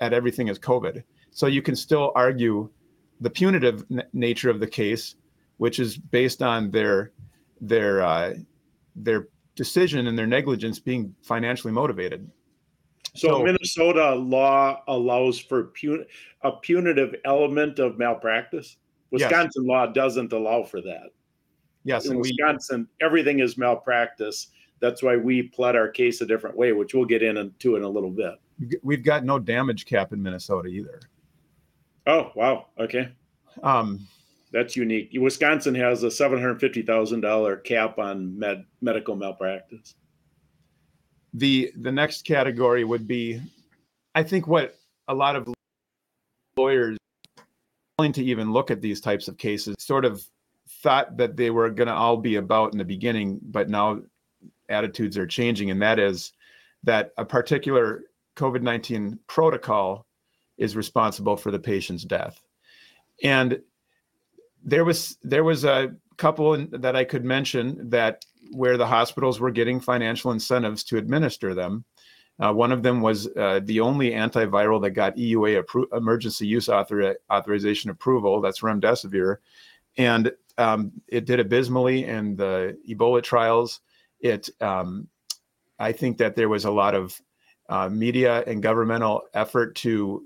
at 0.00 0.12
everything 0.12 0.48
as 0.48 0.58
COVID. 0.58 1.02
So 1.30 1.46
you 1.46 1.62
can 1.62 1.76
still 1.76 2.12
argue 2.14 2.70
the 3.20 3.30
punitive 3.30 3.84
n- 3.90 4.04
nature 4.12 4.50
of 4.50 4.60
the 4.60 4.66
case, 4.66 5.16
which 5.56 5.80
is 5.80 5.96
based 5.96 6.42
on 6.42 6.70
their 6.70 7.12
their 7.60 8.02
uh, 8.02 8.34
their 8.94 9.28
decision 9.56 10.06
and 10.06 10.16
their 10.16 10.26
negligence 10.26 10.78
being 10.78 11.14
financially 11.22 11.72
motivated. 11.72 12.30
So, 13.18 13.28
so 13.28 13.42
Minnesota 13.42 14.14
law 14.14 14.82
allows 14.86 15.38
for 15.38 15.64
pun- 15.64 16.06
a 16.42 16.52
punitive 16.52 17.16
element 17.24 17.78
of 17.78 17.98
malpractice. 17.98 18.76
Wisconsin 19.10 19.64
yes. 19.64 19.68
law 19.68 19.86
doesn't 19.86 20.32
allow 20.32 20.62
for 20.62 20.80
that. 20.82 21.10
Yes, 21.84 22.06
in 22.06 22.18
Wisconsin, 22.18 22.88
we, 23.00 23.06
everything 23.06 23.40
is 23.40 23.56
malpractice. 23.56 24.48
that's 24.80 25.02
why 25.02 25.16
we 25.16 25.42
plot 25.42 25.76
our 25.76 25.88
case 25.88 26.20
a 26.20 26.26
different 26.26 26.56
way, 26.56 26.72
which 26.72 26.94
we'll 26.94 27.04
get 27.04 27.22
into 27.22 27.76
in 27.76 27.82
a 27.82 27.88
little 27.88 28.10
bit. 28.10 28.34
We've 28.82 29.02
got 29.02 29.24
no 29.24 29.38
damage 29.38 29.86
cap 29.86 30.12
in 30.12 30.22
Minnesota 30.22 30.68
either. 30.68 31.00
Oh 32.06 32.32
wow, 32.34 32.66
okay. 32.78 33.10
Um, 33.62 34.06
That's 34.52 34.76
unique. 34.76 35.10
Wisconsin 35.14 35.74
has 35.74 36.02
a 36.02 36.10
seven 36.10 36.38
hundred 36.38 36.60
fifty 36.60 36.82
thousand 36.82 37.20
dollar 37.20 37.56
cap 37.56 37.98
on 37.98 38.38
med 38.38 38.64
medical 38.80 39.14
malpractice. 39.14 39.94
The 41.34 41.70
the 41.76 41.92
next 41.92 42.24
category 42.24 42.84
would 42.84 43.06
be, 43.06 43.40
I 44.14 44.22
think, 44.22 44.46
what 44.46 44.76
a 45.08 45.14
lot 45.14 45.36
of 45.36 45.52
lawyers 46.56 46.96
willing 47.98 48.12
to 48.12 48.24
even 48.24 48.52
look 48.52 48.70
at 48.70 48.80
these 48.80 49.00
types 49.00 49.28
of 49.28 49.36
cases 49.38 49.76
sort 49.78 50.04
of 50.04 50.24
thought 50.82 51.16
that 51.16 51.36
they 51.36 51.50
were 51.50 51.70
going 51.70 51.88
to 51.88 51.94
all 51.94 52.16
be 52.16 52.36
about 52.36 52.72
in 52.72 52.78
the 52.78 52.84
beginning, 52.84 53.40
but 53.42 53.68
now 53.68 54.00
attitudes 54.68 55.18
are 55.18 55.26
changing, 55.26 55.70
and 55.70 55.82
that 55.82 55.98
is 55.98 56.32
that 56.84 57.12
a 57.16 57.24
particular 57.24 58.04
COVID 58.36 58.62
nineteen 58.62 59.18
protocol 59.26 60.06
is 60.58 60.76
responsible 60.76 61.36
for 61.36 61.50
the 61.50 61.58
patient's 61.58 62.04
death, 62.04 62.40
and 63.22 63.60
there 64.64 64.84
was 64.84 65.16
there 65.22 65.44
was 65.44 65.64
a 65.64 65.94
couple 66.16 66.66
that 66.70 66.96
I 66.96 67.04
could 67.04 67.24
mention 67.24 67.90
that 67.90 68.24
where 68.52 68.76
the 68.76 68.86
hospitals 68.86 69.40
were 69.40 69.50
getting 69.50 69.80
financial 69.80 70.32
incentives 70.32 70.84
to 70.84 70.98
administer 70.98 71.54
them. 71.54 71.84
Uh, 72.40 72.52
one 72.52 72.70
of 72.70 72.82
them 72.82 73.00
was 73.00 73.26
uh, 73.36 73.60
the 73.64 73.80
only 73.80 74.12
antiviral 74.12 74.80
that 74.80 74.90
got 74.90 75.16
EUA 75.16 75.64
appro- 75.64 75.96
emergency 75.96 76.46
use 76.46 76.68
author- 76.68 77.16
authorization 77.30 77.90
approval. 77.90 78.40
That's 78.40 78.60
remdesivir, 78.60 79.38
and 79.96 80.30
um, 80.56 80.92
it 81.08 81.24
did 81.24 81.40
abysmally 81.40 82.04
in 82.04 82.36
the 82.36 82.78
Ebola 82.88 83.22
trials. 83.22 83.80
It, 84.20 84.48
um, 84.60 85.08
I 85.78 85.92
think 85.92 86.18
that 86.18 86.36
there 86.36 86.48
was 86.48 86.64
a 86.64 86.70
lot 86.70 86.94
of 86.94 87.20
uh, 87.68 87.88
media 87.88 88.42
and 88.46 88.62
governmental 88.62 89.22
effort 89.34 89.74
to 89.76 90.22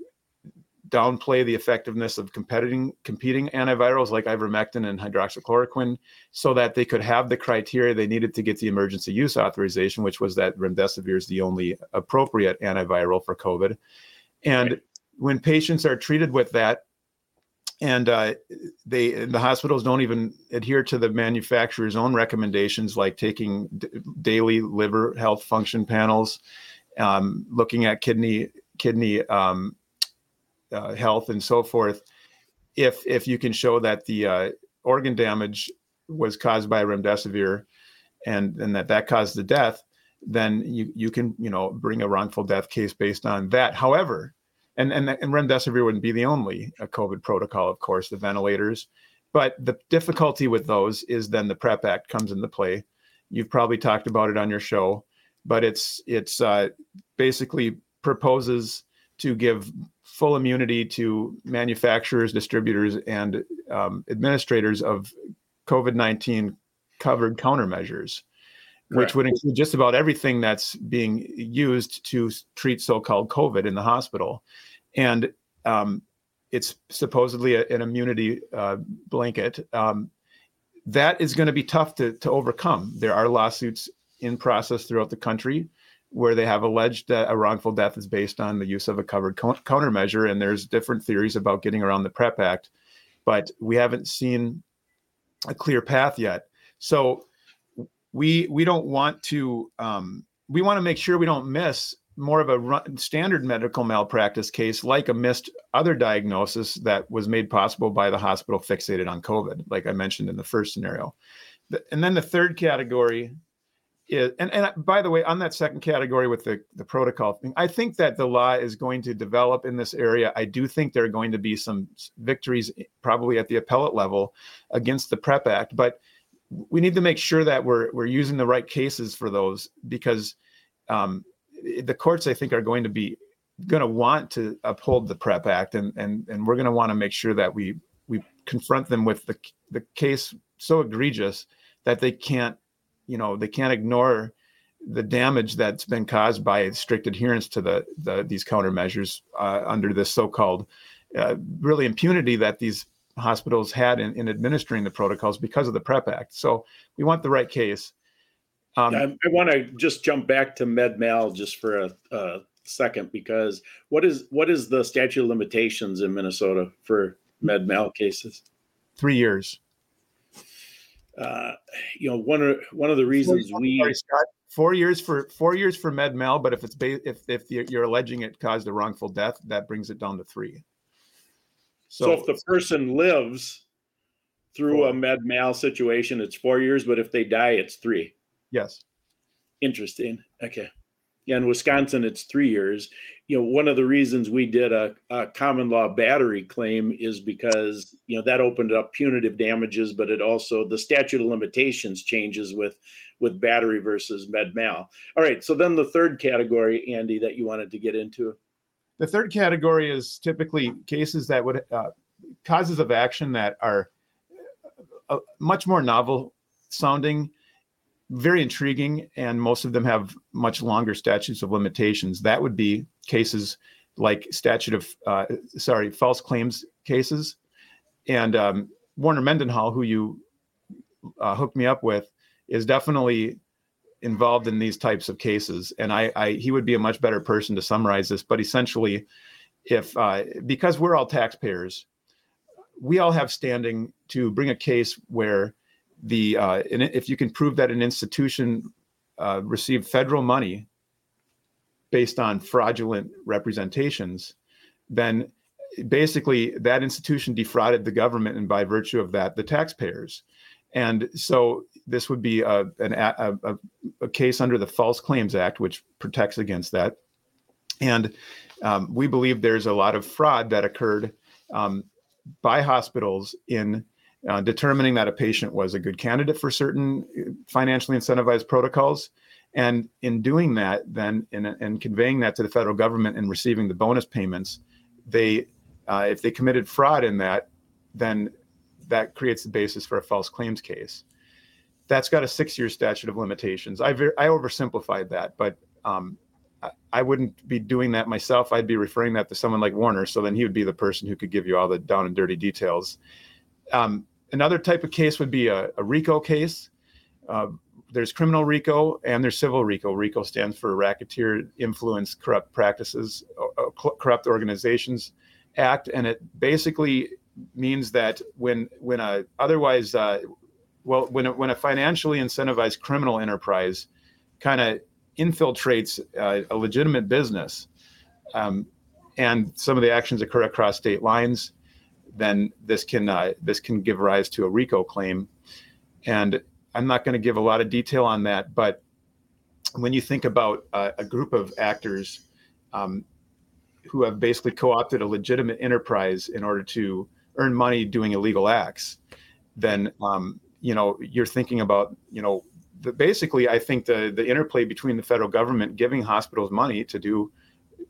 downplay 0.93 1.43
the 1.43 1.55
effectiveness 1.55 2.19
of 2.19 2.31
competing 2.31 2.93
competing 3.03 3.49
antivirals 3.49 4.11
like 4.11 4.25
ivermectin 4.25 4.87
and 4.87 4.99
hydroxychloroquine 4.99 5.97
so 6.31 6.53
that 6.53 6.75
they 6.75 6.85
could 6.85 7.01
have 7.01 7.27
the 7.29 7.35
criteria 7.35 7.93
they 7.93 8.05
needed 8.05 8.33
to 8.33 8.43
get 8.43 8.59
the 8.59 8.67
emergency 8.67 9.11
use 9.11 9.35
authorization 9.35 10.03
which 10.03 10.21
was 10.21 10.35
that 10.35 10.55
remdesivir 10.57 11.17
is 11.17 11.25
the 11.27 11.41
only 11.41 11.75
appropriate 11.93 12.61
antiviral 12.61 13.23
for 13.25 13.35
covid 13.35 13.75
and 14.45 14.69
Right. 14.71 14.81
when 15.17 15.39
patients 15.39 15.85
are 15.85 15.95
treated 15.95 16.31
with 16.31 16.51
that 16.51 16.83
and 17.81 18.07
uh, 18.07 18.35
they 18.85 19.25
the 19.25 19.39
hospitals 19.39 19.83
don't 19.83 20.01
even 20.01 20.33
adhere 20.51 20.83
to 20.83 20.97
the 20.97 21.09
manufacturer's 21.09 21.95
own 21.95 22.13
recommendations 22.13 22.95
like 22.95 23.17
taking 23.17 23.67
d- 23.77 23.89
daily 24.21 24.61
liver 24.61 25.15
health 25.17 25.43
function 25.43 25.85
panels 25.85 26.39
um, 26.99 27.45
looking 27.49 27.85
at 27.85 28.01
kidney 28.01 28.49
kidney 28.77 29.25
um, 29.27 29.75
uh, 30.73 30.93
health 30.93 31.29
and 31.29 31.41
so 31.41 31.63
forth 31.63 32.01
if 32.75 33.05
if 33.05 33.27
you 33.27 33.37
can 33.37 33.53
show 33.53 33.79
that 33.79 34.05
the 34.05 34.25
uh, 34.25 34.49
organ 34.83 35.15
damage 35.15 35.71
was 36.07 36.35
caused 36.35 36.69
by 36.69 36.83
remdesivir 36.83 37.65
and 38.25 38.59
and 38.59 38.75
that 38.75 38.87
that 38.87 39.07
caused 39.07 39.35
the 39.35 39.43
death 39.43 39.81
then 40.27 40.63
you 40.65 40.91
you 40.95 41.11
can 41.11 41.35
you 41.37 41.49
know 41.49 41.71
bring 41.71 42.01
a 42.01 42.07
wrongful 42.07 42.43
death 42.43 42.69
case 42.69 42.93
based 42.93 43.25
on 43.25 43.49
that. 43.49 43.73
However 43.73 44.33
and 44.77 44.91
and, 44.91 45.09
and 45.09 45.33
remdesivir 45.33 45.83
wouldn't 45.83 46.03
be 46.03 46.11
the 46.11 46.25
only 46.25 46.71
uh, 46.79 46.87
covid 46.87 47.21
protocol 47.21 47.69
of 47.69 47.79
course 47.79 48.09
the 48.09 48.17
ventilators 48.17 48.87
but 49.33 49.55
the 49.63 49.77
difficulty 49.89 50.47
with 50.47 50.67
those 50.67 51.03
is 51.03 51.29
then 51.29 51.47
the 51.47 51.55
PrEP 51.55 51.85
Act 51.85 52.07
comes 52.07 52.31
into 52.31 52.47
play. 52.47 52.83
You've 53.31 53.49
probably 53.49 53.79
talked 53.79 54.05
about 54.05 54.29
it 54.29 54.37
on 54.37 54.49
your 54.49 54.59
show 54.59 55.05
but 55.45 55.63
it's 55.63 56.01
it's 56.07 56.39
uh, 56.41 56.69
basically 57.17 57.77
proposes 58.01 58.83
to 59.19 59.35
give 59.35 59.71
full 60.13 60.35
immunity 60.35 60.85
to 60.85 61.35
manufacturers, 61.43 62.31
distributors, 62.31 62.97
and 63.07 63.43
um, 63.71 64.05
administrators 64.07 64.83
of 64.83 65.11
COVID 65.65 65.95
19 65.95 66.55
covered 66.99 67.35
countermeasures, 67.35 68.21
which 68.89 69.15
would 69.15 69.25
include 69.25 69.55
just 69.55 69.73
about 69.73 69.95
everything 69.95 70.39
that's 70.39 70.75
being 70.75 71.25
used 71.35 72.05
to 72.11 72.29
treat 72.55 72.79
so 72.79 72.99
called 72.99 73.29
COVID 73.29 73.65
in 73.65 73.73
the 73.73 73.81
hospital. 73.81 74.43
And 74.95 75.33
um, 75.65 76.03
it's 76.51 76.75
supposedly 76.89 77.55
a- 77.55 77.65
an 77.69 77.81
immunity 77.81 78.39
uh, 78.55 78.77
blanket. 79.07 79.67
Um, 79.73 80.11
that 80.85 81.21
is 81.21 81.33
going 81.33 81.47
to 81.47 81.53
be 81.53 81.63
tough 81.63 81.95
to, 81.95 82.13
to 82.19 82.29
overcome. 82.29 82.93
There 82.97 83.15
are 83.15 83.27
lawsuits 83.27 83.89
in 84.19 84.37
process 84.37 84.83
throughout 84.83 85.09
the 85.09 85.15
country 85.17 85.69
where 86.13 86.35
they 86.35 86.45
have 86.45 86.63
alleged 86.63 87.07
that 87.07 87.31
a 87.31 87.35
wrongful 87.35 87.71
death 87.71 87.97
is 87.97 88.07
based 88.07 88.39
on 88.39 88.59
the 88.59 88.65
use 88.65 88.87
of 88.87 88.99
a 88.99 89.03
covered 89.03 89.35
co- 89.35 89.53
countermeasure, 89.53 90.29
and 90.29 90.41
there's 90.41 90.65
different 90.65 91.03
theories 91.03 91.35
about 91.35 91.63
getting 91.63 91.81
around 91.81 92.03
the 92.03 92.09
PrEP 92.09 92.39
Act, 92.39 92.69
but 93.25 93.49
we 93.59 93.75
haven't 93.75 94.07
seen 94.07 94.61
a 95.47 95.55
clear 95.55 95.81
path 95.81 96.19
yet. 96.19 96.45
So 96.79 97.25
we 98.13 98.47
we 98.49 98.63
don't 98.63 98.85
want 98.85 99.23
to 99.23 99.71
um, 99.79 100.25
we 100.47 100.61
want 100.61 100.77
to 100.77 100.81
make 100.81 100.97
sure 100.97 101.17
we 101.17 101.25
don't 101.25 101.51
miss 101.51 101.95
more 102.15 102.39
of 102.39 102.49
a 102.49 102.59
run, 102.59 102.95
standard 102.97 103.43
medical 103.43 103.83
malpractice 103.83 104.51
case 104.51 104.83
like 104.83 105.09
a 105.09 105.13
missed 105.13 105.49
other 105.73 105.95
diagnosis 105.95 106.75
that 106.75 107.09
was 107.09 107.27
made 107.27 107.49
possible 107.49 107.89
by 107.89 108.11
the 108.11 108.17
hospital 108.17 108.59
fixated 108.59 109.09
on 109.09 109.21
COVID, 109.21 109.63
like 109.69 109.87
I 109.87 109.93
mentioned 109.93 110.29
in 110.29 110.37
the 110.37 110.43
first 110.43 110.73
scenario. 110.73 111.15
And 111.91 112.03
then 112.03 112.13
the 112.13 112.21
third 112.21 112.55
category 112.55 113.31
is, 114.09 114.31
and, 114.39 114.51
and 114.51 114.71
by 114.85 115.01
the 115.01 115.09
way, 115.09 115.23
on 115.23 115.39
that 115.39 115.53
second 115.53 115.81
category 115.81 116.27
with 116.27 116.43
the, 116.43 116.61
the 116.75 116.83
protocol 116.83 117.33
thing, 117.33 117.53
I 117.55 117.67
think 117.67 117.95
that 117.97 118.17
the 118.17 118.27
law 118.27 118.53
is 118.53 118.75
going 118.75 119.01
to 119.03 119.13
develop 119.13 119.65
in 119.65 119.77
this 119.77 119.93
area. 119.93 120.33
I 120.35 120.45
do 120.45 120.67
think 120.67 120.93
there 120.93 121.05
are 121.05 121.09
going 121.09 121.31
to 121.31 121.37
be 121.37 121.55
some 121.55 121.87
victories, 122.17 122.71
eh, 122.77 122.83
probably 123.01 123.39
at 123.39 123.47
the 123.47 123.55
appellate 123.55 123.93
level, 123.93 124.33
against 124.71 125.09
the 125.09 125.17
PrEP 125.17 125.47
Act, 125.47 125.75
but 125.75 125.99
we 126.69 126.81
need 126.81 126.95
to 126.95 127.01
make 127.01 127.17
sure 127.17 127.43
that 127.43 127.63
we're 127.63 127.91
we're 127.93 128.05
using 128.05 128.37
the 128.37 128.45
right 128.45 128.67
cases 128.67 129.15
for 129.15 129.29
those 129.29 129.69
because 129.87 130.35
um, 130.89 131.25
the 131.81 131.93
courts, 131.93 132.27
I 132.27 132.33
think, 132.33 132.53
are 132.53 132.61
going 132.61 132.83
to 132.83 132.89
be 132.89 133.17
going 133.67 133.81
to 133.81 133.87
want 133.87 134.31
to 134.31 134.59
uphold 134.63 135.07
the 135.07 135.15
PrEP 135.15 135.47
Act, 135.47 135.75
and 135.75 135.93
and 135.95 136.27
and 136.29 136.45
we're 136.45 136.55
going 136.55 136.65
to 136.65 136.71
want 136.71 136.89
to 136.89 136.95
make 136.95 137.11
sure 137.11 137.33
that 137.33 137.53
we 137.53 137.75
we 138.07 138.23
confront 138.45 138.87
them 138.87 139.05
with 139.05 139.25
the 139.25 139.37
the 139.71 139.83
case 139.95 140.33
so 140.57 140.81
egregious 140.81 141.45
that 141.85 141.99
they 141.99 142.11
can't 142.11 142.57
you 143.07 143.17
know 143.17 143.35
they 143.35 143.47
can't 143.47 143.73
ignore 143.73 144.33
the 144.91 145.03
damage 145.03 145.55
that's 145.55 145.85
been 145.85 146.05
caused 146.05 146.43
by 146.43 146.69
strict 146.71 147.07
adherence 147.07 147.47
to 147.47 147.61
the, 147.61 147.85
the 147.99 148.23
these 148.23 148.43
countermeasures 148.43 149.21
uh, 149.39 149.63
under 149.65 149.93
this 149.93 150.11
so-called 150.11 150.67
uh, 151.17 151.35
really 151.61 151.85
impunity 151.85 152.35
that 152.35 152.59
these 152.59 152.85
hospitals 153.17 153.71
had 153.71 153.99
in, 153.99 154.15
in 154.15 154.27
administering 154.27 154.83
the 154.83 154.91
protocols 154.91 155.37
because 155.37 155.67
of 155.67 155.73
the 155.73 155.79
PrEP 155.79 156.07
Act. 156.07 156.33
So 156.33 156.65
we 156.97 157.03
want 157.03 157.21
the 157.21 157.29
right 157.29 157.47
case. 157.47 157.93
Um, 158.75 158.95
I, 158.95 159.03
I 159.03 159.29
want 159.29 159.51
to 159.51 159.65
just 159.77 160.03
jump 160.03 160.25
back 160.25 160.55
to 160.55 160.65
MedMal 160.65 161.35
just 161.35 161.57
for 161.57 161.81
a, 161.81 161.91
a 162.11 162.39
second 162.63 163.11
because 163.11 163.61
what 163.89 164.03
is 164.03 164.25
what 164.31 164.49
is 164.49 164.67
the 164.67 164.83
statute 164.83 165.21
of 165.21 165.29
limitations 165.29 166.01
in 166.01 166.13
Minnesota 166.13 166.71
for 166.83 167.17
MedMal 167.43 167.93
cases? 167.93 168.41
three 168.95 169.15
years 169.15 169.59
Uh, 171.17 171.51
you 171.99 172.09
know, 172.09 172.17
one 172.17 172.41
of 172.41 172.57
one 172.71 172.89
of 172.89 172.97
the 172.97 173.05
reasons 173.05 173.51
we 173.59 173.79
Scott. 173.93 174.25
four 174.49 174.73
years 174.73 174.99
for 174.99 175.29
four 175.37 175.55
years 175.55 175.77
for 175.77 175.91
med 175.91 176.15
mal 176.15 176.39
but 176.39 176.53
if 176.53 176.63
it's 176.63 176.73
ba- 176.73 177.07
if 177.07 177.19
if 177.27 177.43
you're, 177.51 177.65
you're 177.69 177.83
alleging 177.83 178.23
it 178.23 178.39
caused 178.39 178.67
a 178.67 178.73
wrongful 178.73 179.07
death 179.07 179.35
that 179.45 179.67
brings 179.67 179.91
it 179.91 179.99
down 179.99 180.17
to 180.17 180.23
three 180.23 180.63
so, 181.93 182.11
if 182.11 182.25
the 182.25 182.33
person 182.47 182.95
lives 182.97 183.67
through 184.55 184.85
a 184.85 184.93
med 184.93 185.19
mal 185.25 185.53
situation, 185.53 186.21
it's 186.21 186.35
four 186.35 186.59
years, 186.59 186.85
but 186.85 186.97
if 186.97 187.11
they 187.11 187.23
die, 187.23 187.51
it's 187.51 187.75
three. 187.75 188.15
yes 188.49 188.83
Interesting. 189.61 190.17
Okay. 190.41 190.69
Yeah, 191.27 191.37
in 191.37 191.47
Wisconsin, 191.47 192.03
it's 192.03 192.23
three 192.23 192.49
years. 192.49 192.89
You 193.33 193.39
know, 193.39 193.45
one 193.45 193.67
of 193.67 193.75
the 193.75 193.85
reasons 193.85 194.29
we 194.29 194.45
did 194.45 194.71
a, 194.71 194.93
a 195.09 195.25
common 195.25 195.67
law 195.67 195.87
battery 195.87 196.43
claim 196.43 196.95
is 196.99 197.19
because, 197.19 197.95
you 198.05 198.15
know, 198.15 198.23
that 198.25 198.39
opened 198.39 198.71
up 198.71 198.93
punitive 198.93 199.39
damages, 199.39 199.91
but 199.91 200.11
it 200.11 200.21
also, 200.21 200.67
the 200.67 200.77
statute 200.77 201.19
of 201.19 201.25
limitations 201.25 202.03
changes 202.03 202.53
with, 202.53 202.75
with 203.21 203.41
battery 203.41 203.79
versus 203.79 204.29
med 204.29 204.53
mal. 204.53 204.87
All 205.17 205.23
right. 205.23 205.43
So 205.43 205.55
then 205.55 205.75
the 205.75 205.85
third 205.85 206.19
category, 206.19 206.93
Andy, 206.93 207.17
that 207.17 207.35
you 207.35 207.47
wanted 207.47 207.71
to 207.71 207.79
get 207.79 207.95
into. 207.95 208.35
The 208.99 209.07
third 209.07 209.33
category 209.33 209.89
is 209.89 210.19
typically 210.19 210.71
cases 210.85 211.25
that 211.25 211.43
would 211.43 211.63
uh, 211.71 211.89
causes 212.45 212.77
of 212.77 212.91
action 212.91 213.31
that 213.31 213.57
are 213.61 213.89
uh, 215.09 215.17
much 215.39 215.65
more 215.65 215.81
novel 215.81 216.35
sounding, 216.69 217.31
very 218.09 218.41
intriguing, 218.41 219.09
and 219.15 219.41
most 219.41 219.65
of 219.65 219.73
them 219.73 219.85
have 219.85 220.15
much 220.33 220.61
longer 220.61 220.93
statutes 220.93 221.41
of 221.41 221.51
limitations. 221.51 222.21
That 222.21 222.41
would 222.41 222.55
be 222.55 222.85
cases 223.07 223.57
like 223.97 224.27
statute 224.31 224.73
of 224.73 224.87
uh, 225.07 225.25
sorry 225.57 225.91
false 225.91 226.21
claims 226.21 226.65
cases, 226.85 227.37
and 228.07 228.35
um, 228.35 228.69
Warner 228.97 229.21
Mendenhall, 229.21 229.71
who 229.71 229.83
you 229.83 230.19
uh, 231.19 231.35
hooked 231.35 231.55
me 231.55 231.65
up 231.65 231.83
with, 231.83 232.11
is 232.47 232.65
definitely 232.65 233.39
involved 234.01 234.47
in 234.47 234.59
these 234.59 234.77
types 234.77 235.09
of 235.09 235.17
cases, 235.17 235.73
and 235.79 235.91
I, 235.91 236.11
I 236.15 236.31
he 236.33 236.51
would 236.51 236.65
be 236.65 236.73
a 236.73 236.79
much 236.79 236.99
better 237.01 237.19
person 237.19 237.55
to 237.55 237.61
summarize 237.61 238.09
this. 238.09 238.23
But 238.23 238.41
essentially, 238.41 239.05
if 239.65 239.95
uh, 239.97 240.23
because 240.45 240.79
we're 240.79 240.95
all 240.95 241.05
taxpayers, 241.05 241.85
we 242.81 242.99
all 242.99 243.11
have 243.11 243.31
standing 243.31 243.93
to 244.09 244.29
bring 244.31 244.49
a 244.49 244.55
case 244.55 244.99
where 245.07 245.55
the 246.03 246.37
uh, 246.37 246.63
if 246.69 247.07
you 247.07 247.17
can 247.17 247.29
prove 247.29 247.55
that 247.55 247.71
an 247.71 247.81
institution 247.81 248.63
uh, 249.17 249.41
received 249.43 249.87
federal 249.87 250.21
money 250.21 250.67
based 251.91 252.19
on 252.19 252.39
fraudulent 252.39 253.09
representations, 253.25 254.33
then 254.89 255.31
basically 255.87 256.51
that 256.59 256.83
institution 256.83 257.33
defrauded 257.33 257.85
the 257.85 257.91
government 257.91 258.37
and 258.37 258.47
by 258.47 258.63
virtue 258.63 258.99
of 258.99 259.11
that 259.11 259.35
the 259.35 259.43
taxpayers. 259.43 260.23
And 260.75 261.07
so 261.13 261.65
this 261.85 262.09
would 262.09 262.21
be 262.21 262.41
a, 262.41 262.61
an, 262.79 262.93
a, 262.93 263.37
a, 263.43 263.55
a 264.01 264.09
case 264.09 264.41
under 264.41 264.57
the 264.57 264.67
false 264.67 264.99
claims 264.99 265.35
act 265.35 265.59
which 265.59 265.83
protects 265.99 266.39
against 266.39 266.71
that. 266.71 266.97
And 267.79 268.13
um, 268.63 268.93
we 268.93 269.07
believe 269.07 269.41
there's 269.41 269.67
a 269.67 269.73
lot 269.73 269.95
of 269.95 270.05
fraud 270.05 270.49
that 270.49 270.65
occurred 270.65 271.13
um, 271.53 271.83
by 272.41 272.61
hospitals 272.61 273.35
in 273.47 273.85
uh, 274.29 274.41
determining 274.41 274.93
that 274.93 275.07
a 275.07 275.11
patient 275.11 275.53
was 275.53 275.73
a 275.73 275.79
good 275.79 275.97
candidate 275.97 276.39
for 276.39 276.49
certain 276.49 277.05
uh, 277.19 277.31
financially 277.47 277.97
incentivized 277.97 278.47
protocols 278.47 279.09
and 279.55 279.89
in 280.01 280.21
doing 280.21 280.55
that 280.55 280.81
then 280.87 281.27
in, 281.31 281.45
in 281.45 281.77
conveying 281.77 282.19
that 282.19 282.35
to 282.35 282.43
the 282.43 282.49
federal 282.49 282.75
government 282.75 283.17
and 283.17 283.29
receiving 283.29 283.67
the 283.67 283.73
bonus 283.73 284.05
payments 284.05 284.59
they 285.05 285.47
uh, 285.87 286.07
if 286.09 286.21
they 286.21 286.31
committed 286.31 286.67
fraud 286.67 287.03
in 287.03 287.17
that, 287.17 287.49
then 287.93 288.29
that 288.87 289.15
creates 289.15 289.43
the 289.43 289.49
basis 289.49 289.85
for 289.85 289.97
a 289.97 290.01
false 290.01 290.29
claims 290.29 290.61
case. 290.61 291.03
That's 291.87 292.09
got 292.09 292.23
a 292.23 292.27
six-year 292.27 292.69
statute 292.69 293.09
of 293.09 293.17
limitations. 293.17 293.81
I 293.81 293.93
ver- 293.93 294.13
I 294.17 294.27
oversimplified 294.27 295.09
that, 295.09 295.35
but 295.37 295.57
um, 295.83 296.17
I, 296.61 296.71
I 296.93 297.01
wouldn't 297.01 297.47
be 297.47 297.59
doing 297.59 297.91
that 297.91 298.07
myself. 298.07 298.53
I'd 298.53 298.67
be 298.67 298.77
referring 298.77 299.13
that 299.13 299.27
to 299.29 299.35
someone 299.35 299.59
like 299.59 299.73
Warner, 299.73 300.05
so 300.05 300.21
then 300.21 300.35
he 300.35 300.43
would 300.43 300.53
be 300.53 300.63
the 300.63 300.73
person 300.73 301.07
who 301.07 301.15
could 301.15 301.31
give 301.31 301.45
you 301.45 301.57
all 301.57 301.67
the 301.67 301.79
down 301.79 302.05
and 302.05 302.15
dirty 302.15 302.35
details. 302.35 302.97
Um, 303.71 304.05
another 304.33 304.57
type 304.57 304.83
of 304.83 304.91
case 304.91 305.19
would 305.19 305.31
be 305.31 305.47
a, 305.47 305.69
a 305.77 305.83
RICO 305.83 306.19
case. 306.19 306.69
Uh, 307.29 307.47
there's 307.93 308.11
criminal 308.11 308.43
RICO 308.43 308.99
and 309.05 309.23
there's 309.23 309.37
civil 309.37 309.63
RICO. 309.63 309.93
RICO 309.93 310.23
stands 310.23 310.57
for 310.57 310.75
Racketeer 310.75 311.47
Influence 311.59 312.15
Corrupt 312.15 312.51
Practices, 312.51 313.23
Corrupt 313.99 314.27
Organizations 314.27 315.13
Act, 315.55 315.89
and 315.93 316.07
it 316.07 316.21
basically 316.39 317.09
means 317.55 317.91
that 317.91 318.21
when 318.37 318.67
when 318.79 318.99
a 318.99 319.23
otherwise 319.39 319.93
uh, 319.95 320.19
well 320.83 321.07
when 321.07 321.27
a, 321.27 321.31
when 321.31 321.51
a 321.51 321.55
financially 321.55 322.19
incentivized 322.19 322.79
criminal 322.79 323.19
enterprise 323.19 323.87
kind 324.39 324.59
of 324.59 324.79
infiltrates 325.17 325.99
uh, 326.19 326.41
a 326.49 326.57
legitimate 326.57 327.07
business, 327.07 327.67
um, 328.33 328.65
and 329.19 329.51
some 329.55 329.77
of 329.77 329.83
the 329.83 329.91
actions 329.91 330.23
occur 330.23 330.41
across 330.41 330.77
state 330.77 331.03
lines, 331.03 331.53
then 332.15 332.51
this 332.63 332.83
can 332.83 333.09
uh, 333.09 333.33
this 333.41 333.59
can 333.59 333.81
give 333.81 333.99
rise 333.99 334.29
to 334.29 334.45
a 334.45 334.49
RICO 334.49 334.83
claim, 334.83 335.27
and 336.05 336.41
I'm 336.75 336.87
not 336.87 337.03
going 337.03 337.13
to 337.13 337.19
give 337.19 337.37
a 337.37 337.41
lot 337.41 337.61
of 337.61 337.69
detail 337.69 338.05
on 338.05 338.23
that, 338.23 338.53
but 338.55 338.83
when 339.75 339.93
you 339.93 340.01
think 340.01 340.25
about 340.25 340.65
uh, 340.73 340.91
a 340.97 341.05
group 341.05 341.33
of 341.33 341.53
actors 341.57 342.21
um, 342.73 343.03
who 343.89 344.03
have 344.03 344.19
basically 344.19 344.51
co-opted 344.51 345.01
a 345.01 345.07
legitimate 345.07 345.57
enterprise 345.59 346.29
in 346.29 346.43
order 346.43 346.63
to 346.63 347.07
earn 347.37 347.53
money 347.53 347.85
doing 347.85 348.11
illegal 348.11 348.47
acts, 348.47 348.97
then 349.55 349.91
um, 350.01 350.39
you 350.61 350.75
know 350.75 350.97
you're 351.01 351.25
thinking 351.25 351.61
about 351.61 351.95
you 352.11 352.21
know 352.21 352.43
the, 352.81 352.93
basically 352.93 353.49
I 353.49 353.59
think 353.59 353.85
the 353.85 354.11
the 354.15 354.27
interplay 354.27 354.65
between 354.65 354.97
the 354.97 355.03
federal 355.03 355.29
government 355.29 355.75
giving 355.75 356.01
hospitals 356.01 356.51
money 356.51 356.83
to 356.85 356.99
do 356.99 357.31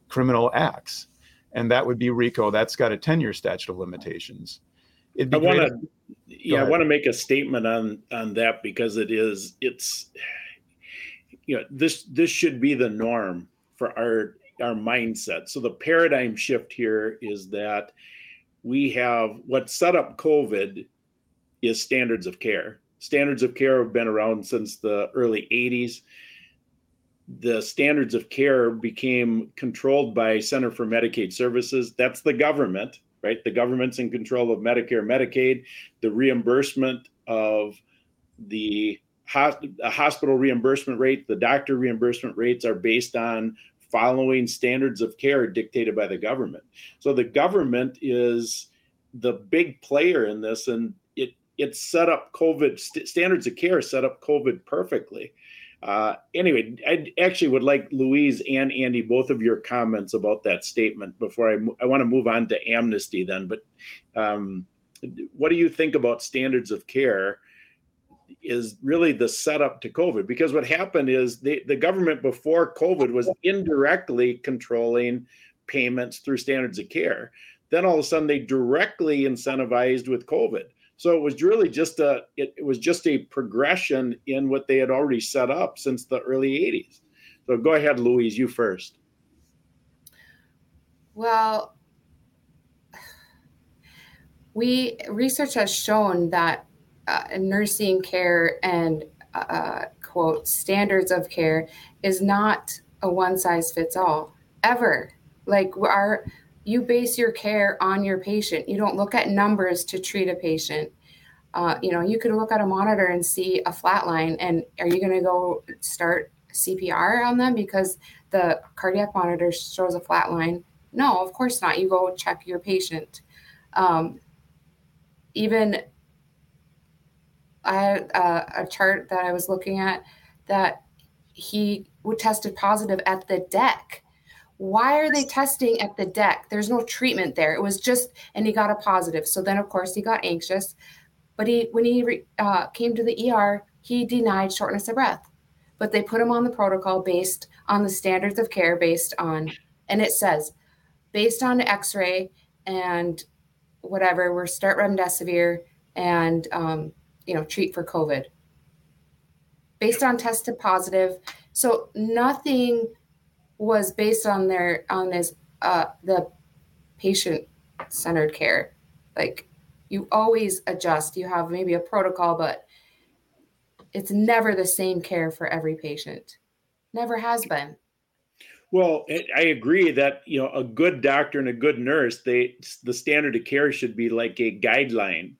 criminal 0.07 0.51
acts, 0.53 1.07
and 1.53 1.69
that 1.71 1.85
would 1.85 1.99
be 1.99 2.09
RICO. 2.09 2.51
That's 2.51 2.75
got 2.75 2.91
a 2.91 2.97
10 2.97 3.21
year 3.21 3.33
statute 3.33 3.71
of 3.71 3.77
limitations. 3.77 4.61
I 5.19 5.37
want 5.37 5.59
to, 5.59 5.79
yeah, 6.27 6.63
I 6.63 6.69
want 6.69 6.81
to 6.81 6.87
make 6.87 7.05
a 7.05 7.13
statement 7.13 7.67
on 7.67 7.99
on 8.11 8.33
that 8.33 8.63
because 8.63 8.97
it 8.97 9.11
is 9.11 9.55
it's, 9.61 10.09
you 11.45 11.57
know, 11.57 11.63
this 11.69 12.03
this 12.05 12.31
should 12.31 12.59
be 12.59 12.73
the 12.73 12.89
norm 12.89 13.47
for 13.75 13.97
our 13.97 14.37
our 14.61 14.73
mindset. 14.73 15.49
So 15.49 15.59
the 15.59 15.69
paradigm 15.69 16.35
shift 16.35 16.73
here 16.73 17.19
is 17.21 17.49
that 17.49 17.91
we 18.63 18.89
have 18.91 19.41
what 19.45 19.69
set 19.69 19.95
up 19.95 20.17
COVID 20.17 20.85
is 21.61 21.81
standards 21.81 22.25
of 22.25 22.39
care. 22.39 22.79
Standards 22.99 23.43
of 23.43 23.53
care 23.53 23.83
have 23.83 23.93
been 23.93 24.07
around 24.07 24.45
since 24.45 24.77
the 24.77 25.11
early 25.13 25.47
80s. 25.51 26.01
The 27.39 27.61
standards 27.61 28.13
of 28.13 28.29
care 28.29 28.69
became 28.69 29.51
controlled 29.55 30.13
by 30.13 30.39
Center 30.39 30.71
for 30.71 30.85
Medicaid 30.85 31.33
Services. 31.33 31.93
That's 31.93 32.21
the 32.21 32.33
government, 32.33 32.99
right? 33.21 33.43
The 33.43 33.51
government's 33.51 33.99
in 33.99 34.09
control 34.09 34.51
of 34.51 34.59
Medicare, 34.59 35.03
Medicaid. 35.03 35.63
The 36.01 36.11
reimbursement 36.11 37.09
of 37.27 37.79
the 38.47 38.99
hospital 39.25 40.37
reimbursement 40.37 40.99
rate, 40.99 41.27
the 41.27 41.35
doctor 41.35 41.77
reimbursement 41.77 42.37
rates 42.37 42.65
are 42.65 42.75
based 42.75 43.15
on 43.15 43.55
following 43.91 44.47
standards 44.47 45.01
of 45.01 45.17
care 45.17 45.47
dictated 45.47 45.95
by 45.95 46.07
the 46.07 46.17
government. 46.17 46.63
So 46.99 47.13
the 47.13 47.23
government 47.23 47.99
is 48.01 48.67
the 49.13 49.33
big 49.33 49.81
player 49.81 50.25
in 50.25 50.41
this, 50.41 50.67
and 50.67 50.93
it 51.15 51.33
it 51.57 51.75
set 51.75 52.09
up 52.09 52.33
COVID 52.33 52.79
st- 52.79 53.07
standards 53.07 53.45
of 53.47 53.55
care 53.55 53.81
set 53.81 54.03
up 54.03 54.21
COVID 54.21 54.65
perfectly. 54.65 55.33
Uh, 55.83 56.15
anyway, 56.33 56.75
I 56.87 57.11
actually 57.19 57.49
would 57.49 57.63
like 57.63 57.89
Louise 57.91 58.41
and 58.49 58.71
Andy 58.71 59.01
both 59.01 59.29
of 59.29 59.41
your 59.41 59.57
comments 59.57 60.13
about 60.13 60.41
that 60.43 60.63
statement 60.63 61.19
before 61.19 61.51
I 61.51 61.57
I 61.81 61.85
want 61.85 61.99
to 61.99 62.05
move 62.05 62.25
on 62.25 62.47
to 62.47 62.69
amnesty 62.69 63.25
then. 63.25 63.47
But 63.47 63.59
um, 64.15 64.65
what 65.35 65.49
do 65.49 65.55
you 65.55 65.67
think 65.67 65.95
about 65.95 66.23
standards 66.23 66.71
of 66.71 66.87
care? 66.87 67.39
is 68.41 68.77
really 68.83 69.11
the 69.11 69.29
setup 69.29 69.79
to 69.81 69.89
COVID 69.89 70.27
because 70.27 70.53
what 70.53 70.65
happened 70.65 71.07
is 71.07 71.39
the, 71.39 71.63
the 71.67 71.75
government 71.75 72.21
before 72.21 72.73
COVID 72.73 73.11
was 73.11 73.29
indirectly 73.43 74.35
controlling 74.35 75.25
payments 75.67 76.17
through 76.19 76.37
standards 76.37 76.79
of 76.79 76.89
care. 76.89 77.31
Then 77.69 77.85
all 77.85 77.93
of 77.93 77.99
a 77.99 78.03
sudden 78.03 78.27
they 78.27 78.39
directly 78.39 79.21
incentivized 79.21 80.07
with 80.07 80.25
COVID. 80.25 80.65
So 81.03 81.13
it 81.17 81.19
was 81.19 81.43
really 81.43 81.67
just 81.67 81.99
a 81.99 82.21
it, 82.37 82.53
it 82.55 82.65
was 82.65 82.79
just 82.79 83.05
a 83.07 83.17
progression 83.17 84.15
in 84.25 84.47
what 84.47 84.69
they 84.69 84.77
had 84.77 84.89
already 84.89 85.19
set 85.19 85.51
up 85.51 85.77
since 85.77 86.05
the 86.05 86.21
early 86.21 86.51
80s. 86.51 87.01
So 87.45 87.57
go 87.57 87.73
ahead, 87.73 87.99
Louise, 87.99 88.37
you 88.37 88.47
first. 88.47 88.99
Well, 91.13 91.75
we 94.53 94.95
research 95.09 95.55
has 95.55 95.75
shown 95.75 96.29
that 96.29 96.67
uh, 97.09 97.25
nursing 97.37 98.01
care 98.01 98.63
and 98.63 99.03
uh, 99.33 99.81
quote 100.01 100.47
standards 100.47 101.11
of 101.11 101.29
care 101.29 101.67
is 102.01 102.21
not 102.21 102.79
a 103.01 103.11
one 103.11 103.37
size 103.37 103.73
fits 103.73 103.97
all 103.97 104.33
ever. 104.63 105.11
Like 105.47 105.75
our 105.75 106.23
you 106.63 106.81
base 106.81 107.17
your 107.17 107.31
care 107.31 107.77
on 107.81 108.03
your 108.03 108.19
patient. 108.19 108.69
You 108.69 108.77
don't 108.77 108.95
look 108.95 109.13
at 109.15 109.29
numbers 109.29 109.83
to 109.85 109.99
treat 109.99 110.29
a 110.29 110.35
patient. 110.35 110.91
Uh, 111.53 111.77
you 111.81 111.91
know, 111.91 112.01
you 112.01 112.17
could 112.17 112.31
look 112.31 112.51
at 112.51 112.61
a 112.61 112.65
monitor 112.65 113.07
and 113.07 113.25
see 113.25 113.61
a 113.65 113.71
flat 113.71 114.07
line, 114.07 114.35
and 114.39 114.63
are 114.79 114.87
you 114.87 114.99
going 114.99 115.13
to 115.13 115.21
go 115.21 115.63
start 115.81 116.31
CPR 116.51 117.25
on 117.25 117.37
them 117.37 117.53
because 117.53 117.97
the 118.31 118.59
cardiac 118.75 119.13
monitor 119.13 119.51
shows 119.51 119.95
a 119.95 119.99
flat 119.99 120.31
line? 120.31 120.63
No, 120.91 121.23
of 121.23 121.33
course 121.33 121.61
not. 121.61 121.79
You 121.79 121.89
go 121.89 122.13
check 122.15 122.47
your 122.47 122.59
patient. 122.59 123.21
Um, 123.73 124.19
even 125.33 125.81
I 127.63 127.75
had 127.75 128.11
uh, 128.13 128.45
a 128.57 128.67
chart 128.67 129.09
that 129.09 129.25
I 129.25 129.31
was 129.31 129.49
looking 129.49 129.79
at 129.79 130.03
that 130.47 130.83
he 131.33 131.87
would 132.03 132.19
tested 132.19 132.55
positive 132.55 132.99
at 133.05 133.27
the 133.27 133.45
deck. 133.49 134.02
Why 134.57 134.99
are 134.99 135.11
they 135.11 135.25
testing 135.25 135.81
at 135.81 135.97
the 135.97 136.05
deck? 136.05 136.47
There's 136.49 136.69
no 136.69 136.83
treatment 136.83 137.35
there. 137.35 137.53
It 137.53 137.61
was 137.61 137.79
just, 137.79 138.09
and 138.35 138.45
he 138.45 138.53
got 138.53 138.71
a 138.71 138.75
positive. 138.75 139.27
So 139.27 139.41
then, 139.41 139.57
of 139.57 139.69
course, 139.69 139.93
he 139.93 140.01
got 140.01 140.23
anxious. 140.23 140.75
But 141.35 141.47
he, 141.47 141.69
when 141.71 141.85
he 141.85 142.21
uh, 142.39 142.67
came 142.67 142.95
to 142.95 143.03
the 143.03 143.31
ER, 143.31 143.63
he 143.81 144.05
denied 144.05 144.53
shortness 144.53 144.87
of 144.87 144.95
breath. 144.95 145.27
But 145.79 145.91
they 145.91 146.03
put 146.03 146.21
him 146.21 146.31
on 146.31 146.43
the 146.43 146.49
protocol 146.49 147.01
based 147.01 147.47
on 147.67 147.83
the 147.83 147.89
standards 147.89 148.39
of 148.39 148.49
care, 148.49 148.77
based 148.77 149.13
on, 149.17 149.51
and 149.89 150.01
it 150.01 150.11
says, 150.11 150.53
based 151.11 151.43
on 151.43 151.61
X-ray 151.61 152.29
and 152.65 153.23
whatever, 153.81 154.33
we're 154.33 154.47
start 154.47 154.77
remdesivir 154.77 155.59
and 155.95 156.47
um, 156.51 156.91
you 157.25 157.33
know, 157.33 157.43
treat 157.43 157.73
for 157.73 157.83
COVID 157.83 158.25
based 159.83 160.01
on 160.01 160.15
tested 160.15 160.57
positive. 160.59 161.17
So 161.51 161.89
nothing 161.93 162.87
was 163.57 163.91
based 163.91 164.25
on 164.25 164.47
their 164.47 164.85
on 164.89 165.09
this 165.09 165.33
uh, 165.61 165.85
the 166.03 166.29
patient 166.97 167.47
centered 167.89 168.33
care. 168.33 168.75
Like 169.15 169.47
you 169.89 170.07
always 170.11 170.61
adjust. 170.67 171.17
You 171.17 171.27
have 171.27 171.49
maybe 171.49 171.73
a 171.73 171.79
protocol, 171.79 172.35
but 172.37 172.65
it's 173.93 174.11
never 174.11 174.55
the 174.55 174.65
same 174.65 175.01
care 175.01 175.31
for 175.31 175.47
every 175.47 175.75
patient. 175.75 176.37
Never 176.93 177.17
has 177.17 177.45
been. 177.45 177.75
Well, 178.71 179.05
I 179.35 179.41
agree 179.41 179.91
that 179.91 180.23
you 180.25 180.39
know 180.39 180.49
a 180.49 180.63
good 180.63 181.01
doctor 181.01 181.37
and 181.37 181.47
a 181.47 181.53
good 181.53 181.77
nurse, 181.77 182.23
they 182.23 182.55
the 182.83 182.93
standard 182.93 183.35
of 183.35 183.45
care 183.45 183.71
should 183.71 183.95
be 183.95 184.09
like 184.09 184.39
a 184.39 184.59
guideline. 184.59 185.35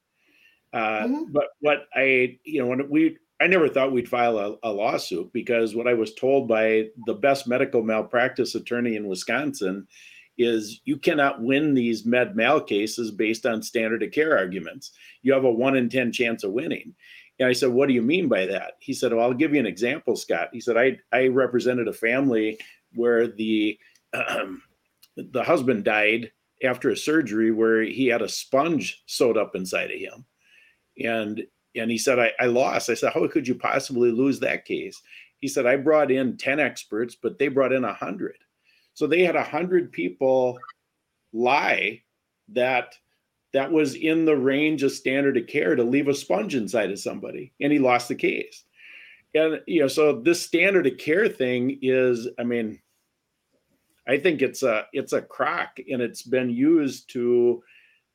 Uh, 0.72 1.04
mm-hmm. 1.04 1.32
But 1.32 1.46
what 1.60 1.88
I 1.96 2.38
you 2.44 2.62
know 2.62 2.68
when 2.68 2.88
we 2.90 3.18
I 3.44 3.48
never 3.48 3.68
thought 3.68 3.92
we'd 3.92 4.08
file 4.08 4.38
a, 4.38 4.56
a, 4.64 4.72
lawsuit 4.72 5.34
because 5.34 5.76
what 5.76 5.86
I 5.86 5.94
was 5.94 6.14
told 6.14 6.48
by 6.48 6.88
the 7.06 7.14
best 7.14 7.46
medical 7.46 7.84
malpractice 7.84 8.56
attorney 8.56 8.96
in 8.96 9.06
Wisconsin 9.06 9.86
is 10.38 10.80
you 10.86 10.96
cannot 10.96 11.42
win 11.42 11.74
these 11.74 12.06
med 12.06 12.38
mal 12.38 12.62
cases 12.62 13.12
based 13.12 13.46
on 13.46 13.62
standard 13.62 14.02
of 14.02 14.12
care 14.12 14.38
arguments. 14.38 14.92
You 15.24 15.34
have 15.34 15.44
a 15.44 15.52
one 15.52 15.76
in 15.76 15.90
10 15.90 16.14
chance 16.14 16.46
of 16.46 16.54
winning. 16.54 16.96
And 17.38 17.50
I 17.50 17.52
said, 17.52 17.72
What 17.72 17.90
do 17.90 17.94
you 17.94 18.02
mean 18.02 18.30
by 18.30 18.46
that? 18.46 18.76
He 18.80 18.94
said, 18.94 19.12
Well, 19.12 19.26
I'll 19.26 19.34
give 19.34 19.54
you 19.54 19.60
an 19.60 19.66
example, 19.66 20.16
Scott. 20.16 20.48
He 20.54 20.62
said, 20.62 20.78
I, 20.78 20.98
I 21.12 21.28
represented 21.28 21.90
a 21.90 21.94
family 21.94 22.58
where 22.94 23.28
the 23.28 23.78
um, 24.14 24.62
the 25.18 25.44
husband 25.44 25.84
died 25.84 26.32
after 26.64 26.92
a 26.92 26.98
surgery 26.98 27.52
where 27.52 27.82
he 27.82 28.08
had 28.08 28.22
a 28.22 28.30
sponge 28.30 29.04
sewed 29.06 29.38
up 29.38 29.54
inside 29.54 29.92
of 29.92 30.00
him. 30.00 30.26
And 31.04 31.44
and 31.76 31.90
he 31.90 31.98
said, 31.98 32.20
I, 32.20 32.32
I 32.40 32.46
lost. 32.46 32.90
I 32.90 32.94
said, 32.94 33.14
How 33.14 33.28
could 33.28 33.48
you 33.48 33.56
possibly 33.56 34.12
lose 34.12 34.40
that 34.40 34.66
case? 34.66 35.02
He 35.40 35.48
said, 35.48 35.66
I 35.66 35.76
brought 35.76 36.12
in 36.12 36.38
10 36.38 36.60
experts, 36.60 37.16
but 37.16 37.38
they 37.38 37.50
brought 37.50 37.74
in 37.74 37.84
100. 37.84 38.36
So 38.94 39.08
they 39.08 39.24
had 39.24 39.36
100 39.36 39.92
people 39.92 40.58
lie 41.34 42.02
that 42.50 42.96
that 43.54 43.72
was 43.72 43.96
in 43.96 44.26
the 44.26 44.36
range 44.36 44.84
of 44.84 44.92
standard 44.92 45.38
of 45.38 45.48
care 45.48 45.76
to 45.76 45.84
leave 45.84 46.08
a 46.08 46.14
sponge 46.14 46.56
inside 46.56 46.92
of 46.92 47.00
somebody. 47.00 47.54
And 47.62 47.72
he 47.72 47.80
lost 47.80 48.08
the 48.08 48.16
case. 48.16 48.64
And, 49.36 49.62
you 49.68 49.82
know, 49.82 49.88
so 49.88 50.22
this 50.22 50.42
standard 50.42 50.88
of 50.88 50.98
care 50.98 51.28
thing 51.28 51.80
is, 51.82 52.28
I 52.40 52.44
mean, 52.44 52.80
I 54.08 54.18
think 54.18 54.42
it's 54.42 54.64
a 54.64 54.86
it's 54.92 55.14
a 55.14 55.22
crock 55.22 55.80
and 55.90 56.02
it's 56.02 56.24
been 56.24 56.50
used 56.50 57.10
to 57.12 57.64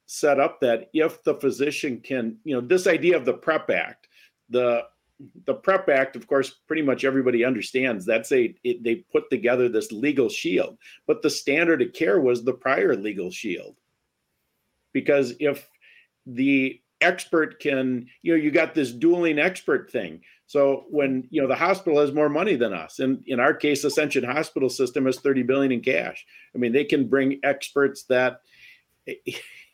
set 0.09 0.41
up 0.41 0.59
that 0.59 0.89
if 0.95 1.23
the 1.23 1.35
physician 1.35 2.01
can, 2.01 2.39
you 2.43 2.55
know, 2.55 2.67
this 2.67 2.87
idea 2.87 3.15
of 3.15 3.27
the 3.27 3.35
PrEP 3.35 3.71
Act, 3.71 4.09
the 4.49 4.85
the 5.47 5.55
PrEP 5.55 5.89
Act, 5.89 6.17
of 6.17 6.27
course, 6.27 6.51
pretty 6.67 6.83
much 6.83 7.05
everybody 7.05 7.45
understands. 7.45 8.07
That's 8.07 8.33
a 8.33 8.55
it, 8.65 8.83
they 8.83 8.97
put 8.97 9.29
together 9.31 9.69
this 9.69 9.93
legal 9.93 10.29
shield, 10.29 10.79
but 11.07 11.23
the 11.23 11.31
standard 11.31 11.83
of 11.83 11.93
care 11.93 12.21
was 12.21 12.43
the 12.43 12.53
prior 12.53 12.97
legal 12.97 13.31
shield, 13.31 13.77
because 14.93 15.35
if 15.41 15.69
the 16.25 16.81
expert 17.01 17.61
can, 17.61 18.07
you 18.23 18.33
know, 18.33 18.43
you 18.43 18.51
got 18.51 18.75
this 18.75 18.93
dueling 18.93 19.39
expert 19.39 19.91
thing. 19.91 20.21
So 20.47 20.87
when 20.89 21.27
you 21.31 21.43
know 21.43 21.49
the 21.49 21.55
hospital 21.55 22.01
has 22.01 22.13
more 22.13 22.31
money 22.31 22.55
than 22.55 22.73
us, 22.73 23.01
and 23.01 23.23
in 23.27 23.41
our 23.41 23.53
case, 23.53 23.85
Ascension 23.85 24.25
Hospital 24.25 24.71
System 24.71 25.05
has 25.05 25.19
30 25.19 25.43
billion 25.43 25.73
in 25.73 25.81
cash. 25.81 26.25
I 26.55 26.59
mean, 26.59 26.73
they 26.73 26.85
can 26.85 27.09
bring 27.09 27.41
experts 27.43 28.05
that 28.05 28.41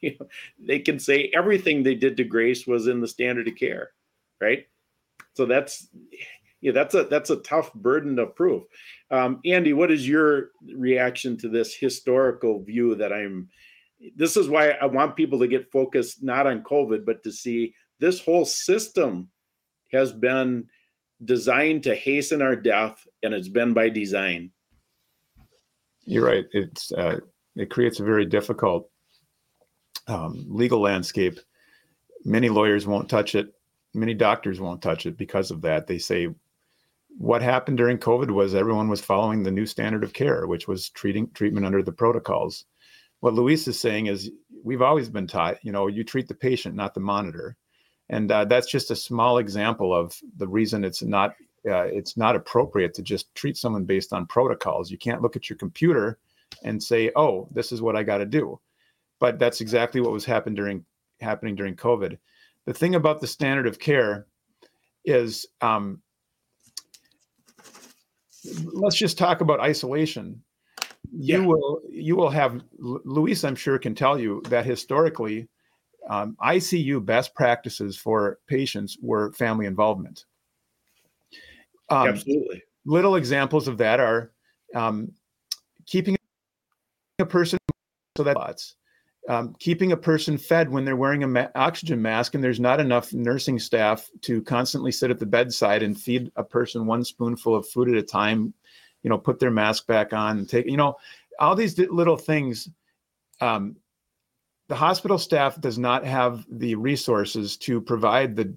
they 0.58 0.78
can 0.78 0.98
say 0.98 1.30
everything 1.34 1.82
they 1.82 1.94
did 1.94 2.16
to 2.16 2.24
Grace 2.24 2.66
was 2.66 2.86
in 2.86 3.00
the 3.00 3.08
standard 3.08 3.48
of 3.48 3.56
care, 3.56 3.90
right? 4.40 4.66
So 5.34 5.46
that's 5.46 5.88
yeah, 6.60 6.72
that's 6.72 6.94
a 6.94 7.04
that's 7.04 7.30
a 7.30 7.36
tough 7.36 7.72
burden 7.74 8.18
of 8.18 8.34
proof. 8.34 8.62
Um, 9.10 9.40
Andy, 9.44 9.74
what 9.74 9.90
is 9.90 10.08
your 10.08 10.50
reaction 10.74 11.36
to 11.38 11.48
this 11.48 11.74
historical 11.74 12.62
view 12.62 12.94
that 12.94 13.12
I'm? 13.12 13.50
This 14.16 14.36
is 14.36 14.48
why 14.48 14.70
I 14.70 14.86
want 14.86 15.14
people 15.14 15.38
to 15.40 15.46
get 15.46 15.70
focused 15.70 16.22
not 16.22 16.46
on 16.46 16.62
COVID, 16.62 17.04
but 17.04 17.22
to 17.24 17.32
see 17.32 17.74
this 18.00 18.18
whole 18.20 18.46
system 18.46 19.28
has 19.92 20.10
been 20.12 20.66
designed 21.24 21.82
to 21.84 21.94
hasten 21.94 22.42
our 22.42 22.56
death, 22.56 22.96
and 23.22 23.34
it's 23.34 23.48
been 23.48 23.74
by 23.74 23.88
design. 23.88 24.50
You're 26.06 26.24
right. 26.24 26.46
It's 26.52 26.92
uh, 26.92 27.18
it 27.56 27.70
creates 27.70 28.00
a 28.00 28.04
very 28.04 28.24
difficult 28.24 28.90
um, 30.06 30.44
legal 30.48 30.80
landscape. 30.80 31.38
Many 32.24 32.48
lawyers 32.48 32.86
won't 32.86 33.08
touch 33.08 33.34
it. 33.34 33.54
Many 33.92 34.14
doctors 34.14 34.60
won't 34.60 34.82
touch 34.82 35.06
it 35.06 35.16
because 35.16 35.50
of 35.50 35.60
that. 35.62 35.86
They 35.86 35.98
say 35.98 36.28
what 37.18 37.42
happened 37.42 37.76
during 37.76 37.98
COVID 37.98 38.30
was 38.30 38.54
everyone 38.54 38.88
was 38.88 39.00
following 39.00 39.42
the 39.42 39.50
new 39.50 39.66
standard 39.66 40.02
of 40.02 40.12
care, 40.12 40.46
which 40.46 40.66
was 40.66 40.88
treating 40.90 41.30
treatment 41.30 41.64
under 41.64 41.82
the 41.82 41.92
protocols. 41.92 42.64
What 43.20 43.34
Louise 43.34 43.68
is 43.68 43.78
saying 43.78 44.06
is 44.06 44.30
we've 44.62 44.82
always 44.82 45.08
been 45.08 45.26
taught, 45.26 45.64
you 45.64 45.72
know, 45.72 45.86
you 45.86 46.02
treat 46.02 46.28
the 46.28 46.34
patient, 46.34 46.74
not 46.74 46.94
the 46.94 47.00
monitor, 47.00 47.56
and 48.08 48.30
uh, 48.30 48.44
that's 48.44 48.70
just 48.70 48.90
a 48.90 48.96
small 48.96 49.38
example 49.38 49.94
of 49.94 50.18
the 50.36 50.48
reason 50.48 50.84
it's 50.84 51.02
not 51.02 51.34
uh, 51.66 51.84
it's 51.84 52.18
not 52.18 52.36
appropriate 52.36 52.92
to 52.92 53.02
just 53.02 53.34
treat 53.34 53.56
someone 53.56 53.84
based 53.84 54.12
on 54.12 54.26
protocols. 54.26 54.90
You 54.90 54.98
can't 54.98 55.22
look 55.22 55.36
at 55.36 55.48
your 55.48 55.56
computer 55.56 56.18
and 56.62 56.82
say, 56.82 57.10
"Oh, 57.16 57.48
this 57.52 57.72
is 57.72 57.80
what 57.80 57.96
I 57.96 58.02
got 58.02 58.18
to 58.18 58.26
do." 58.26 58.60
But 59.20 59.38
that's 59.38 59.60
exactly 59.60 60.00
what 60.00 60.12
was 60.12 60.24
happening 60.24 60.54
during 60.54 60.84
happening 61.20 61.54
during 61.54 61.76
COVID. 61.76 62.18
The 62.66 62.74
thing 62.74 62.94
about 62.94 63.20
the 63.20 63.26
standard 63.26 63.66
of 63.66 63.78
care 63.78 64.26
is, 65.04 65.46
um, 65.60 66.00
let's 68.64 68.96
just 68.96 69.18
talk 69.18 69.40
about 69.40 69.60
isolation. 69.60 70.42
Yeah. 71.12 71.38
You 71.38 71.44
will 71.44 71.82
you 71.90 72.16
will 72.16 72.30
have 72.30 72.62
Louise, 72.78 73.44
I'm 73.44 73.54
sure, 73.54 73.78
can 73.78 73.94
tell 73.94 74.18
you 74.18 74.42
that 74.48 74.64
historically, 74.64 75.48
um, 76.08 76.36
ICU 76.42 77.04
best 77.04 77.34
practices 77.34 77.96
for 77.96 78.38
patients 78.46 78.98
were 79.00 79.32
family 79.32 79.66
involvement. 79.66 80.24
Um, 81.88 82.08
Absolutely. 82.08 82.62
Little 82.86 83.16
examples 83.16 83.68
of 83.68 83.78
that 83.78 84.00
are 84.00 84.32
um, 84.74 85.12
keeping 85.86 86.16
a 87.18 87.26
person 87.26 87.58
so 88.16 88.24
that 88.24 88.36
um, 89.28 89.54
keeping 89.58 89.92
a 89.92 89.96
person 89.96 90.36
fed 90.36 90.68
when 90.68 90.84
they're 90.84 90.96
wearing 90.96 91.22
an 91.22 91.32
ma- 91.32 91.48
oxygen 91.54 92.00
mask 92.00 92.34
and 92.34 92.44
there's 92.44 92.60
not 92.60 92.80
enough 92.80 93.12
nursing 93.12 93.58
staff 93.58 94.10
to 94.20 94.42
constantly 94.42 94.92
sit 94.92 95.10
at 95.10 95.18
the 95.18 95.26
bedside 95.26 95.82
and 95.82 95.98
feed 95.98 96.30
a 96.36 96.44
person 96.44 96.86
one 96.86 97.04
spoonful 97.04 97.56
of 97.56 97.66
food 97.68 97.88
at 97.88 97.94
a 97.94 98.02
time 98.02 98.52
you 99.02 99.10
know 99.10 99.18
put 99.18 99.38
their 99.38 99.50
mask 99.50 99.86
back 99.86 100.12
on 100.12 100.38
and 100.38 100.48
take 100.48 100.66
you 100.66 100.76
know 100.76 100.96
all 101.40 101.54
these 101.54 101.78
little 101.78 102.16
things 102.16 102.68
um, 103.40 103.76
the 104.68 104.74
hospital 104.74 105.18
staff 105.18 105.60
does 105.60 105.78
not 105.78 106.04
have 106.04 106.44
the 106.50 106.74
resources 106.74 107.56
to 107.56 107.80
provide 107.80 108.36
the 108.36 108.54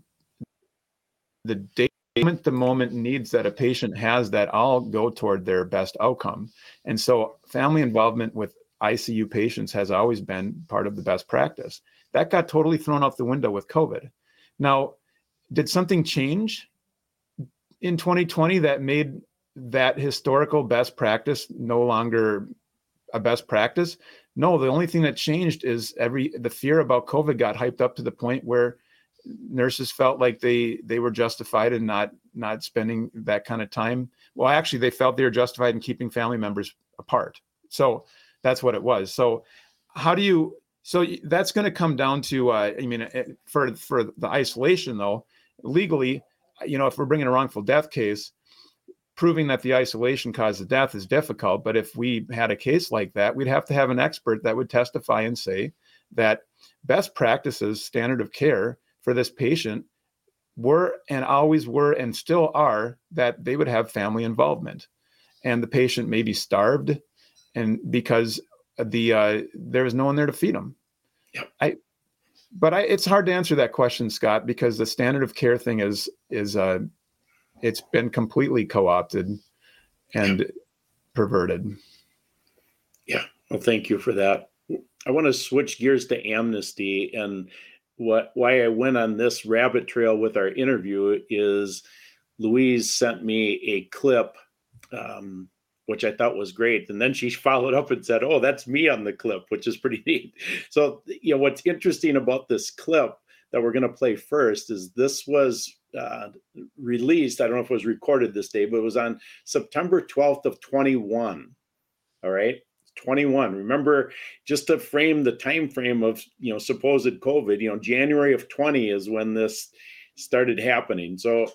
the 1.45 1.55
day 1.55 1.87
the 2.23 2.51
moment 2.51 2.93
needs 2.93 3.31
that 3.31 3.45
a 3.45 3.51
patient 3.51 3.95
has 3.95 4.31
that 4.31 4.49
all 4.49 4.81
go 4.81 5.09
toward 5.09 5.45
their 5.45 5.63
best 5.63 5.95
outcome. 5.99 6.51
And 6.85 6.99
so 6.99 7.37
family 7.47 7.81
involvement 7.81 8.33
with 8.33 8.55
ICU 8.81 9.29
patients 9.29 9.71
has 9.71 9.91
always 9.91 10.21
been 10.21 10.63
part 10.67 10.87
of 10.87 10.95
the 10.95 11.01
best 11.01 11.27
practice. 11.27 11.81
That 12.13 12.29
got 12.29 12.47
totally 12.47 12.77
thrown 12.77 13.03
out 13.03 13.17
the 13.17 13.25
window 13.25 13.51
with 13.51 13.67
COVID. 13.67 14.09
Now, 14.59 14.93
did 15.51 15.69
something 15.69 16.03
change 16.03 16.69
in 17.81 17.97
2020 17.97 18.59
that 18.59 18.81
made 18.81 19.21
that 19.55 19.99
historical 19.99 20.63
best 20.63 20.95
practice 20.95 21.47
no 21.49 21.81
longer 21.81 22.47
a 23.13 23.19
best 23.19 23.47
practice? 23.47 23.97
No, 24.35 24.57
the 24.57 24.67
only 24.67 24.87
thing 24.87 25.01
that 25.03 25.17
changed 25.17 25.63
is 25.63 25.95
every 25.97 26.31
the 26.37 26.49
fear 26.49 26.79
about 26.79 27.07
COVID 27.07 27.37
got 27.37 27.55
hyped 27.55 27.81
up 27.81 27.95
to 27.95 28.03
the 28.03 28.11
point 28.11 28.43
where 28.43 28.77
nurses 29.49 29.91
felt 29.91 30.19
like 30.19 30.39
they 30.39 30.79
they 30.83 30.99
were 30.99 31.11
justified 31.11 31.73
in 31.73 31.85
not 31.85 32.11
not 32.35 32.63
spending 32.63 33.09
that 33.13 33.45
kind 33.45 33.61
of 33.61 33.71
time. 33.71 34.09
Well, 34.35 34.49
actually, 34.49 34.79
they 34.79 34.91
felt 34.91 35.17
they 35.17 35.23
were 35.23 35.31
justified 35.31 35.73
in 35.73 35.81
keeping 35.81 36.09
family 36.09 36.37
members 36.37 36.75
apart. 36.99 37.41
So 37.69 38.05
that's 38.43 38.63
what 38.63 38.75
it 38.75 38.83
was. 38.83 39.13
So 39.13 39.43
how 39.95 40.15
do 40.15 40.21
you? 40.21 40.55
So 40.83 41.05
that's 41.23 41.51
going 41.51 41.65
to 41.65 41.71
come 41.71 41.95
down 41.95 42.21
to. 42.23 42.49
Uh, 42.49 42.73
I 42.79 42.85
mean, 42.85 43.01
eh, 43.01 43.23
for 43.45 43.75
for 43.75 44.05
the 44.17 44.27
isolation 44.27 44.97
though, 44.97 45.25
legally, 45.63 46.23
you 46.65 46.77
know, 46.77 46.87
if 46.87 46.97
we're 46.97 47.05
bringing 47.05 47.27
a 47.27 47.31
wrongful 47.31 47.61
death 47.61 47.89
case, 47.89 48.31
proving 49.15 49.47
that 49.47 49.61
the 49.61 49.75
isolation 49.75 50.31
caused 50.31 50.61
the 50.61 50.65
death 50.65 50.95
is 50.95 51.05
difficult. 51.05 51.63
But 51.63 51.75
if 51.75 51.95
we 51.95 52.25
had 52.31 52.51
a 52.51 52.55
case 52.55 52.91
like 52.91 53.13
that, 53.13 53.35
we'd 53.35 53.47
have 53.47 53.65
to 53.65 53.73
have 53.73 53.89
an 53.89 53.99
expert 53.99 54.43
that 54.43 54.55
would 54.55 54.69
testify 54.69 55.21
and 55.21 55.37
say 55.37 55.73
that 56.13 56.41
best 56.85 57.15
practices, 57.15 57.83
standard 57.83 58.21
of 58.21 58.31
care 58.31 58.77
for 59.01 59.13
this 59.13 59.29
patient 59.29 59.85
were 60.55 60.95
and 61.09 61.25
always 61.25 61.67
were 61.67 61.91
and 61.91 62.15
still 62.15 62.51
are 62.53 62.97
that 63.11 63.43
they 63.43 63.55
would 63.55 63.67
have 63.67 63.91
family 63.91 64.23
involvement 64.23 64.87
and 65.43 65.61
the 65.61 65.67
patient 65.67 66.09
may 66.09 66.23
be 66.23 66.33
starved 66.33 66.99
and 67.57 67.79
because 67.91 68.39
the 68.77 69.13
uh, 69.13 69.41
there 69.53 69.83
was 69.83 69.93
no 69.93 70.05
one 70.05 70.15
there 70.15 70.25
to 70.25 70.33
feed 70.33 70.55
them. 70.55 70.75
Yep. 71.33 71.51
I, 71.59 71.75
but 72.51 72.73
I, 72.73 72.81
it's 72.81 73.05
hard 73.05 73.25
to 73.25 73.33
answer 73.33 73.55
that 73.55 73.73
question, 73.73 74.09
Scott, 74.09 74.45
because 74.45 74.77
the 74.77 74.85
standard 74.85 75.23
of 75.23 75.35
care 75.35 75.57
thing 75.57 75.79
is 75.79 76.09
is 76.29 76.55
uh, 76.55 76.79
it's 77.61 77.81
been 77.81 78.09
completely 78.09 78.65
co-opted 78.65 79.37
and 80.13 80.39
yeah. 80.39 80.45
perverted. 81.13 81.75
Yeah. 83.07 83.23
Well, 83.49 83.59
thank 83.59 83.89
you 83.89 83.97
for 83.97 84.13
that. 84.13 84.49
I 85.05 85.11
want 85.11 85.25
to 85.25 85.33
switch 85.33 85.79
gears 85.79 86.05
to 86.07 86.29
amnesty 86.29 87.13
and 87.13 87.49
what 87.95 88.31
why 88.35 88.63
I 88.63 88.67
went 88.67 88.97
on 88.97 89.17
this 89.17 89.45
rabbit 89.45 89.87
trail 89.87 90.15
with 90.15 90.37
our 90.37 90.49
interview 90.49 91.19
is 91.29 91.83
Louise 92.37 92.93
sent 92.93 93.23
me 93.23 93.53
a 93.65 93.81
clip, 93.85 94.35
um, 94.91 95.49
which 95.87 96.03
I 96.03 96.11
thought 96.11 96.37
was 96.37 96.51
great, 96.51 96.89
and 96.89 97.01
then 97.01 97.13
she 97.13 97.29
followed 97.47 97.73
up 97.73 97.91
and 97.91 98.05
said, 98.05 98.23
"Oh, 98.23 98.39
that's 98.39 98.67
me 98.67 98.87
on 98.87 99.03
the 99.03 99.13
clip," 99.13 99.45
which 99.49 99.67
is 99.67 99.77
pretty 99.77 100.03
neat. 100.07 100.33
So 100.69 101.01
you 101.07 101.33
know 101.33 101.41
what's 101.41 101.65
interesting 101.65 102.15
about 102.15 102.47
this 102.47 102.69
clip 102.69 103.17
that 103.51 103.61
we're 103.61 103.71
going 103.71 103.83
to 103.83 103.89
play 103.89 104.15
first 104.15 104.69
is 104.69 104.91
this 104.91 105.25
was 105.25 105.73
uh, 105.97 106.29
released. 106.77 107.41
I 107.41 107.47
don't 107.47 107.55
know 107.55 107.61
if 107.61 107.71
it 107.71 107.73
was 107.73 107.85
recorded 107.85 108.33
this 108.33 108.49
day, 108.49 108.65
but 108.65 108.77
it 108.77 108.83
was 108.83 108.97
on 108.97 109.19
September 109.45 110.01
12th 110.01 110.45
of 110.45 110.61
21. 110.61 111.49
All 112.23 112.31
right. 112.31 112.57
21 112.97 113.55
remember 113.55 114.11
just 114.43 114.65
to 114.65 114.79
frame 114.79 115.23
the 115.23 115.33
time 115.33 115.69
frame 115.69 116.01
of 116.01 116.19
you 116.39 116.51
know 116.51 116.57
supposed 116.57 117.07
covid 117.19 117.61
you 117.61 117.69
know 117.69 117.77
january 117.77 118.33
of 118.33 118.49
20 118.49 118.89
is 118.89 119.07
when 119.07 119.35
this 119.35 119.69
started 120.15 120.59
happening 120.59 121.15
so 121.15 121.45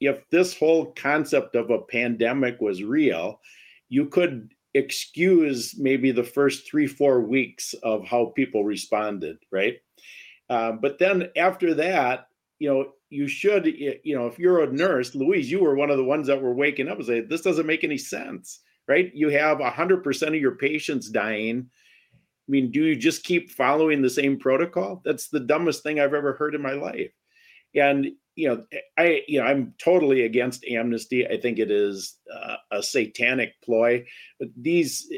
if 0.00 0.28
this 0.30 0.56
whole 0.56 0.92
concept 0.92 1.56
of 1.56 1.70
a 1.70 1.80
pandemic 1.80 2.60
was 2.60 2.84
real 2.84 3.40
you 3.92 4.06
could 4.06 4.54
excuse 4.72 5.74
maybe 5.78 6.10
the 6.10 6.24
first 6.24 6.66
three 6.66 6.86
four 6.86 7.20
weeks 7.20 7.74
of 7.82 8.06
how 8.06 8.32
people 8.34 8.64
responded 8.64 9.36
right? 9.50 9.76
Uh, 10.48 10.72
but 10.72 10.98
then 10.98 11.28
after 11.36 11.74
that 11.74 12.28
you 12.58 12.68
know 12.68 12.92
you 13.10 13.28
should 13.28 13.66
you 13.66 14.16
know 14.16 14.26
if 14.26 14.38
you're 14.38 14.62
a 14.62 14.72
nurse 14.72 15.14
louise 15.14 15.50
you 15.50 15.60
were 15.60 15.74
one 15.74 15.90
of 15.90 15.98
the 15.98 16.04
ones 16.14 16.26
that 16.26 16.40
were 16.40 16.54
waking 16.54 16.88
up 16.88 16.96
and 16.96 17.06
say 17.06 17.20
this 17.20 17.42
doesn't 17.42 17.66
make 17.66 17.84
any 17.84 17.98
sense 17.98 18.60
right? 18.88 19.12
You 19.14 19.28
have 19.28 19.58
100% 19.58 20.26
of 20.26 20.34
your 20.34 20.56
patients 20.56 21.08
dying. 21.08 21.68
I 22.14 22.48
mean 22.48 22.70
do 22.70 22.84
you 22.84 22.96
just 22.96 23.24
keep 23.24 23.50
following 23.50 24.00
the 24.00 24.08
same 24.08 24.38
protocol? 24.38 25.02
That's 25.04 25.28
the 25.28 25.40
dumbest 25.40 25.82
thing 25.82 26.00
i've 26.00 26.14
ever 26.14 26.32
heard 26.32 26.54
in 26.54 26.62
my 26.62 26.72
life. 26.72 27.12
And 27.74 28.12
you 28.34 28.48
know 28.48 28.64
i 28.98 29.22
you 29.28 29.40
know 29.40 29.46
i'm 29.46 29.74
totally 29.78 30.24
against 30.24 30.64
amnesty. 30.64 31.26
I 31.26 31.40
think 31.40 31.58
it 31.58 31.70
is 31.70 32.18
uh, 32.34 32.56
a 32.70 32.82
satanic 32.82 33.54
ploy 33.62 34.04
but 34.38 34.48
these 34.56 35.10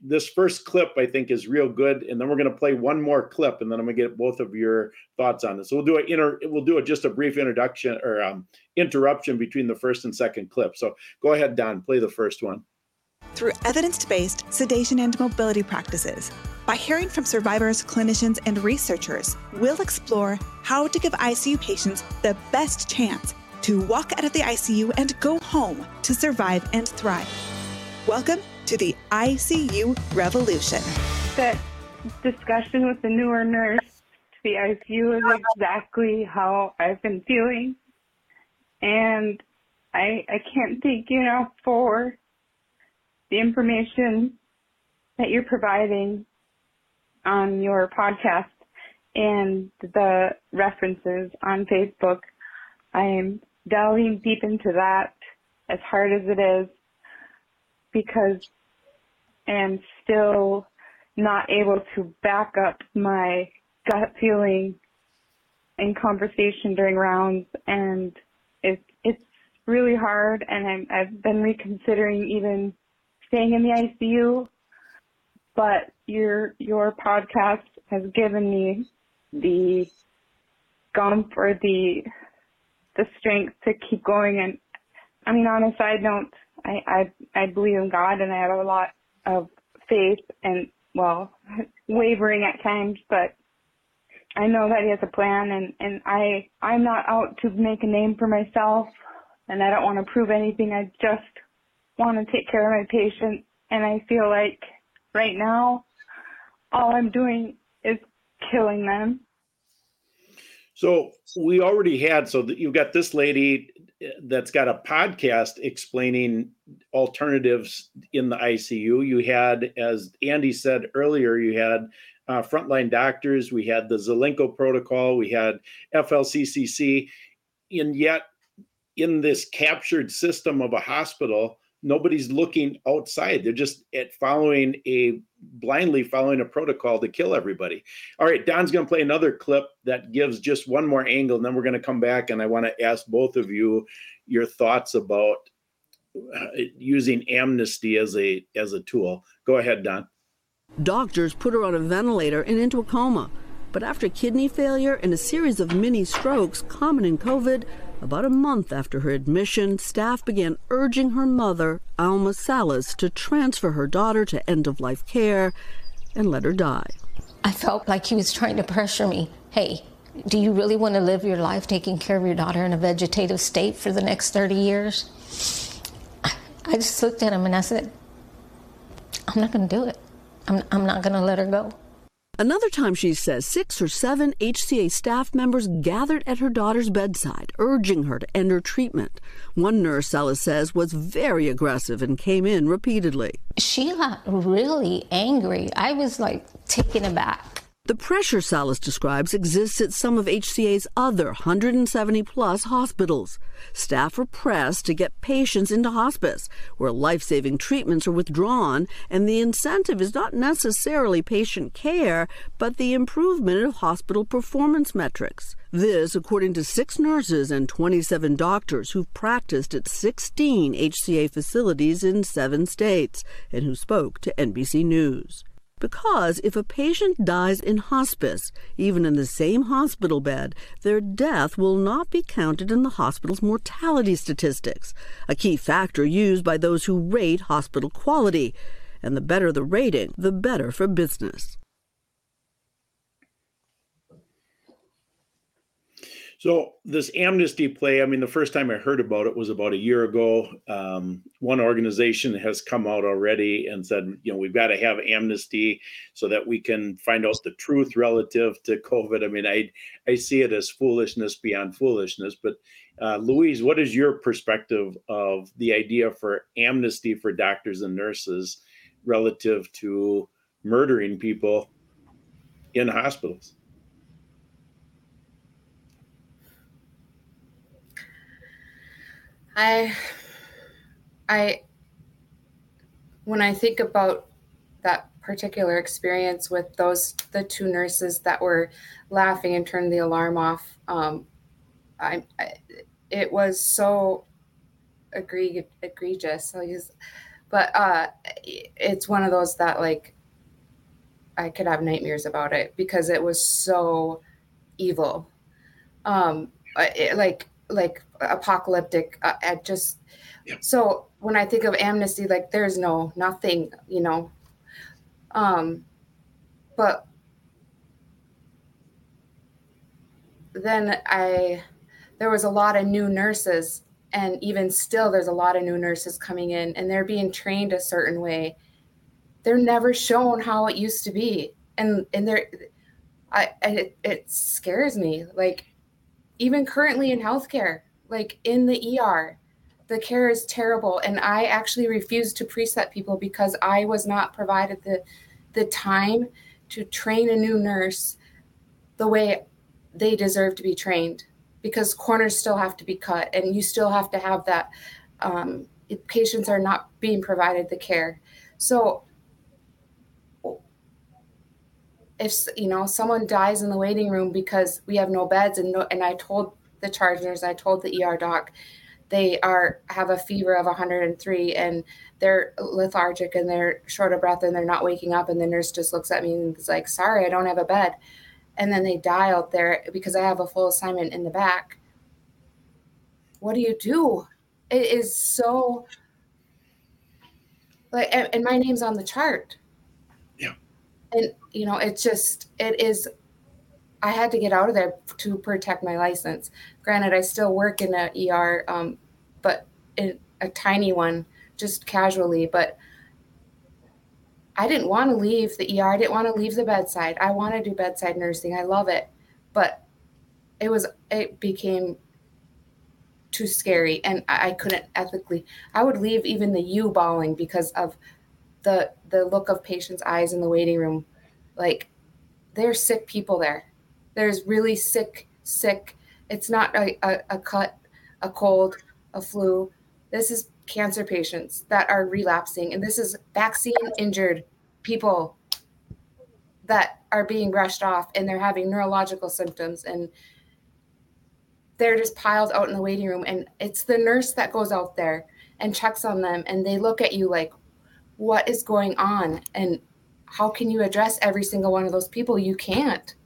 this 0.00 0.28
first 0.30 0.64
clip 0.64 0.92
i 0.96 1.06
think 1.06 1.30
is 1.30 1.46
real 1.46 1.68
good 1.68 2.02
and 2.04 2.20
then 2.20 2.28
we're 2.28 2.36
going 2.36 2.50
to 2.50 2.56
play 2.56 2.74
one 2.74 3.00
more 3.00 3.28
clip 3.28 3.60
and 3.60 3.70
then 3.70 3.78
i'm 3.78 3.86
going 3.86 3.96
to 3.96 4.02
get 4.02 4.16
both 4.16 4.40
of 4.40 4.54
your 4.54 4.92
thoughts 5.22 5.44
on 5.44 5.56
this. 5.56 5.70
So 5.70 5.76
we'll 5.76 5.84
do 5.84 5.98
a 5.98 6.02
inter 6.02 6.38
we'll 6.44 6.64
do 6.64 6.78
a, 6.78 6.82
just 6.82 7.04
a 7.04 7.10
brief 7.10 7.38
introduction 7.38 7.98
or 8.02 8.22
um, 8.22 8.46
interruption 8.76 9.38
between 9.38 9.66
the 9.66 9.74
first 9.74 10.04
and 10.04 10.14
second 10.14 10.50
clip. 10.50 10.76
So 10.76 10.94
go 11.22 11.34
ahead 11.34 11.56
don 11.56 11.82
play 11.82 11.98
the 11.98 12.08
first 12.08 12.42
one 12.42 12.62
through 13.34 13.52
evidence 13.64 14.04
based 14.04 14.44
sedation 14.52 15.00
and 15.00 15.18
mobility 15.18 15.62
practices. 15.62 16.30
By 16.66 16.76
hearing 16.76 17.08
from 17.08 17.24
survivors, 17.24 17.82
clinicians, 17.82 18.38
and 18.46 18.58
researchers, 18.62 19.36
we'll 19.54 19.80
explore 19.80 20.38
how 20.62 20.86
to 20.86 20.98
give 20.98 21.12
ICU 21.12 21.60
patients 21.60 22.02
the 22.22 22.36
best 22.52 22.88
chance 22.88 23.34
to 23.62 23.80
walk 23.82 24.12
out 24.12 24.24
of 24.24 24.32
the 24.32 24.40
ICU 24.40 24.92
and 24.96 25.18
go 25.20 25.38
home 25.40 25.86
to 26.02 26.14
survive 26.14 26.68
and 26.72 26.88
thrive. 26.88 27.28
Welcome 28.06 28.40
to 28.66 28.76
the 28.76 28.94
ICU 29.10 29.98
revolution. 30.14 30.82
That 31.36 31.58
discussion 32.22 32.86
with 32.86 33.00
the 33.02 33.08
newer 33.08 33.44
nurse 33.44 34.02
to 34.32 34.38
the 34.44 34.54
ICU 34.54 35.18
is 35.18 35.40
exactly 35.54 36.24
how 36.24 36.74
I've 36.78 37.00
been 37.02 37.22
feeling. 37.26 37.76
And 38.80 39.42
I, 39.94 40.24
I 40.28 40.42
can't 40.52 40.82
thank 40.82 41.06
you 41.10 41.20
enough 41.20 41.52
for 41.64 42.18
the 43.32 43.40
information 43.40 44.34
that 45.16 45.30
you're 45.30 45.42
providing 45.44 46.26
on 47.24 47.62
your 47.62 47.88
podcast 47.98 48.44
and 49.14 49.70
the 49.80 50.28
references 50.52 51.30
on 51.42 51.64
Facebook. 51.64 52.18
I 52.92 53.04
am 53.04 53.40
delving 53.66 54.20
deep 54.22 54.40
into 54.42 54.72
that 54.74 55.14
as 55.70 55.78
hard 55.82 56.12
as 56.12 56.28
it 56.28 56.38
is 56.38 56.68
because 57.90 58.36
I 59.48 59.52
am 59.52 59.80
still 60.04 60.66
not 61.16 61.48
able 61.48 61.82
to 61.94 62.14
back 62.22 62.52
up 62.62 62.82
my 62.94 63.48
gut 63.90 64.12
feeling 64.20 64.74
in 65.78 65.94
conversation 65.94 66.74
during 66.76 66.96
rounds 66.96 67.46
and 67.66 68.14
it's 68.62 68.82
it's 69.04 69.22
really 69.66 69.96
hard 69.96 70.44
and 70.46 70.66
I'm, 70.66 70.86
I've 70.90 71.22
been 71.22 71.42
reconsidering 71.42 72.28
even 72.28 72.74
staying 73.32 73.54
in 73.54 73.62
the 73.62 74.04
ICU, 74.04 74.46
but 75.56 75.92
your 76.06 76.54
your 76.58 76.94
podcast 77.04 77.64
has 77.86 78.02
given 78.14 78.50
me 78.50 78.84
the 79.32 79.86
gump 80.94 81.32
or 81.36 81.58
the 81.62 82.02
the 82.96 83.04
strength 83.18 83.54
to 83.64 83.72
keep 83.88 84.04
going. 84.04 84.40
And 84.40 84.58
I 85.26 85.32
mean, 85.32 85.46
on 85.46 85.64
a 85.64 85.76
side 85.76 86.02
note, 86.02 86.32
I 86.64 87.10
I, 87.34 87.42
I 87.42 87.46
believe 87.46 87.76
in 87.76 87.88
God 87.90 88.20
and 88.20 88.32
I 88.32 88.40
have 88.42 88.58
a 88.58 88.62
lot 88.62 88.88
of 89.24 89.48
faith 89.88 90.24
and 90.42 90.68
well, 90.94 91.38
wavering 91.88 92.44
at 92.44 92.62
times, 92.62 92.98
but 93.08 93.34
I 94.36 94.46
know 94.46 94.68
that 94.68 94.82
he 94.82 94.90
has 94.90 94.98
a 95.02 95.14
plan 95.14 95.50
and, 95.50 95.72
and 95.80 96.00
I, 96.06 96.48
I'm 96.62 96.84
not 96.84 97.04
out 97.08 97.36
to 97.42 97.50
make 97.50 97.82
a 97.82 97.86
name 97.86 98.16
for 98.18 98.26
myself 98.26 98.88
and 99.48 99.62
I 99.62 99.70
don't 99.70 99.84
want 99.84 99.98
to 99.98 100.10
prove 100.10 100.30
anything. 100.30 100.72
I 100.72 100.90
just 101.00 101.28
want 101.98 102.18
to 102.18 102.32
take 102.32 102.50
care 102.50 102.72
of 102.72 102.80
my 102.80 102.86
patients 102.90 103.44
and 103.70 103.84
I 103.84 104.04
feel 104.08 104.28
like 104.28 104.62
right 105.14 105.36
now 105.36 105.86
all 106.72 106.94
I'm 106.94 107.10
doing 107.10 107.56
is 107.84 107.98
killing 108.50 108.86
them. 108.86 109.20
So 110.74 111.12
we 111.36 111.60
already 111.60 111.98
had 111.98 112.28
so 112.28 112.42
that 112.42 112.58
you've 112.58 112.74
got 112.74 112.92
this 112.92 113.14
lady 113.14 113.70
that's 114.24 114.50
got 114.50 114.68
a 114.68 114.80
podcast 114.86 115.52
explaining 115.58 116.50
alternatives 116.92 117.90
in 118.12 118.28
the 118.28 118.36
ICU. 118.36 119.06
You 119.06 119.18
had, 119.20 119.72
as 119.76 120.12
Andy 120.22 120.52
said 120.52 120.86
earlier, 120.94 121.36
you 121.38 121.58
had 121.58 121.88
uh, 122.28 122.42
frontline 122.42 122.90
doctors. 122.90 123.52
We 123.52 123.66
had 123.66 123.88
the 123.88 123.96
Zelenko 123.96 124.56
protocol. 124.56 125.16
We 125.16 125.30
had 125.30 125.58
FLCCC, 125.94 127.08
and 127.70 127.94
yet 127.94 128.22
in 128.96 129.20
this 129.20 129.48
captured 129.48 130.10
system 130.10 130.60
of 130.60 130.72
a 130.72 130.80
hospital, 130.80 131.58
nobody's 131.82 132.30
looking 132.30 132.78
outside. 132.86 133.44
They're 133.44 133.52
just 133.52 133.84
at 133.94 134.14
following 134.14 134.76
a 134.86 135.20
blindly 135.40 136.04
following 136.04 136.40
a 136.40 136.44
protocol 136.44 136.98
to 137.00 137.08
kill 137.08 137.34
everybody. 137.34 137.82
All 138.18 138.26
right, 138.26 138.44
Don's 138.44 138.70
going 138.70 138.86
to 138.86 138.88
play 138.88 139.02
another 139.02 139.32
clip 139.32 139.64
that 139.84 140.12
gives 140.12 140.40
just 140.40 140.68
one 140.68 140.86
more 140.86 141.06
angle, 141.06 141.36
and 141.36 141.44
then 141.44 141.54
we're 141.54 141.62
going 141.62 141.72
to 141.72 141.80
come 141.80 142.00
back 142.00 142.30
and 142.30 142.40
I 142.40 142.46
want 142.46 142.66
to 142.66 142.82
ask 142.82 143.06
both 143.06 143.36
of 143.36 143.50
you 143.50 143.86
your 144.26 144.46
thoughts 144.46 144.94
about 144.94 145.38
uh, 146.16 146.46
using 146.76 147.28
amnesty 147.28 147.96
as 147.96 148.16
a 148.16 148.44
as 148.54 148.72
a 148.72 148.80
tool. 148.80 149.24
Go 149.46 149.56
ahead, 149.56 149.82
Don. 149.82 150.06
Doctors 150.82 151.34
put 151.34 151.52
her 151.52 151.64
on 151.64 151.74
a 151.74 151.78
ventilator 151.78 152.42
and 152.42 152.58
into 152.58 152.80
a 152.80 152.84
coma. 152.84 153.30
But 153.72 153.82
after 153.82 154.10
kidney 154.10 154.48
failure 154.48 154.94
and 154.94 155.14
a 155.14 155.16
series 155.16 155.58
of 155.58 155.74
mini 155.74 156.04
strokes 156.04 156.62
common 156.62 157.06
in 157.06 157.16
COVID, 157.16 157.64
about 158.02 158.24
a 158.24 158.30
month 158.30 158.72
after 158.72 159.00
her 159.00 159.10
admission, 159.10 159.78
staff 159.78 160.24
began 160.24 160.58
urging 160.68 161.10
her 161.10 161.24
mother, 161.24 161.80
Alma 161.98 162.34
Salas, 162.34 162.94
to 162.96 163.08
transfer 163.08 163.72
her 163.72 163.86
daughter 163.86 164.24
to 164.26 164.50
end 164.50 164.66
of 164.66 164.80
life 164.80 165.06
care 165.06 165.52
and 166.14 166.30
let 166.30 166.44
her 166.44 166.52
die. 166.52 166.90
I 167.44 167.52
felt 167.52 167.88
like 167.88 168.06
he 168.06 168.14
was 168.14 168.32
trying 168.32 168.56
to 168.56 168.62
pressure 168.62 169.08
me. 169.08 169.30
Hey, 169.50 169.84
do 170.26 170.38
you 170.38 170.52
really 170.52 170.76
want 170.76 170.94
to 170.94 171.00
live 171.00 171.24
your 171.24 171.38
life 171.38 171.66
taking 171.66 171.96
care 171.96 172.18
of 172.18 172.26
your 172.26 172.34
daughter 172.34 172.64
in 172.64 172.72
a 172.72 172.76
vegetative 172.76 173.40
state 173.40 173.76
for 173.76 173.90
the 173.90 174.02
next 174.02 174.32
30 174.32 174.54
years? 174.54 175.80
I 176.66 176.74
just 176.74 177.02
looked 177.02 177.22
at 177.22 177.32
him 177.32 177.46
and 177.46 177.56
I 177.56 177.62
said, 177.62 177.90
I'm 179.28 179.40
not 179.40 179.52
going 179.52 179.66
to 179.66 179.74
do 179.74 179.84
it. 179.84 179.98
I'm, 180.46 180.62
I'm 180.70 180.84
not 180.84 181.02
going 181.02 181.14
to 181.14 181.20
let 181.20 181.38
her 181.38 181.46
go. 181.46 181.72
Another 182.38 182.70
time, 182.70 182.94
she 182.94 183.12
says, 183.12 183.44
six 183.44 183.82
or 183.82 183.88
seven 183.88 184.32
HCA 184.40 184.90
staff 184.90 185.34
members 185.34 185.68
gathered 185.68 186.24
at 186.26 186.38
her 186.38 186.48
daughter's 186.48 186.88
bedside, 186.88 187.52
urging 187.58 188.04
her 188.04 188.18
to 188.18 188.26
end 188.34 188.50
her 188.50 188.60
treatment. 188.60 189.20
One 189.54 189.82
nurse, 189.82 190.08
Salas 190.08 190.40
says, 190.40 190.74
was 190.74 190.94
very 190.94 191.50
aggressive 191.50 192.00
and 192.00 192.16
came 192.16 192.46
in 192.46 192.70
repeatedly. 192.70 193.32
She 193.58 193.92
got 193.92 194.20
really 194.24 195.04
angry. 195.10 195.68
I 195.76 195.92
was 195.92 196.18
like 196.18 196.46
taken 196.64 197.04
aback. 197.04 197.51
The 197.86 197.96
pressure 197.96 198.40
Salas 198.40 198.78
describes 198.78 199.34
exists 199.34 199.80
at 199.80 199.92
some 199.92 200.16
of 200.16 200.26
HCA's 200.26 200.86
other 200.96 201.26
170 201.26 202.22
plus 202.22 202.62
hospitals. 202.62 203.40
Staff 203.72 204.20
are 204.20 204.24
pressed 204.24 204.86
to 204.86 204.94
get 204.94 205.20
patients 205.20 205.72
into 205.72 205.90
hospice, 205.90 206.48
where 206.76 206.92
life 206.92 207.24
saving 207.24 207.58
treatments 207.58 208.06
are 208.06 208.12
withdrawn, 208.12 208.86
and 209.10 209.28
the 209.28 209.40
incentive 209.40 210.00
is 210.00 210.14
not 210.14 210.32
necessarily 210.32 211.22
patient 211.22 211.74
care, 211.74 212.28
but 212.56 212.76
the 212.76 212.94
improvement 212.94 213.64
of 213.64 213.74
hospital 213.74 214.24
performance 214.24 214.94
metrics. 214.94 215.56
This, 215.72 216.14
according 216.14 216.54
to 216.54 216.62
six 216.62 217.00
nurses 217.00 217.50
and 217.50 217.68
27 217.68 218.36
doctors 218.36 218.92
who've 218.92 219.12
practiced 219.12 219.74
at 219.74 219.88
16 219.88 220.72
HCA 220.74 221.28
facilities 221.28 222.04
in 222.04 222.22
seven 222.22 222.64
states 222.64 223.24
and 223.50 223.64
who 223.64 223.74
spoke 223.74 224.20
to 224.20 224.32
NBC 224.38 224.84
News. 224.84 225.42
Because 225.82 226.40
if 226.44 226.54
a 226.54 226.62
patient 226.62 227.24
dies 227.24 227.58
in 227.58 227.78
hospice, 227.78 228.52
even 228.76 229.04
in 229.04 229.14
the 229.14 229.26
same 229.26 229.62
hospital 229.62 230.20
bed, 230.20 230.54
their 230.82 231.00
death 231.00 231.58
will 231.58 231.74
not 231.74 232.08
be 232.08 232.22
counted 232.22 232.70
in 232.70 232.84
the 232.84 232.90
hospital's 233.00 233.42
mortality 233.42 234.14
statistics, 234.14 234.94
a 235.28 235.34
key 235.34 235.56
factor 235.56 236.04
used 236.04 236.44
by 236.44 236.56
those 236.56 236.84
who 236.84 237.00
rate 237.00 237.40
hospital 237.52 237.90
quality. 237.90 238.54
And 239.02 239.16
the 239.16 239.20
better 239.20 239.50
the 239.50 239.64
rating, 239.64 240.14
the 240.16 240.30
better 240.30 240.70
for 240.70 240.86
business. 240.86 241.58
So 246.42 246.72
this 246.84 247.08
amnesty 247.14 247.68
play, 247.68 248.02
I 248.02 248.06
mean, 248.06 248.18
the 248.18 248.26
first 248.26 248.52
time 248.52 248.68
I 248.68 248.74
heard 248.74 248.98
about 248.98 249.28
it 249.28 249.36
was 249.36 249.48
about 249.48 249.74
a 249.74 249.76
year 249.76 250.02
ago. 250.02 250.50
Um, 250.66 251.22
one 251.38 251.60
organization 251.60 252.34
has 252.34 252.60
come 252.60 252.84
out 252.84 253.04
already 253.04 253.68
and 253.68 253.86
said, 253.86 254.12
you 254.24 254.32
know, 254.32 254.38
we've 254.40 254.52
got 254.52 254.66
to 254.66 254.76
have 254.76 254.98
amnesty 255.06 255.80
so 256.14 256.26
that 256.26 256.44
we 256.44 256.60
can 256.60 256.96
find 256.96 257.24
out 257.24 257.36
the 257.44 257.52
truth 257.52 257.94
relative 257.94 258.60
to 258.64 258.78
COVID. 258.78 259.24
I 259.24 259.28
mean, 259.28 259.46
I 259.46 259.70
I 260.10 260.16
see 260.16 260.42
it 260.42 260.52
as 260.52 260.68
foolishness 260.68 261.36
beyond 261.36 261.76
foolishness. 261.76 262.34
But 262.42 262.54
uh, 263.00 263.18
Louise, 263.18 263.62
what 263.62 263.78
is 263.78 263.94
your 263.94 264.14
perspective 264.14 264.96
of 265.08 265.48
the 265.58 265.72
idea 265.72 266.10
for 266.10 266.46
amnesty 266.56 267.14
for 267.14 267.30
doctors 267.30 267.82
and 267.82 267.94
nurses 267.94 268.62
relative 269.04 269.70
to 269.74 270.28
murdering 270.64 271.20
people 271.20 271.70
in 272.74 272.88
hospitals? 272.88 273.54
I, 279.56 279.94
I, 281.28 281.62
when 283.24 283.40
I 283.40 283.54
think 283.54 283.80
about 283.80 284.26
that 284.82 285.08
particular 285.20 285.78
experience 285.78 286.50
with 286.50 286.74
those 286.76 287.14
the 287.30 287.44
two 287.44 287.68
nurses 287.68 288.18
that 288.20 288.40
were 288.40 288.70
laughing 289.10 289.54
and 289.54 289.66
turned 289.66 289.92
the 289.92 289.98
alarm 289.98 290.36
off, 290.36 290.66
um, 290.88 291.26
I, 292.00 292.24
I 292.38 292.54
it 293.10 293.30
was 293.30 293.60
so 293.60 294.24
agree, 295.12 295.64
egregious. 295.82 296.54
But 297.50 297.76
uh, 297.76 298.08
it's 298.44 299.08
one 299.08 299.22
of 299.22 299.30
those 299.30 299.56
that 299.56 299.78
like 299.78 300.14
I 301.36 301.50
could 301.50 301.66
have 301.66 301.82
nightmares 301.82 302.26
about 302.26 302.52
it 302.52 302.74
because 302.76 303.10
it 303.10 303.22
was 303.22 303.46
so 303.46 304.22
evil. 304.78 305.28
Um, 306.04 306.50
it, 306.76 307.16
like 307.16 307.48
like 307.68 308.02
apocalyptic. 308.30 309.18
Uh, 309.22 309.34
I 309.42 309.56
just 309.56 309.98
yeah. 310.46 310.56
so 310.60 311.06
when 311.20 311.36
I 311.36 311.44
think 311.44 311.64
of 311.64 311.74
amnesty, 311.74 312.26
like 312.26 312.50
there's 312.50 312.78
no 312.78 313.12
nothing, 313.16 313.72
you 313.88 314.00
know. 314.00 314.30
Um, 315.32 315.84
but 316.76 317.06
then 320.52 321.00
I 321.06 321.62
there 322.18 322.30
was 322.30 322.44
a 322.44 322.50
lot 322.50 322.76
of 322.76 322.86
new 322.86 323.08
nurses 323.08 323.82
and 324.12 324.42
even 324.44 324.70
still 324.70 325.10
there's 325.10 325.28
a 325.28 325.32
lot 325.32 325.56
of 325.56 325.62
new 325.62 325.78
nurses 325.78 326.18
coming 326.18 326.50
in 326.50 326.76
and 326.76 326.90
they're 326.90 327.04
being 327.04 327.32
trained 327.32 327.72
a 327.72 327.80
certain 327.80 328.20
way 328.20 328.54
they're 329.42 329.56
never 329.56 329.94
shown 329.94 330.38
how 330.38 330.66
it 330.66 330.76
used 330.76 331.02
to 331.04 331.10
be 331.10 331.52
and 331.78 332.06
and 332.12 332.28
they're 332.28 332.46
i 333.32 333.48
it, 333.62 333.96
it 334.04 334.30
scares 334.30 334.98
me 334.98 335.24
like 335.34 335.72
even 336.42 336.66
currently 336.66 337.12
in 337.12 337.20
healthcare, 337.20 337.82
like 338.12 338.38
in 338.44 338.66
the 338.66 339.00
ER, 339.00 339.38
the 339.88 339.98
care 339.98 340.28
is 340.28 340.44
terrible. 340.44 340.98
And 340.98 341.18
I 341.18 341.44
actually 341.44 341.88
refused 341.88 342.36
to 342.36 342.44
precept 342.44 342.92
people 342.92 343.16
because 343.16 343.56
I 343.62 343.86
was 343.86 344.06
not 344.06 344.34
provided 344.34 344.82
the 344.84 345.02
the 345.54 345.64
time 345.66 346.28
to 346.68 346.84
train 346.84 347.30
a 347.30 347.36
new 347.36 347.58
nurse 347.58 348.16
the 348.98 349.08
way 349.08 349.44
they 349.94 350.14
deserve 350.14 350.54
to 350.54 350.62
be 350.62 350.74
trained 350.74 351.24
because 351.62 351.92
corners 351.92 352.38
still 352.38 352.56
have 352.56 352.76
to 352.78 352.84
be 352.84 352.96
cut 352.96 353.28
and 353.34 353.54
you 353.54 353.60
still 353.60 353.90
have 353.90 354.10
to 354.10 354.18
have 354.18 354.44
that 354.46 354.70
um, 355.20 355.66
patients 356.06 356.48
are 356.48 356.58
not 356.58 356.88
being 357.00 357.20
provided 357.20 357.68
the 357.68 357.76
care 357.76 358.18
so 358.56 359.04
if 362.18 362.46
you 362.56 362.66
know 362.66 362.86
someone 362.86 363.26
dies 363.26 363.60
in 363.60 363.68
the 363.68 363.76
waiting 363.76 364.08
room 364.08 364.32
because 364.32 364.80
we 364.86 364.96
have 364.96 365.10
no 365.10 365.26
beds 365.26 365.58
and 365.58 365.70
no, 365.72 365.86
and 365.90 366.02
I 366.02 366.14
told 366.14 366.56
the 366.82 366.90
Chargers. 366.90 367.42
I 367.42 367.54
told 367.54 367.80
the 367.82 368.04
ER 368.04 368.16
doc, 368.18 368.52
they 369.08 369.40
are 369.40 369.80
have 369.88 370.10
a 370.10 370.18
fever 370.18 370.54
of 370.54 370.66
103 370.66 371.54
and 371.54 371.84
they're 372.18 372.54
lethargic 372.58 373.34
and 373.34 373.48
they're 373.48 373.82
short 373.86 374.12
of 374.12 374.20
breath 374.20 374.42
and 374.42 374.54
they're 374.54 374.64
not 374.64 374.84
waking 374.84 375.12
up 375.14 375.28
and 375.28 375.40
the 375.40 375.46
nurse 375.46 375.70
just 375.72 375.92
looks 375.92 376.10
at 376.10 376.22
me 376.22 376.32
and 376.34 376.56
is 376.56 376.68
like, 376.68 376.88
"Sorry, 376.88 377.24
I 377.26 377.28
don't 377.28 377.46
have 377.46 377.58
a 377.58 377.64
bed." 377.64 377.94
And 378.58 378.70
then 378.72 378.82
they 378.82 378.98
die 378.98 379.30
out 379.30 379.50
there 379.50 379.84
because 379.92 380.14
I 380.16 380.20
have 380.22 380.40
a 380.40 380.46
full 380.46 380.68
assignment 380.68 381.12
in 381.14 381.24
the 381.24 381.30
back. 381.30 381.78
What 383.40 383.54
do 383.54 383.60
you 383.60 383.76
do? 383.78 384.26
It 384.70 384.86
is 384.86 385.14
so 385.16 385.86
like 387.92 388.08
and, 388.12 388.28
and 388.32 388.42
my 388.44 388.56
name's 388.58 388.82
on 388.82 388.94
the 388.94 389.02
chart 389.04 389.56
Yeah. 390.38 390.54
and 391.12 391.32
you 391.52 391.66
know 391.66 391.76
it's 391.76 392.02
just 392.02 392.48
it 392.58 392.80
is 392.80 393.08
i 394.02 394.10
had 394.10 394.30
to 394.30 394.38
get 394.38 394.52
out 394.52 394.68
of 394.68 394.74
there 394.74 394.94
to 395.16 395.36
protect 395.38 395.84
my 395.84 395.96
license. 395.96 396.50
Granted 396.82 397.12
i 397.12 397.20
still 397.20 397.54
work 397.54 397.80
in 397.80 397.94
a 397.94 398.10
er 398.30 398.64
um, 398.68 398.98
but 399.42 399.66
in 399.96 400.18
a 400.40 400.48
tiny 400.48 400.92
one 400.92 401.24
just 401.56 401.86
casually 401.86 402.46
but 402.46 402.76
i 404.56 404.66
didn't 404.66 404.88
want 404.88 405.10
to 405.10 405.16
leave 405.16 405.56
the 405.56 405.80
er 405.80 405.92
i 405.92 405.96
didn't 405.96 406.12
want 406.12 406.26
to 406.26 406.40
leave 406.40 406.54
the 406.54 406.64
bedside. 406.64 407.16
I 407.20 407.30
want 407.30 407.54
to 407.54 407.62
do 407.62 407.74
bedside 407.74 408.16
nursing. 408.16 408.56
I 408.56 408.62
love 408.62 408.88
it. 408.88 409.08
But 409.52 409.82
it 410.60 410.70
was 410.70 410.86
it 411.10 411.38
became 411.40 411.96
too 413.30 413.46
scary 413.46 414.04
and 414.04 414.22
I, 414.28 414.48
I 414.48 414.52
couldn't 414.52 414.84
ethically 414.94 415.46
i 415.72 415.82
would 415.82 415.96
leave 415.96 416.26
even 416.26 416.52
the 416.52 416.60
u 416.60 416.90
bawling 416.90 417.34
because 417.34 417.70
of 417.70 417.96
the 418.62 418.92
the 419.08 419.24
look 419.24 419.48
of 419.48 419.62
patients' 419.62 420.02
eyes 420.04 420.32
in 420.32 420.40
the 420.40 420.48
waiting 420.48 420.78
room, 420.78 421.04
like 421.56 421.88
they're 422.54 422.74
sick 422.74 423.06
people 423.06 423.38
there. 423.38 423.71
There's 424.14 424.46
really 424.46 424.76
sick, 424.76 425.28
sick. 425.42 425.96
It's 426.30 426.50
not 426.50 426.74
a, 426.76 426.98
a, 427.02 427.20
a 427.30 427.38
cut, 427.38 427.76
a 428.22 428.30
cold, 428.30 428.76
a 429.14 429.20
flu. 429.20 429.70
This 430.10 430.30
is 430.30 430.50
cancer 430.66 431.04
patients 431.04 431.64
that 431.68 431.88
are 431.90 432.06
relapsing, 432.06 432.74
and 432.74 432.82
this 432.82 432.98
is 432.98 433.16
vaccine 433.34 433.74
injured 433.98 434.44
people 434.82 435.36
that 436.64 437.00
are 437.10 437.24
being 437.24 437.50
brushed 437.50 437.82
off 437.82 438.10
and 438.14 438.28
they're 438.28 438.38
having 438.38 438.70
neurological 438.70 439.28
symptoms 439.28 439.84
and 439.84 440.08
they're 441.76 441.96
just 441.96 442.14
piled 442.14 442.52
out 442.52 442.68
in 442.68 442.74
the 442.74 442.80
waiting 442.80 443.06
room 443.06 443.24
and 443.26 443.46
it's 443.60 443.84
the 443.84 443.98
nurse 443.98 444.32
that 444.32 444.52
goes 444.52 444.72
out 444.72 444.96
there 444.96 445.26
and 445.60 445.74
checks 445.74 446.04
on 446.04 446.20
them 446.20 446.42
and 446.46 446.64
they 446.64 446.78
look 446.78 447.00
at 447.00 447.12
you 447.12 447.28
like 447.28 447.52
what 448.16 448.48
is 448.48 448.62
going 448.62 448.96
on 448.96 449.42
and 449.54 449.80
how 450.26 450.48
can 450.48 450.70
you 450.70 450.82
address 450.82 451.18
every 451.20 451.44
single 451.44 451.72
one 451.72 451.84
of 451.84 451.92
those 451.92 452.08
people 452.08 452.38
you 452.38 452.54
can't 452.54 453.16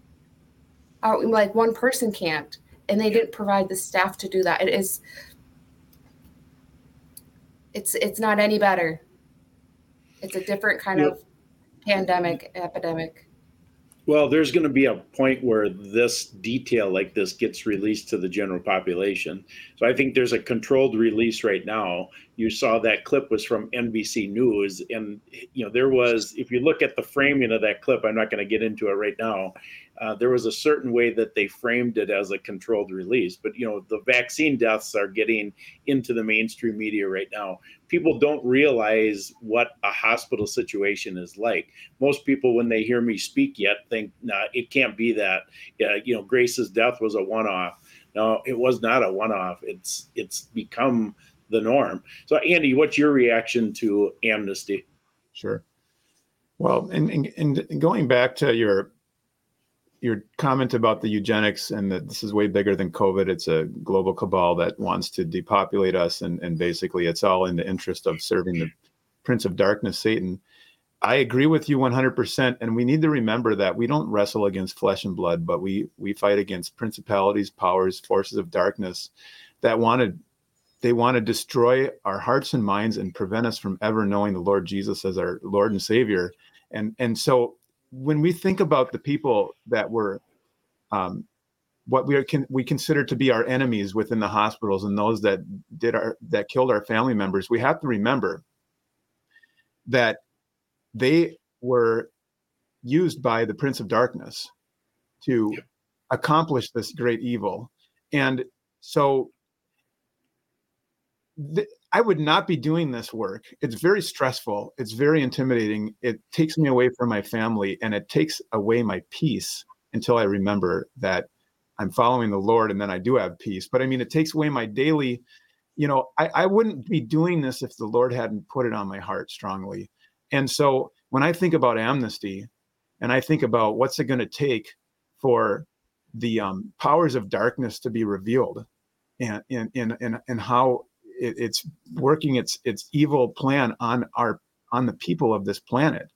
uh, 1.07 1.29
like 1.29 1.55
one 1.55 1.73
person 1.73 2.13
can't 2.13 2.59
and 2.89 3.01
they 3.01 3.11
didn't 3.11 3.33
provide 3.33 3.69
the 3.69 3.77
staff 3.77 4.17
to 4.17 4.29
do 4.29 4.43
that 4.43 4.61
it 4.61 4.69
is 4.69 5.01
it's 7.75 7.95
it's 7.97 8.19
not 8.19 8.39
any 8.39 8.59
better 8.59 9.01
it's 10.23 10.35
a 10.35 10.45
different 10.45 10.81
kind 10.81 11.01
yep. 11.01 11.13
of 11.13 11.25
pandemic 11.87 12.51
epidemic 12.55 13.27
well, 14.07 14.29
there's 14.29 14.53
going 14.53 14.63
to 14.63 14.69
be 14.69 14.85
a 14.85 14.95
point 14.95 15.43
where 15.43 15.69
this 15.69 16.27
detail 16.27 16.89
like 16.89 17.13
this 17.13 17.33
gets 17.33 17.67
released 17.67 18.09
to 18.11 18.19
the 18.19 18.29
general 18.29 18.61
population. 18.61 19.45
So 19.79 19.87
I 19.87 19.93
think 19.95 20.15
there's 20.15 20.33
a 20.33 20.39
controlled 20.39 20.95
release 20.95 21.43
right 21.43 21.67
now. 21.67 22.11
You 22.37 22.49
saw 22.49 22.79
that 22.79 23.05
clip 23.05 23.33
was 23.33 23.45
from 23.45 23.69
NBC 23.73 24.31
News, 24.31 24.81
and 24.91 25.21
you 25.55 25.65
know 25.65 25.73
there 25.73 25.89
was. 25.89 26.35
If 26.37 26.53
you 26.53 26.61
look 26.61 26.83
at 26.83 26.95
the 26.95 27.03
framing 27.03 27.51
of 27.51 27.61
that 27.63 27.83
clip, 27.83 28.05
I'm 28.05 28.15
not 28.15 28.31
going 28.31 28.39
to 28.39 28.49
get 28.49 28.63
into 28.63 28.87
it 28.89 28.93
right 28.93 29.17
now 29.19 29.55
uh, 30.01 30.15
there 30.15 30.31
was 30.31 30.47
a 30.47 30.53
certain 30.53 30.93
way 30.93 31.13
that 31.13 31.35
they 31.35 31.47
framed 31.47 31.99
it 31.99 32.11
as 32.11 32.31
a 32.31 32.39
controlled 32.39 32.91
release. 32.91 33.37
But 33.37 33.57
you 33.57 33.67
know, 33.67 33.85
the 33.89 34.01
vaccine 34.07 34.57
deaths 34.57 34.95
are 34.95 35.09
getting 35.09 35.53
into 35.87 36.13
the 36.13 36.25
mainstream 36.25 36.77
media 36.77 37.09
right 37.09 37.29
now. 37.33 37.59
People 37.89 38.19
don't 38.19 38.45
realize 38.45 39.33
what 39.41 39.73
a 39.83 39.91
hospital 39.91 40.47
situation 40.47 41.17
is 41.17 41.37
like. 41.37 41.69
Most 42.01 42.25
people, 42.25 42.55
when 42.55 42.69
they 42.69 42.83
hear 42.83 43.01
me 43.01 43.17
speak, 43.17 43.59
yet 43.59 43.79
think, 43.91 44.13
"Nah, 44.23 44.45
it 44.53 44.71
can't 44.71 44.97
be 44.97 45.13
that." 45.13 45.43
You 45.79 46.17
know, 46.17 46.23
Grace's 46.23 46.71
death 46.71 47.01
was 47.01 47.15
a 47.15 47.23
one-off. 47.23 47.81
No, 48.15 48.43
it 48.47 48.59
was 48.59 48.81
not 48.81 49.05
a 49.05 49.13
one-off. 49.13 49.61
It's 49.63 50.11
it's 50.15 50.43
become 50.43 51.15
the 51.51 51.61
norm. 51.61 52.03
So, 52.27 52.37
Andy, 52.39 52.75
what's 52.75 52.99
your 52.99 53.13
reaction 53.13 53.73
to 53.75 54.13
amnesty? 54.25 54.87
Sure. 55.33 55.63
Well, 56.59 56.89
and, 56.91 57.11
and, 57.11 57.27
and 57.37 57.81
going 57.81 58.09
back 58.09 58.35
to 58.37 58.55
your 58.55 58.93
your 60.01 60.25
comment 60.37 60.75
about 60.75 61.01
the 61.01 61.09
eugenics 61.09 61.71
and 61.71 61.91
that 61.91 62.09
this 62.09 62.23
is 62.23 62.35
way 62.35 62.47
bigger 62.47 62.77
than 62.77 62.91
COVID. 62.91 63.29
It's 63.29 63.49
a 63.49 63.65
global 63.65 64.15
cabal 64.15 64.55
that 64.57 64.79
wants 64.79 65.11
to 65.11 65.25
depopulate 65.25 65.95
us, 65.95 66.23
and, 66.23 66.41
and 66.41 66.59
basically 66.59 67.07
it's 67.07 67.25
all 67.25 67.47
in 67.47 67.57
the 67.57 67.69
interest 67.69 68.07
of 68.07 68.23
serving 68.23 68.59
the 68.59 68.71
Prince 69.25 69.45
of 69.45 69.57
Darkness, 69.57 69.99
Satan. 69.99 70.41
I 71.03 71.17
agree 71.17 71.47
with 71.47 71.69
you 71.69 71.79
100%. 71.79 72.57
And 72.61 72.75
we 72.75 72.85
need 72.85 73.03
to 73.03 73.11
remember 73.11 73.55
that 73.55 73.77
we 73.77 73.87
don't 73.87 74.09
wrestle 74.09 74.47
against 74.47 74.79
flesh 74.79 75.05
and 75.05 75.15
blood, 75.15 75.45
but 75.45 75.61
we, 75.61 75.89
we 75.99 76.15
fight 76.15 76.39
against 76.39 76.77
principalities, 76.77 77.51
powers, 77.51 78.01
forces 78.01 78.39
of 78.39 78.51
darkness 78.51 79.11
that 79.61 79.79
want 79.79 80.01
to, 80.01 80.15
they 80.81 80.93
want 80.93 81.17
to 81.17 81.21
destroy 81.21 81.91
our 82.05 82.19
hearts 82.19 82.55
and 82.55 82.65
minds 82.65 82.97
and 82.97 83.15
prevent 83.15 83.47
us 83.47 83.59
from 83.59 83.79
ever 83.83 84.07
knowing 84.07 84.33
the 84.33 84.41
Lord 84.41 84.67
Jesus 84.67 85.05
as 85.05 85.19
our 85.19 85.39
Lord 85.43 85.73
and 85.73 85.83
Savior. 85.83 86.33
And, 86.71 86.95
and 86.99 87.19
so 87.19 87.57
when 87.91 88.21
we 88.21 88.33
think 88.33 88.61
about 88.61 88.93
the 88.93 88.99
people 88.99 89.51
that 89.67 89.91
were, 89.91 90.21
um, 90.93 91.25
what 91.89 92.07
we 92.07 92.17
are 92.17 92.25
can 92.25 92.47
we 92.51 92.65
consider 92.65 93.05
to 93.05 93.15
be 93.15 93.31
our 93.31 93.45
enemies 93.47 93.95
within 93.95 94.19
the 94.19 94.29
hospitals 94.29 94.85
and 94.85 94.99
those 94.99 95.21
that 95.21 95.41
did 95.79 95.95
our 95.95 96.17
that 96.21 96.49
killed 96.49 96.69
our 96.69 96.85
family 96.85 97.15
members 97.15 97.49
we 97.49 97.61
have 97.61 97.81
to 97.81 97.87
remember 97.87 98.43
that 99.87 100.19
they 100.95 101.37
were 101.61 102.11
used 102.83 103.23
by 103.23 103.45
the 103.45 103.55
prince 103.55 103.81
of 103.81 103.89
darkness 103.89 104.49
to 105.25 105.53
accomplish 106.11 106.71
this 106.71 106.93
great 106.93 107.21
evil. 107.21 107.71
And 108.13 108.45
so 108.81 109.31
th- 111.55 111.69
i 111.93 112.01
would 112.01 112.21
not 112.21 112.47
be 112.47 112.57
doing 112.57 112.91
this 112.91 113.13
work. 113.13 113.45
It's 113.61 113.81
very 113.81 114.03
stressful. 114.03 114.75
It's 114.79 114.93
very 114.93 115.23
intimidating. 115.23 115.95
It 116.03 116.21
takes 116.33 116.59
me 116.59 116.69
away 116.69 116.91
from 116.97 117.09
my 117.09 117.23
family 117.23 117.79
and 117.83 117.95
it 117.95 118.09
takes 118.09 118.41
away 118.53 118.83
my 118.83 119.03
peace 119.11 119.65
until 119.93 120.19
i 120.19 120.25
remember 120.25 120.89
that 120.99 121.27
i'm 121.79 121.91
following 121.91 122.31
the 122.31 122.39
lord 122.39 122.71
and 122.71 122.81
then 122.81 122.91
i 122.91 122.99
do 122.99 123.17
have 123.17 123.39
peace. 123.39 123.69
But 123.71 123.83
i 123.83 123.87
mean 123.87 124.01
it 124.01 124.11
takes 124.11 124.35
away 124.35 124.49
my 124.49 124.67
daily 124.67 125.23
you 125.77 125.89
know 125.89 126.07
I, 126.19 126.31
I 126.35 126.47
wouldn't 126.47 126.87
be 126.87 127.01
doing 127.01 127.41
this 127.41 127.63
if 127.63 127.77
the 127.77 127.87
lord 127.87 128.13
hadn't 128.13 128.49
put 128.49 128.67
it 128.67 128.73
on 128.73 128.89
my 128.89 128.99
heart 128.99 129.31
strongly. 129.31 129.91
And 130.33 130.51
so 130.51 130.93
when 131.11 131.23
I 131.23 131.33
think 131.33 131.55
about 131.55 131.79
amnesty 131.79 132.47
and 133.01 133.13
I 133.13 133.21
think 133.21 133.43
about 133.43 133.77
what's 133.77 133.99
it 133.99 134.05
going 134.05 134.21
to 134.21 134.27
take 134.27 134.75
for 135.21 135.67
the 136.15 136.41
um, 136.41 136.73
powers 136.81 137.15
of 137.15 137.29
darkness 137.29 137.79
to 137.81 137.91
be 137.91 138.05
revealed 138.05 138.65
and, 139.21 139.43
and, 139.51 139.71
and, 140.01 140.19
and 140.29 140.41
how 140.41 140.85
it, 141.21 141.35
it's 141.39 141.67
working 141.95 142.37
its, 142.37 142.59
its 142.65 142.89
evil 142.93 143.29
plan 143.29 143.75
on 143.81 144.05
our, 144.17 144.41
on 144.73 144.87
the 144.87 144.95
people 144.95 145.35
of 145.35 145.45
this 145.45 145.61
planet 145.61 146.11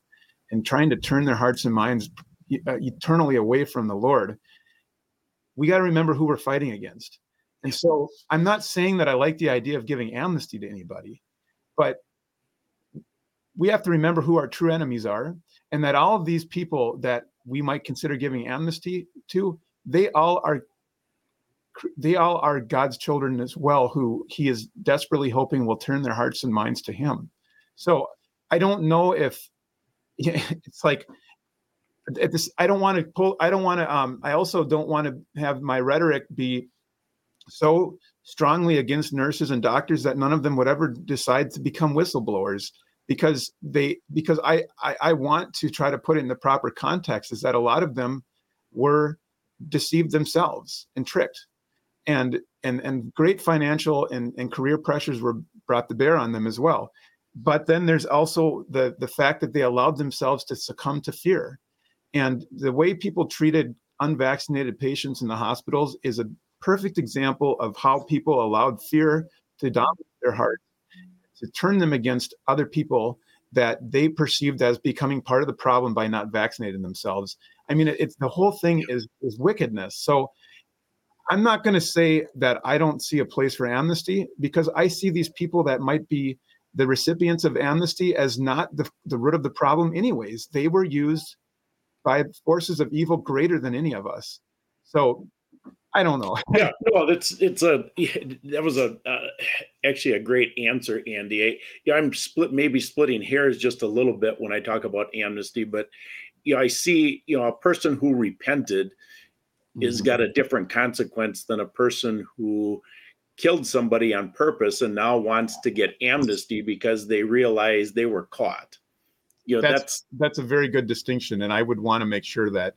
and 0.51 0.64
trying 0.64 0.90
to 0.90 0.97
turn 0.97 1.24
their 1.24 1.36
hearts 1.36 1.64
and 1.64 1.74
minds 1.74 2.10
uh, 2.66 2.77
eternally 2.81 3.36
away 3.36 3.64
from 3.64 3.86
the 3.86 3.94
Lord, 3.94 4.39
we 5.56 5.68
got 5.68 5.78
to 5.78 5.85
remember 5.85 6.14
who 6.14 6.27
we're 6.27 6.36
fighting 6.36 6.72
against. 6.72 7.18
And 7.62 7.74
so 7.74 8.09
I'm 8.31 8.43
not 8.43 8.64
saying 8.64 8.97
that 8.97 9.09
I 9.09 9.12
like 9.12 9.39
the 9.39 9.51
idea 9.51 9.77
of 9.77 9.86
giving 9.86 10.14
amnesty 10.14 10.59
to 10.59 10.68
anybody, 10.68 11.22
but 11.77 11.98
we 13.56 13.68
have 13.68 13.82
to 13.82 13.90
remember 13.90 14.22
who 14.22 14.39
our 14.39 14.48
true 14.48 14.72
enemies 14.72 15.05
are 15.05 15.36
and 15.72 15.85
that 15.85 15.94
all 15.94 16.16
of 16.16 16.24
these 16.24 16.44
people 16.44 16.97
that 16.98 17.24
we 17.44 17.60
might 17.60 17.85
consider 17.85 18.16
giving 18.16 18.48
amnesty 18.48 19.06
to 19.28 19.60
they 19.86 20.10
all 20.10 20.40
are 20.44 20.62
they 21.97 22.16
all 22.16 22.39
are 22.39 22.61
god's 22.61 22.98
children 22.98 23.40
as 23.40 23.57
well 23.57 23.89
who 23.89 24.24
he 24.28 24.48
is 24.48 24.66
desperately 24.82 25.31
hoping 25.31 25.66
will 25.66 25.77
turn 25.77 26.02
their 26.02 26.15
hearts 26.15 26.44
and 26.44 26.52
minds 26.52 26.82
to 26.82 26.93
him. 26.93 27.31
So 27.77 28.07
i 28.51 28.59
don't 28.59 28.82
know 28.85 29.12
if 29.12 29.48
it's 30.19 30.85
like 30.85 31.07
at 32.20 32.32
this 32.32 32.51
i 32.59 32.66
don't 32.66 32.81
want 32.81 32.98
to 32.98 33.05
pull 33.05 33.36
i 33.40 33.51
don't 33.51 33.62
want 33.62 33.81
to 33.81 33.94
um 33.94 34.20
i 34.23 34.32
also 34.32 34.65
don't 34.65 34.89
want 34.89 35.07
to 35.07 35.40
have 35.40 35.62
my 35.62 35.81
rhetoric 35.81 36.24
be 36.35 36.69
so 37.48 37.97
strongly 38.23 38.78
against 38.78 39.12
nurses 39.12 39.51
and 39.51 39.62
doctors 39.62 40.02
that 40.02 40.19
none 40.19 40.32
of 40.32 40.43
them 40.43 40.57
would 40.57 40.69
ever 40.69 40.89
decide 40.89 41.51
to 41.51 41.61
become 41.61 41.94
whistleblowers 41.94 42.70
because 43.07 43.52
they 43.62 43.98
because 44.12 44.39
I, 44.44 44.65
I 44.81 44.97
I 45.01 45.12
want 45.15 45.52
to 45.55 45.69
try 45.69 45.90
to 45.90 45.98
put 45.98 46.16
it 46.16 46.20
in 46.20 46.28
the 46.28 46.36
proper 46.36 46.70
context 46.70 47.32
is 47.32 47.40
that 47.40 47.57
a 47.57 47.59
lot 47.59 47.82
of 47.82 47.94
them 47.94 48.24
were 48.73 49.19
deceived 49.69 50.12
themselves 50.12 50.86
and 50.97 51.07
tricked 51.07 51.47
and 52.06 52.40
and 52.62 52.81
and 52.81 53.12
great 53.14 53.40
financial 53.40 54.06
and, 54.09 54.32
and 54.36 54.52
career 54.52 54.78
pressures 54.78 55.20
were 55.20 55.36
brought 55.66 55.89
to 55.89 55.94
bear 55.94 56.16
on 56.16 56.32
them 56.32 56.47
as 56.47 56.59
well 56.59 56.90
but 57.35 57.66
then 57.66 57.86
there's 57.86 58.06
also 58.06 58.64
the 58.70 58.94
the 58.98 59.09
fact 59.09 59.40
that 59.40 59.52
they 59.52 59.62
allowed 59.62 59.97
themselves 59.97 60.44
to 60.44 60.56
succumb 60.56 61.01
to 61.01 61.12
fear 61.12 61.59
and 62.14 62.47
the 62.51 62.72
way 62.72 62.94
people 62.94 63.27
treated 63.27 63.74
unvaccinated 64.01 64.78
patients 64.78 65.22
in 65.22 65.28
the 65.28 65.36
hospitals 65.36 65.97
is 66.02 66.18
a 66.18 66.24
perfect 66.60 66.98
example 66.98 67.56
of 67.60 67.77
how 67.77 68.02
people 68.05 68.43
allowed 68.43 68.82
fear 68.82 69.27
to 69.59 69.70
dominate 69.70 70.06
their 70.22 70.32
heart 70.32 70.60
to 71.40 71.47
turn 71.52 71.78
them 71.78 71.93
against 71.93 72.35
other 72.48 72.66
people 72.66 73.18
that 73.52 73.78
they 73.90 74.09
perceived 74.09 74.62
as 74.62 74.78
becoming 74.78 75.20
part 75.20 75.43
of 75.43 75.48
the 75.48 75.55
problem 75.55 75.93
by 75.93 76.06
not 76.06 76.31
vaccinating 76.31 76.82
themselves. 76.82 77.36
I 77.68 77.74
mean, 77.74 77.89
it's 77.89 78.14
the 78.16 78.28
whole 78.28 78.52
thing 78.52 78.85
is 78.89 79.09
is 79.22 79.39
wickedness. 79.39 79.97
So 79.97 80.31
I'm 81.31 81.44
not 81.44 81.62
going 81.62 81.74
to 81.74 81.81
say 81.81 82.27
that 82.35 82.61
I 82.65 82.77
don't 82.77 83.01
see 83.02 83.20
a 83.20 83.24
place 83.24 83.55
for 83.55 83.66
amnesty 83.66 84.27
because 84.40 84.69
I 84.74 84.89
see 84.89 85.11
these 85.11 85.28
people 85.31 85.62
that 85.65 85.81
might 85.81 86.09
be 86.09 86.39
the 86.74 86.86
recipients 86.86 87.44
of 87.44 87.57
amnesty 87.57 88.16
as 88.16 88.39
not 88.39 88.74
the, 88.77 88.89
the 89.07 89.16
root 89.16 89.35
of 89.35 89.44
the 89.44 89.51
problem, 89.51 89.97
anyways. 89.97 90.48
They 90.52 90.66
were 90.66 90.85
used 90.85 91.36
by 92.05 92.24
forces 92.44 92.81
of 92.81 92.93
evil 92.93 93.16
greater 93.16 93.61
than 93.61 93.77
any 93.77 93.94
of 93.94 94.09
us. 94.09 94.40
So 94.82 95.28
I 95.94 96.02
don't 96.02 96.20
know. 96.20 96.36
yeah, 96.55 96.70
no, 96.93 97.07
that's 97.07 97.32
it's 97.40 97.62
a 97.62 97.85
that 98.44 98.62
was 98.62 98.77
a 98.77 98.97
uh, 99.07 99.27
actually 99.85 100.15
a 100.15 100.20
great 100.20 100.52
answer, 100.59 101.02
Andy. 101.07 101.47
I, 101.47 101.59
yeah, 101.85 101.94
I'm 101.94 102.12
split 102.12 102.52
maybe 102.52 102.81
splitting 102.81 103.23
hairs 103.23 103.59
just 103.59 103.82
a 103.82 103.86
little 103.86 104.16
bit 104.16 104.40
when 104.40 104.52
I 104.52 104.61
talk 104.61 104.85
about 104.85 105.15
amnesty, 105.15 105.65
but 105.65 105.89
you 106.44 106.55
know, 106.55 106.61
I 106.61 106.69
see 106.69 107.23
you 107.27 107.39
know 107.39 107.44
a 107.44 107.57
person 107.57 107.97
who 107.97 108.15
repented. 108.15 108.93
Is 109.80 109.98
mm-hmm. 109.98 110.06
got 110.06 110.20
a 110.20 110.32
different 110.32 110.68
consequence 110.68 111.44
than 111.44 111.60
a 111.60 111.66
person 111.66 112.26
who 112.36 112.82
killed 113.36 113.66
somebody 113.66 114.12
on 114.12 114.32
purpose 114.32 114.82
and 114.82 114.94
now 114.94 115.16
wants 115.16 115.60
to 115.60 115.70
get 115.70 115.94
amnesty 116.02 116.60
because 116.60 117.06
they 117.06 117.22
realize 117.22 117.92
they 117.92 118.06
were 118.06 118.26
caught. 118.26 118.76
You 119.47 119.56
know, 119.56 119.62
that's 119.62 119.82
that's, 119.82 120.05
that's 120.18 120.38
a 120.38 120.42
very 120.42 120.68
good 120.68 120.86
distinction, 120.86 121.42
and 121.42 121.52
I 121.52 121.62
would 121.62 121.80
want 121.80 122.02
to 122.02 122.06
make 122.06 122.24
sure 122.24 122.51
that 122.51 122.74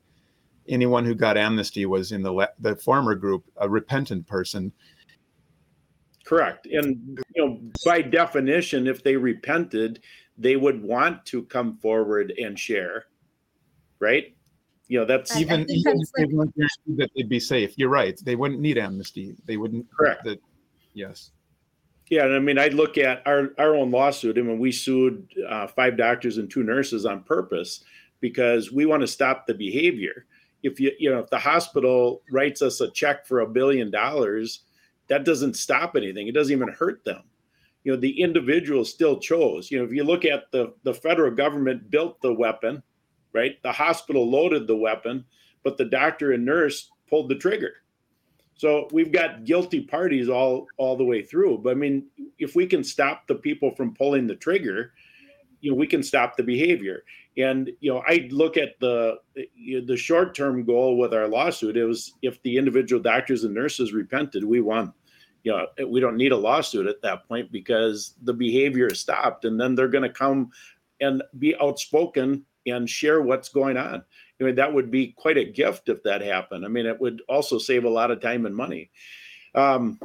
anyone 0.67 1.05
who 1.05 1.15
got 1.15 1.37
amnesty 1.37 1.85
was 1.85 2.11
in 2.11 2.21
the 2.21 2.49
the 2.59 2.75
former 2.75 3.15
group 3.15 3.43
a 3.57 3.69
repentant 3.69 4.25
person. 4.27 4.71
Correct 6.25 6.67
and 6.67 7.19
you 7.35 7.45
know 7.45 7.59
by 7.85 8.01
definition 8.01 8.87
if 8.87 9.03
they 9.03 9.17
repented 9.17 9.99
they 10.37 10.55
would 10.55 10.81
want 10.81 11.25
to 11.25 11.43
come 11.43 11.77
forward 11.77 12.33
and 12.41 12.57
share 12.57 13.05
right 13.99 14.33
you 14.87 14.99
know 14.99 15.05
that's 15.05 15.35
even, 15.37 15.65
even 15.69 16.01
if 16.01 16.09
they 16.15 16.25
weren't 16.25 16.53
that 16.97 17.09
they'd 17.15 17.29
be 17.29 17.39
safe. 17.39 17.73
You're 17.77 17.89
right. 17.89 18.19
They 18.23 18.35
wouldn't 18.35 18.59
need 18.59 18.77
amnesty. 18.77 19.35
They 19.45 19.57
wouldn't 19.57 19.87
correct. 19.91 20.25
that 20.25 20.41
yes. 20.93 21.31
Yeah 22.09 22.25
and 22.25 22.35
i 22.35 22.39
mean 22.39 22.59
i 22.59 22.67
look 22.67 22.97
at 22.97 23.25
our 23.25 23.51
our 23.57 23.75
own 23.75 23.91
lawsuit. 23.91 24.37
I 24.37 24.41
and 24.41 24.49
mean, 24.49 24.59
we 24.59 24.71
sued 24.71 25.27
uh, 25.47 25.67
five 25.67 25.97
doctors 25.97 26.37
and 26.37 26.49
two 26.49 26.63
nurses 26.63 27.05
on 27.05 27.23
purpose 27.23 27.83
because 28.19 28.71
we 28.71 28.85
want 28.85 29.01
to 29.01 29.07
stop 29.07 29.47
the 29.47 29.53
behavior. 29.53 30.25
If 30.63 30.79
you 30.79 30.91
you 30.99 31.09
know 31.09 31.19
if 31.19 31.29
the 31.29 31.39
hospital 31.39 32.21
writes 32.29 32.61
us 32.61 32.81
a 32.81 32.91
check 32.91 33.25
for 33.25 33.39
a 33.39 33.47
billion 33.47 33.89
dollars 33.89 34.61
that 35.07 35.25
doesn't 35.25 35.55
stop 35.55 35.95
anything. 35.95 36.27
It 36.27 36.33
doesn't 36.33 36.53
even 36.53 36.69
hurt 36.69 37.03
them. 37.03 37.23
You 37.83 37.93
know 37.93 37.99
the 37.99 38.21
individual 38.21 38.85
still 38.85 39.17
chose. 39.17 39.71
You 39.71 39.79
know 39.79 39.85
if 39.85 39.91
you 39.91 40.03
look 40.03 40.25
at 40.25 40.51
the 40.51 40.73
the 40.83 40.93
federal 40.93 41.31
government 41.31 41.89
built 41.89 42.21
the 42.21 42.33
weapon 42.33 42.83
right? 43.33 43.61
The 43.63 43.71
hospital 43.71 44.29
loaded 44.29 44.67
the 44.67 44.77
weapon 44.77 45.25
but 45.63 45.77
the 45.77 45.85
doctor 45.85 46.33
and 46.33 46.45
nurse 46.45 46.91
pulled 47.09 47.29
the 47.29 47.35
trigger. 47.35 47.73
So 48.55 48.87
we've 48.91 49.11
got 49.11 49.45
guilty 49.45 49.81
parties 49.81 50.29
all 50.29 50.67
all 50.77 50.95
the 50.95 51.03
way 51.03 51.23
through 51.23 51.59
but 51.59 51.71
i 51.71 51.73
mean 51.73 52.05
if 52.37 52.55
we 52.55 52.67
can 52.67 52.83
stop 52.83 53.27
the 53.27 53.35
people 53.35 53.73
from 53.75 53.95
pulling 53.95 54.27
the 54.27 54.35
trigger 54.35 54.93
you 55.61 55.71
know 55.71 55.77
we 55.77 55.87
can 55.87 56.03
stop 56.03 56.35
the 56.35 56.43
behavior. 56.43 57.03
And 57.35 57.71
you 57.79 57.91
know 57.91 58.03
i 58.07 58.27
look 58.31 58.57
at 58.57 58.79
the 58.79 59.19
the 59.65 59.97
short 59.97 60.35
term 60.35 60.63
goal 60.65 60.97
with 60.97 61.13
our 61.13 61.27
lawsuit 61.27 61.77
it 61.77 61.85
was 61.85 62.13
if 62.21 62.41
the 62.43 62.57
individual 62.57 63.01
doctors 63.01 63.43
and 63.43 63.53
nurses 63.53 63.93
repented 63.93 64.43
we 64.43 64.61
won. 64.61 64.93
You 65.43 65.53
know 65.53 65.67
we 65.87 65.99
don't 65.99 66.17
need 66.17 66.31
a 66.31 66.37
lawsuit 66.37 66.87
at 66.87 67.01
that 67.01 67.27
point 67.27 67.51
because 67.51 68.13
the 68.21 68.33
behavior 68.33 68.87
is 68.87 68.99
stopped 68.99 69.45
and 69.45 69.59
then 69.59 69.73
they're 69.73 69.87
going 69.87 70.03
to 70.03 70.09
come 70.09 70.51
and 71.01 71.23
be 71.39 71.55
outspoken 71.59 72.45
and 72.65 72.89
share 72.89 73.21
what's 73.21 73.49
going 73.49 73.77
on 73.77 74.03
I 74.41 74.45
mean, 74.45 74.55
that 74.55 74.73
would 74.73 74.91
be 74.91 75.13
quite 75.15 75.37
a 75.37 75.45
gift 75.45 75.87
if 75.87 76.03
that 76.03 76.21
happened. 76.21 76.65
I 76.65 76.67
mean, 76.67 76.85
it 76.85 76.99
would 76.99 77.21
also 77.29 77.57
save 77.57 77.85
a 77.85 77.89
lot 77.89 78.11
of 78.11 78.19
time 78.19 78.45
and 78.45 78.53
money. 78.53 78.89
Um, 79.55 79.97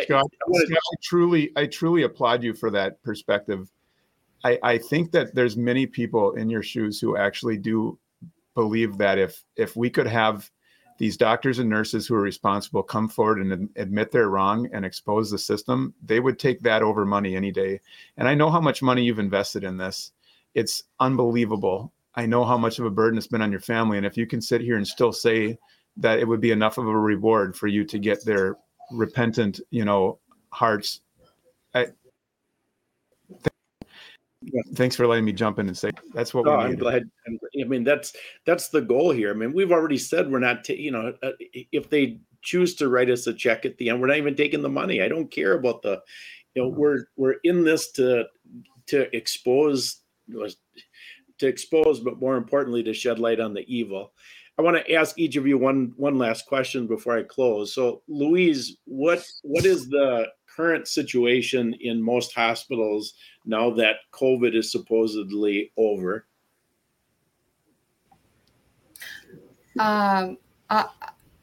Scott, 0.00 0.24
I, 0.24 0.58
Scott, 0.64 0.78
I 0.78 0.96
truly, 1.02 1.52
I 1.56 1.66
truly 1.66 2.04
applaud 2.04 2.42
you 2.42 2.54
for 2.54 2.70
that 2.70 3.02
perspective 3.02 3.68
I, 4.46 4.58
I 4.62 4.78
think 4.78 5.10
that 5.10 5.34
there's 5.34 5.56
many 5.56 5.86
people 5.86 6.32
in 6.32 6.48
your 6.48 6.62
shoes 6.62 7.00
who 7.00 7.16
actually 7.16 7.58
do 7.58 7.98
believe 8.54 8.96
that 8.98 9.18
if 9.18 9.42
if 9.56 9.76
we 9.76 9.90
could 9.90 10.06
have 10.06 10.50
these 10.98 11.16
doctors 11.16 11.58
and 11.58 11.68
nurses 11.68 12.06
who 12.06 12.14
are 12.14 12.22
responsible 12.22 12.82
come 12.82 13.08
forward 13.08 13.40
and 13.40 13.68
admit 13.76 14.10
they're 14.10 14.30
wrong 14.30 14.68
and 14.72 14.84
expose 14.84 15.30
the 15.30 15.38
system, 15.38 15.92
they 16.02 16.20
would 16.20 16.38
take 16.38 16.60
that 16.60 16.82
over 16.82 17.04
money 17.04 17.36
any 17.36 17.50
day. 17.50 17.80
And 18.16 18.26
I 18.28 18.34
know 18.34 18.48
how 18.48 18.60
much 18.60 18.82
money 18.82 19.02
you've 19.02 19.18
invested 19.18 19.62
in 19.62 19.76
this. 19.76 20.12
It's 20.56 20.84
unbelievable. 21.00 21.92
I 22.14 22.24
know 22.24 22.44
how 22.44 22.56
much 22.56 22.78
of 22.78 22.86
a 22.86 22.90
burden 22.90 23.18
it's 23.18 23.26
been 23.26 23.42
on 23.42 23.52
your 23.52 23.60
family. 23.60 23.98
And 23.98 24.06
if 24.06 24.16
you 24.16 24.26
can 24.26 24.40
sit 24.40 24.62
here 24.62 24.78
and 24.78 24.88
still 24.88 25.12
say 25.12 25.58
that 25.98 26.18
it 26.18 26.26
would 26.26 26.40
be 26.40 26.50
enough 26.50 26.78
of 26.78 26.88
a 26.88 26.98
reward 26.98 27.54
for 27.54 27.66
you 27.66 27.84
to 27.84 27.98
get 27.98 28.24
their 28.24 28.56
repentant, 28.90 29.60
you 29.70 29.84
know, 29.84 30.18
hearts. 30.50 31.02
I, 31.74 31.88
thanks 34.74 34.96
for 34.96 35.06
letting 35.06 35.26
me 35.26 35.32
jump 35.32 35.58
in 35.58 35.68
and 35.68 35.76
say 35.76 35.90
that's 36.14 36.32
what 36.32 36.46
no, 36.46 36.56
we 36.56 36.64
I'm 36.64 36.76
glad. 36.76 37.02
I 37.60 37.64
mean, 37.64 37.84
that's 37.84 38.14
that's 38.46 38.70
the 38.70 38.80
goal 38.80 39.10
here. 39.10 39.30
I 39.30 39.34
mean, 39.34 39.52
we've 39.52 39.72
already 39.72 39.98
said 39.98 40.30
we're 40.30 40.38
not. 40.38 40.64
Ta- 40.64 40.72
you 40.72 40.90
know, 40.90 41.12
uh, 41.22 41.32
if 41.72 41.90
they 41.90 42.18
choose 42.40 42.74
to 42.76 42.88
write 42.88 43.10
us 43.10 43.26
a 43.26 43.34
check 43.34 43.66
at 43.66 43.76
the 43.76 43.90
end, 43.90 44.00
we're 44.00 44.06
not 44.06 44.16
even 44.16 44.36
taking 44.36 44.62
the 44.62 44.70
money. 44.70 45.02
I 45.02 45.08
don't 45.08 45.30
care 45.30 45.52
about 45.52 45.82
the. 45.82 46.00
You 46.54 46.62
know, 46.62 46.68
we're 46.68 47.08
we're 47.16 47.36
in 47.44 47.62
this 47.62 47.92
to 47.92 48.24
to 48.86 49.14
expose 49.14 50.00
to 50.28 51.46
expose, 51.46 52.00
but 52.00 52.20
more 52.20 52.36
importantly, 52.36 52.82
to 52.84 52.94
shed 52.94 53.18
light 53.18 53.40
on 53.40 53.54
the 53.54 53.64
evil. 53.72 54.12
I 54.58 54.62
want 54.62 54.76
to 54.76 54.92
ask 54.92 55.18
each 55.18 55.36
of 55.36 55.46
you 55.46 55.58
one 55.58 55.92
one 55.96 56.16
last 56.16 56.46
question 56.46 56.86
before 56.86 57.18
I 57.18 57.22
close. 57.22 57.74
So, 57.74 58.02
Louise, 58.08 58.78
what 58.86 59.24
what 59.42 59.66
is 59.66 59.88
the 59.88 60.28
current 60.54 60.88
situation 60.88 61.74
in 61.80 62.02
most 62.02 62.34
hospitals 62.34 63.14
now 63.44 63.70
that 63.70 63.96
COVID 64.12 64.56
is 64.56 64.72
supposedly 64.72 65.72
over? 65.76 66.26
Um, 69.78 70.38
I, 70.70 70.86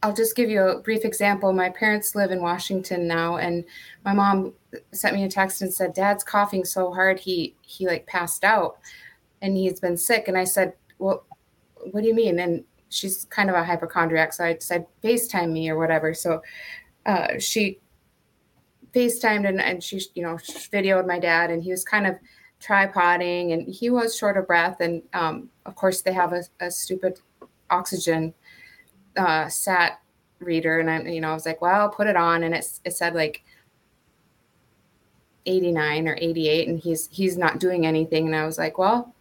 I'll 0.03 0.13
just 0.13 0.35
give 0.35 0.49
you 0.49 0.61
a 0.61 0.79
brief 0.79 1.05
example. 1.05 1.53
My 1.53 1.69
parents 1.69 2.13
live 2.13 2.31
in 2.31 2.41
Washington 2.41 3.07
now, 3.07 3.37
and 3.37 3.63
my 4.03 4.11
mom 4.13 4.53
sent 4.91 5.15
me 5.15 5.23
a 5.23 5.29
text 5.29 5.61
and 5.61 5.73
said, 5.73 5.93
"Dad's 5.93 6.25
coughing 6.25 6.65
so 6.65 6.91
hard 6.91 7.19
he 7.19 7.55
he 7.61 7.87
like 7.87 8.05
passed 8.05 8.43
out, 8.43 8.79
and 9.41 9.55
he's 9.55 9.79
been 9.79 9.95
sick." 9.95 10.27
And 10.27 10.37
I 10.37 10.43
said, 10.43 10.73
"Well, 10.99 11.25
what 11.91 12.01
do 12.01 12.07
you 12.07 12.13
mean?" 12.13 12.37
And 12.39 12.65
she's 12.89 13.25
kind 13.29 13.49
of 13.49 13.55
a 13.55 13.63
hypochondriac, 13.63 14.33
so 14.33 14.43
I 14.43 14.57
said, 14.59 14.85
"FaceTime 15.01 15.53
me 15.53 15.69
or 15.69 15.77
whatever." 15.77 16.13
So 16.13 16.41
uh, 17.05 17.39
she 17.39 17.79
FaceTimed 18.93 19.47
and, 19.47 19.61
and 19.61 19.81
she, 19.81 20.01
you 20.15 20.23
know, 20.23 20.35
videoed 20.35 21.07
my 21.07 21.17
dad, 21.17 21.49
and 21.49 21.63
he 21.63 21.71
was 21.71 21.85
kind 21.85 22.07
of 22.07 22.15
tripoding, 22.59 23.53
and 23.53 23.73
he 23.73 23.89
was 23.89 24.17
short 24.17 24.35
of 24.35 24.47
breath. 24.47 24.81
And 24.81 25.01
um, 25.13 25.49
of 25.65 25.75
course, 25.75 26.01
they 26.01 26.13
have 26.13 26.33
a, 26.33 26.43
a 26.59 26.69
stupid 26.69 27.21
oxygen 27.69 28.33
uh, 29.17 29.47
sat 29.49 29.99
reader, 30.39 30.79
and 30.79 30.89
I, 30.89 31.01
you 31.01 31.21
know, 31.21 31.31
I 31.31 31.33
was 31.33 31.45
like, 31.45 31.61
"Well, 31.61 31.81
I'll 31.81 31.89
put 31.89 32.07
it 32.07 32.15
on," 32.15 32.43
and 32.43 32.53
it 32.53 32.65
it 32.85 32.91
said 32.93 33.15
like 33.15 33.43
89 35.45 36.07
or 36.07 36.17
88, 36.19 36.67
and 36.67 36.79
he's 36.79 37.07
he's 37.11 37.37
not 37.37 37.59
doing 37.59 37.85
anything, 37.85 38.27
and 38.27 38.35
I 38.35 38.45
was 38.45 38.57
like, 38.57 38.77
"Well, 38.77 39.13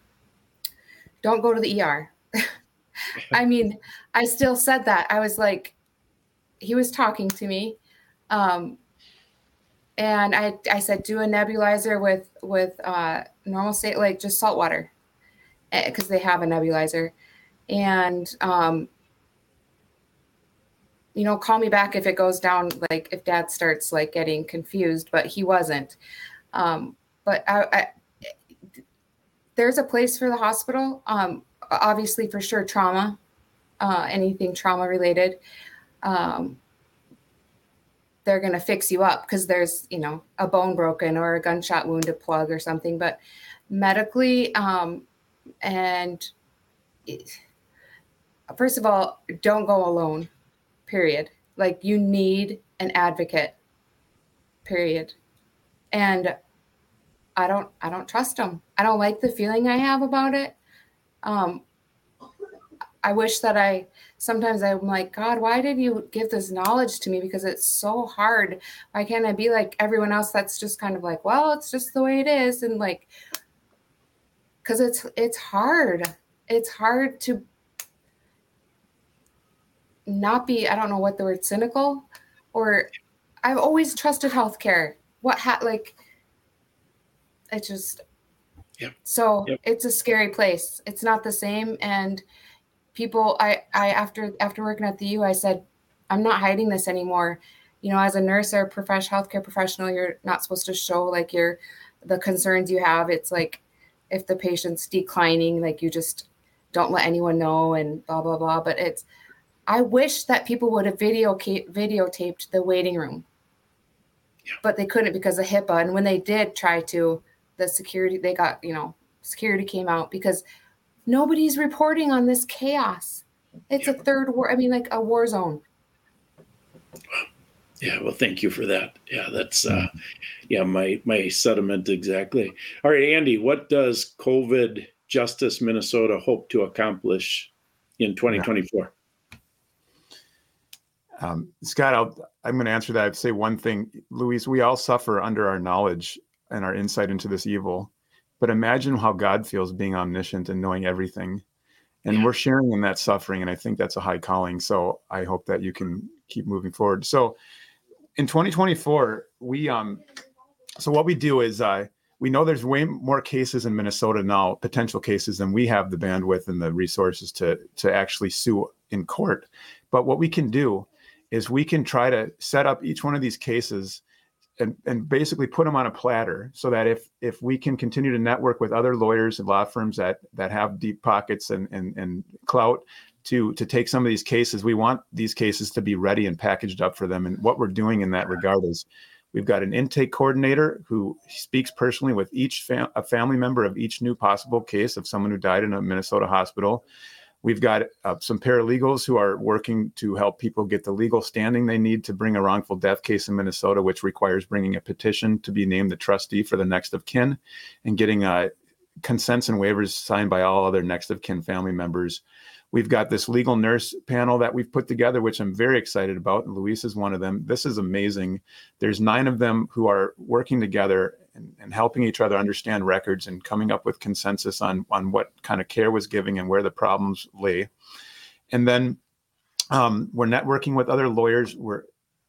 don't 1.23 1.43
go 1.43 1.53
to 1.55 1.61
the 1.61 1.83
ER." 1.83 2.11
I 3.33 3.45
mean, 3.45 3.79
I 4.15 4.25
still 4.25 4.57
said 4.57 4.85
that. 4.85 5.07
I 5.11 5.21
was 5.21 5.39
like, 5.39 5.75
he 6.59 6.75
was 6.75 6.91
talking 6.91 7.29
to 7.29 7.47
me. 7.47 7.77
Um, 8.31 8.79
and 9.99 10.35
I, 10.35 10.55
I 10.71 10.79
said, 10.79 11.03
do 11.03 11.21
a 11.21 11.27
nebulizer 11.27 12.01
with, 12.01 12.31
with, 12.43 12.81
uh, 12.85 13.25
normal 13.45 13.73
saline, 13.73 13.99
like 13.99 14.19
just 14.19 14.39
salt 14.39 14.57
water 14.57 14.91
because 15.71 16.09
they 16.09 16.19
have 16.19 16.43
a 16.43 16.47
nebulizer 16.47 17.11
and, 17.69 18.35
um, 18.41 18.89
you 21.15 21.25
know, 21.25 21.37
call 21.37 21.59
me 21.59 21.69
back 21.69 21.95
if 21.95 22.07
it 22.07 22.17
goes 22.17 22.41
down, 22.41 22.71
like 22.91 23.09
if 23.13 23.25
dad 23.25 23.51
starts 23.51 23.93
like 23.93 24.13
getting 24.13 24.45
confused, 24.45 25.09
but 25.11 25.27
he 25.27 25.45
wasn't. 25.45 25.97
Um, 26.53 26.97
but 27.25 27.45
I, 27.49 27.65
I, 27.73 27.89
there's 29.55 29.79
a 29.79 29.85
place 29.85 30.19
for 30.19 30.29
the 30.29 30.37
hospital. 30.37 31.03
Um, 31.07 31.43
obviously 31.71 32.29
for 32.29 32.41
sure 32.41 32.65
trauma, 32.65 33.19
uh, 33.81 34.07
anything 34.09 34.55
trauma 34.55 34.89
related. 34.89 35.39
Um, 36.03 36.59
they're 38.25 38.41
going 38.41 38.53
to 38.53 38.61
fix 38.61 38.91
you 38.91 39.03
up 39.03 39.23
because 39.23 39.47
there's, 39.47 39.87
you 39.91 39.99
know, 39.99 40.23
a 40.39 40.47
bone 40.47 40.77
broken 40.77 41.17
or 41.17 41.35
a 41.35 41.43
gunshot 41.43 41.89
wound 41.89 42.05
to 42.05 42.13
plug 42.13 42.51
or 42.51 42.59
something. 42.59 42.99
But 42.99 43.19
medically, 43.69 44.55
um, 44.55 45.03
and 45.61 46.25
it, 47.07 47.29
first 48.57 48.79
of 48.79 48.87
all, 48.87 49.25
don't 49.41 49.67
go 49.67 49.85
alone, 49.87 50.29
period. 50.93 51.31
Like 51.57 51.79
you 51.83 51.99
need 51.99 52.61
an 52.79 52.91
advocate, 52.95 53.55
period. 54.63 55.15
And 55.91 56.37
I 57.35 57.47
don't, 57.47 57.71
I 57.81 57.89
don't 57.89 58.07
trust 58.07 58.37
them. 58.37 58.61
I 58.77 58.83
don't 58.83 58.99
like 58.99 59.21
the 59.21 59.31
feeling 59.31 59.69
I 59.69 59.79
have 59.79 60.03
about 60.03 60.35
it. 60.35 60.55
Um, 61.23 61.63
I 63.03 63.13
wish 63.13 63.39
that 63.39 63.57
I 63.57 63.89
sometimes 64.19 64.63
I'm 64.63 64.87
like, 64.87 65.15
God, 65.15 65.41
why 65.41 65.63
did 65.63 65.79
you 65.79 66.09
give 66.13 66.29
this 66.29 66.51
knowledge 66.51 67.01
to 67.01 67.11
me? 67.11 67.21
Because 67.21 67.45
it's 67.45 67.67
so 67.67 68.07
hard. 68.07 68.61
Why 68.93 69.05
can't 69.05 69.27
I 69.27 69.33
be 69.33 69.51
like 69.51 69.75
everyone 69.81 70.13
else 70.13 70.31
that's 70.31 70.61
just 70.61 70.79
kind 70.79 70.95
of 70.95 71.03
like, 71.03 71.25
well, 71.25 71.53
it's 71.53 71.71
just 71.71 71.95
the 71.95 72.03
way 72.03 72.21
it 72.21 72.29
is. 72.29 72.63
And 72.63 72.79
like, 72.79 73.09
because 74.63 74.81
it's 74.81 75.07
it's 75.17 75.39
hard. 75.39 76.07
It's 76.49 76.69
hard 76.69 77.19
to 77.23 77.43
not 80.07 80.47
be, 80.47 80.69
I 80.69 80.75
don't 80.77 80.89
know 80.91 80.99
what 80.99 81.17
the 81.17 81.25
word 81.25 81.45
cynical 81.45 82.05
or 82.53 82.91
I've 83.45 83.59
always 83.59 83.95
trusted 83.95 84.31
healthcare. 84.31 84.95
What 85.21 85.39
ha 85.39 85.59
like 85.63 85.95
it 87.53 87.65
just 87.65 88.01
Yep. 88.79 88.95
so 89.05 89.45
Yep. 89.47 89.61
it's 89.65 89.85
a 89.85 89.91
scary 89.91 90.29
place. 90.31 90.81
It's 90.87 91.03
not 91.03 91.23
the 91.23 91.31
same. 91.33 91.77
And 91.81 92.23
people 92.95 93.37
I 93.41 93.63
I 93.75 93.91
after 93.91 94.33
after 94.41 94.63
working 94.65 94.87
at 94.87 94.99
the 94.99 95.07
U, 95.07 95.23
I 95.23 95.33
said, 95.33 95.65
I'm 96.11 96.23
not 96.23 96.41
hiding 96.41 96.69
this 96.69 96.89
anymore. 96.89 97.41
You 97.81 97.93
know, 97.93 97.99
as 97.99 98.15
a 98.17 98.21
nurse 98.21 98.53
or 98.55 98.63
a 98.63 98.69
professional 98.69 99.23
healthcare 99.23 99.43
professional, 99.43 99.91
you're 99.91 100.19
not 100.25 100.43
supposed 100.43 100.67
to 100.67 100.75
show 100.75 101.05
like 101.05 101.33
your 101.33 101.59
the 102.05 102.19
concerns 102.19 102.71
you 102.71 102.83
have. 102.83 103.11
It's 103.11 103.31
like 103.31 103.61
if 104.11 104.27
the 104.27 104.37
patient's 104.37 104.89
declining, 104.89 105.61
like 105.61 105.83
you 105.83 105.91
just 105.91 106.29
don't 106.73 106.91
let 106.91 107.07
anyone 107.07 107.39
know 107.39 107.75
and 107.75 108.05
blah 108.07 108.23
blah 108.23 108.39
blah. 108.39 108.61
But 108.61 108.79
it's 108.79 109.05
I 109.67 109.81
wish 109.81 110.25
that 110.25 110.47
people 110.47 110.71
would 110.73 110.87
have 110.87 110.99
video 110.99 111.35
videotaped 111.35 112.51
the 112.51 112.63
waiting 112.63 112.97
room, 112.97 113.25
Yeah. 114.45 114.55
but 114.63 114.77
they 114.77 114.87
couldn't 114.87 115.13
because 115.13 115.39
of 115.39 115.47
HIPAA. 115.47 115.83
And 115.83 115.95
when 115.95 116.05
they 116.05 116.19
did 116.19 116.57
try 116.57 116.81
to, 116.83 117.23
the 117.59 117.69
security 117.69 118.19
they 118.19 118.35
got 118.35 118.59
you 118.63 118.75
know 118.75 118.95
security 119.23 119.65
came 119.65 119.89
out 119.89 120.11
because 120.11 120.43
nobody's 121.07 121.57
reporting 121.57 122.11
on 122.11 122.27
this 122.27 122.45
chaos. 122.47 123.25
It's 123.71 123.89
a 123.89 123.95
third 123.95 124.35
war. 124.35 124.51
I 124.51 124.57
mean, 124.57 124.71
like 124.71 124.89
a 124.91 125.01
war 125.01 125.27
zone. 125.27 125.61
Yeah, 127.81 128.01
well, 128.03 128.13
thank 128.15 128.43
you 128.43 128.51
for 128.51 128.65
that. 128.67 128.99
Yeah, 129.11 129.29
that's 129.33 129.67
uh, 129.67 129.89
yeah 130.49 130.63
my 130.63 131.01
my 131.05 131.29
sentiment 131.29 131.89
exactly. 131.89 132.53
All 132.85 132.91
right, 132.93 133.11
Andy, 133.11 133.39
what 133.39 133.69
does 133.69 134.15
COVID 134.19 134.87
Justice 135.09 135.61
Minnesota 135.61 136.19
hope 136.19 136.49
to 136.51 136.63
accomplish 136.63 137.53
in 137.99 138.15
2024? 138.15 138.93
Um, 141.23 141.53
Scott, 141.63 141.95
I'll, 141.95 142.17
I'm 142.45 142.55
going 142.55 142.67
to 142.67 142.73
answer 142.73 142.93
that. 142.93 143.05
I'd 143.05 143.17
say 143.17 143.31
one 143.31 143.57
thing, 143.57 143.91
Louise, 144.11 144.49
we 144.49 144.61
all 144.61 144.77
suffer 144.77 145.21
under 145.21 145.49
our 145.49 145.59
knowledge 145.59 146.19
and 146.51 146.65
our 146.65 146.75
insight 146.75 147.11
into 147.11 147.29
this 147.29 147.47
evil. 147.47 147.91
But 148.41 148.51
imagine 148.51 148.97
how 148.97 149.13
God 149.13 149.47
feels 149.47 149.73
being 149.73 149.95
omniscient 149.95 150.49
and 150.49 150.61
knowing 150.61 150.85
everything. 150.85 151.43
And 152.05 152.19
Yeah. 152.19 152.25
we're 152.25 152.33
sharing 152.33 152.73
in 152.73 152.81
that 152.81 152.99
suffering. 152.99 153.41
And 153.41 153.51
I 153.51 153.55
think 153.55 153.79
that's 153.79 153.97
a 153.97 154.01
high 154.01 154.19
calling. 154.19 154.59
So 154.59 155.01
I 155.11 155.23
hope 155.23 155.47
that 155.47 155.63
you 155.63 155.73
can 155.73 156.09
keep 156.29 156.47
moving 156.47 156.73
forward. 156.73 157.07
So 157.07 157.37
in 158.17 158.27
2024, 158.27 159.27
we, 159.39 159.69
um, 159.69 160.01
so 160.79 160.91
what 160.91 161.05
we 161.05 161.15
do 161.15 161.41
is, 161.41 161.61
uh, 161.61 161.87
we 162.19 162.31
know 162.31 162.45
there's 162.45 162.65
way 162.65 162.85
more 162.85 163.21
cases 163.21 163.67
in 163.67 163.75
Minnesota 163.75 164.23
now, 164.23 164.55
potential 164.55 165.01
cases, 165.01 165.39
than 165.39 165.53
we 165.53 165.67
have 165.67 165.91
the 165.91 165.97
bandwidth 165.97 166.47
and 166.47 166.63
the 166.63 166.73
resources 166.73 167.33
to 167.33 167.59
to 167.75 167.93
actually 167.93 168.31
sue 168.31 168.71
in 168.91 169.05
court. 169.05 169.47
But 169.91 170.07
what 170.07 170.21
we 170.21 170.29
can 170.29 170.49
do 170.49 170.87
is 171.33 171.49
we 171.49 171.65
can 171.65 171.83
try 171.83 172.11
to 172.11 172.31
set 172.39 172.67
up 172.67 172.85
each 172.85 173.03
one 173.03 173.15
of 173.17 173.23
these 173.23 173.39
cases 173.39 174.03
and, 174.61 174.77
and 174.85 175.09
basically 175.09 175.47
put 175.47 175.65
them 175.65 175.75
on 175.75 175.87
a 175.87 175.91
platter 175.91 176.51
so 176.55 176.69
that 176.69 176.87
if 176.87 177.09
if 177.23 177.43
we 177.43 177.57
can 177.57 177.75
continue 177.75 178.13
to 178.13 178.19
network 178.19 178.61
with 178.61 178.71
other 178.71 178.95
lawyers 178.95 179.39
and 179.39 179.49
law 179.49 179.65
firms 179.65 179.97
that 179.97 180.19
that 180.35 180.53
have 180.53 180.79
deep 180.79 181.03
pockets 181.03 181.49
and 181.51 181.67
and, 181.73 181.97
and 181.97 182.23
clout 182.45 182.85
to 183.25 183.55
to 183.55 183.65
take 183.65 183.89
some 183.89 184.05
of 184.05 184.11
these 184.11 184.23
cases 184.23 184.63
we 184.63 184.75
want 184.75 185.01
these 185.11 185.33
cases 185.33 185.71
to 185.71 185.81
be 185.81 185.95
ready 185.95 186.27
and 186.27 186.39
packaged 186.39 186.83
up 186.83 186.97
for 186.97 187.07
them. 187.07 187.25
And 187.25 187.43
what 187.43 187.59
we're 187.59 187.69
doing 187.69 188.03
in 188.03 188.11
that 188.11 188.29
regard 188.29 188.63
is 188.65 188.85
we've 189.33 189.47
got 189.47 189.63
an 189.63 189.73
intake 189.73 190.13
coordinator 190.13 190.83
who 190.87 191.17
speaks 191.29 191.71
personally 191.71 192.13
with 192.13 192.29
each 192.33 192.63
fam- 192.63 192.93
a 192.95 193.03
family 193.03 193.39
member 193.39 193.65
of 193.65 193.79
each 193.79 194.03
new 194.03 194.15
possible 194.15 194.61
case 194.61 194.99
of 194.99 195.09
someone 195.09 195.31
who 195.31 195.39
died 195.39 195.65
in 195.65 195.73
a 195.73 195.81
minnesota 195.81 196.27
hospital 196.27 196.85
We've 197.45 197.61
got 197.61 197.83
uh, 198.05 198.17
some 198.21 198.39
paralegals 198.39 199.05
who 199.05 199.17
are 199.17 199.37
working 199.37 199.91
to 199.97 200.15
help 200.15 200.39
people 200.39 200.65
get 200.65 200.85
the 200.85 200.93
legal 200.93 201.23
standing 201.23 201.67
they 201.67 201.79
need 201.79 202.05
to 202.05 202.15
bring 202.15 202.37
a 202.37 202.43
wrongful 202.43 202.77
death 202.77 203.03
case 203.03 203.29
in 203.29 203.35
Minnesota, 203.35 203.83
which 203.83 204.05
requires 204.05 204.45
bringing 204.45 204.77
a 204.77 204.81
petition 204.81 205.41
to 205.41 205.51
be 205.51 205.67
named 205.67 205.91
the 205.91 205.97
trustee 205.97 206.45
for 206.45 206.57
the 206.57 206.65
next 206.65 206.95
of 206.95 207.05
kin 207.05 207.37
and 207.85 207.99
getting 207.99 208.23
uh, 208.23 208.49
consents 209.03 209.49
and 209.49 209.59
waivers 209.59 209.91
signed 209.91 210.31
by 210.31 210.43
all 210.43 210.65
other 210.65 210.83
next 210.83 211.11
of 211.11 211.23
kin 211.23 211.43
family 211.43 211.73
members. 211.73 212.23
We've 212.71 212.89
got 212.89 213.11
this 213.11 213.29
legal 213.29 213.57
nurse 213.57 213.95
panel 214.07 214.39
that 214.39 214.55
we've 214.55 214.73
put 214.73 214.89
together, 214.89 215.21
which 215.21 215.41
I'm 215.41 215.55
very 215.55 215.79
excited 215.79 216.17
about. 216.17 216.47
Louise 216.47 216.85
is 216.85 216.97
one 216.97 217.13
of 217.13 217.21
them. 217.21 217.43
This 217.45 217.67
is 217.67 217.77
amazing. 217.77 218.41
There's 218.79 219.01
nine 219.01 219.27
of 219.27 219.39
them 219.39 219.67
who 219.71 219.89
are 219.89 220.15
working 220.17 220.61
together 220.61 221.19
and, 221.35 221.55
and 221.61 221.73
helping 221.73 222.03
each 222.03 222.21
other 222.21 222.37
understand 222.37 222.87
records 222.87 223.27
and 223.27 223.43
coming 223.43 223.71
up 223.71 223.85
with 223.85 224.01
consensus 224.01 224.61
on, 224.61 224.85
on 224.91 225.11
what 225.11 225.33
kind 225.43 225.61
of 225.61 225.69
care 225.69 225.91
was 225.91 226.07
giving 226.07 226.39
and 226.39 226.49
where 226.49 226.63
the 226.63 226.71
problems 226.71 227.27
lay. 227.35 227.69
And 228.51 228.69
then 228.69 228.99
um, 229.71 230.11
we're 230.13 230.27
networking 230.27 230.75
with 230.75 230.89
other 230.89 231.09
lawyers. 231.09 231.57
We're 231.57 231.85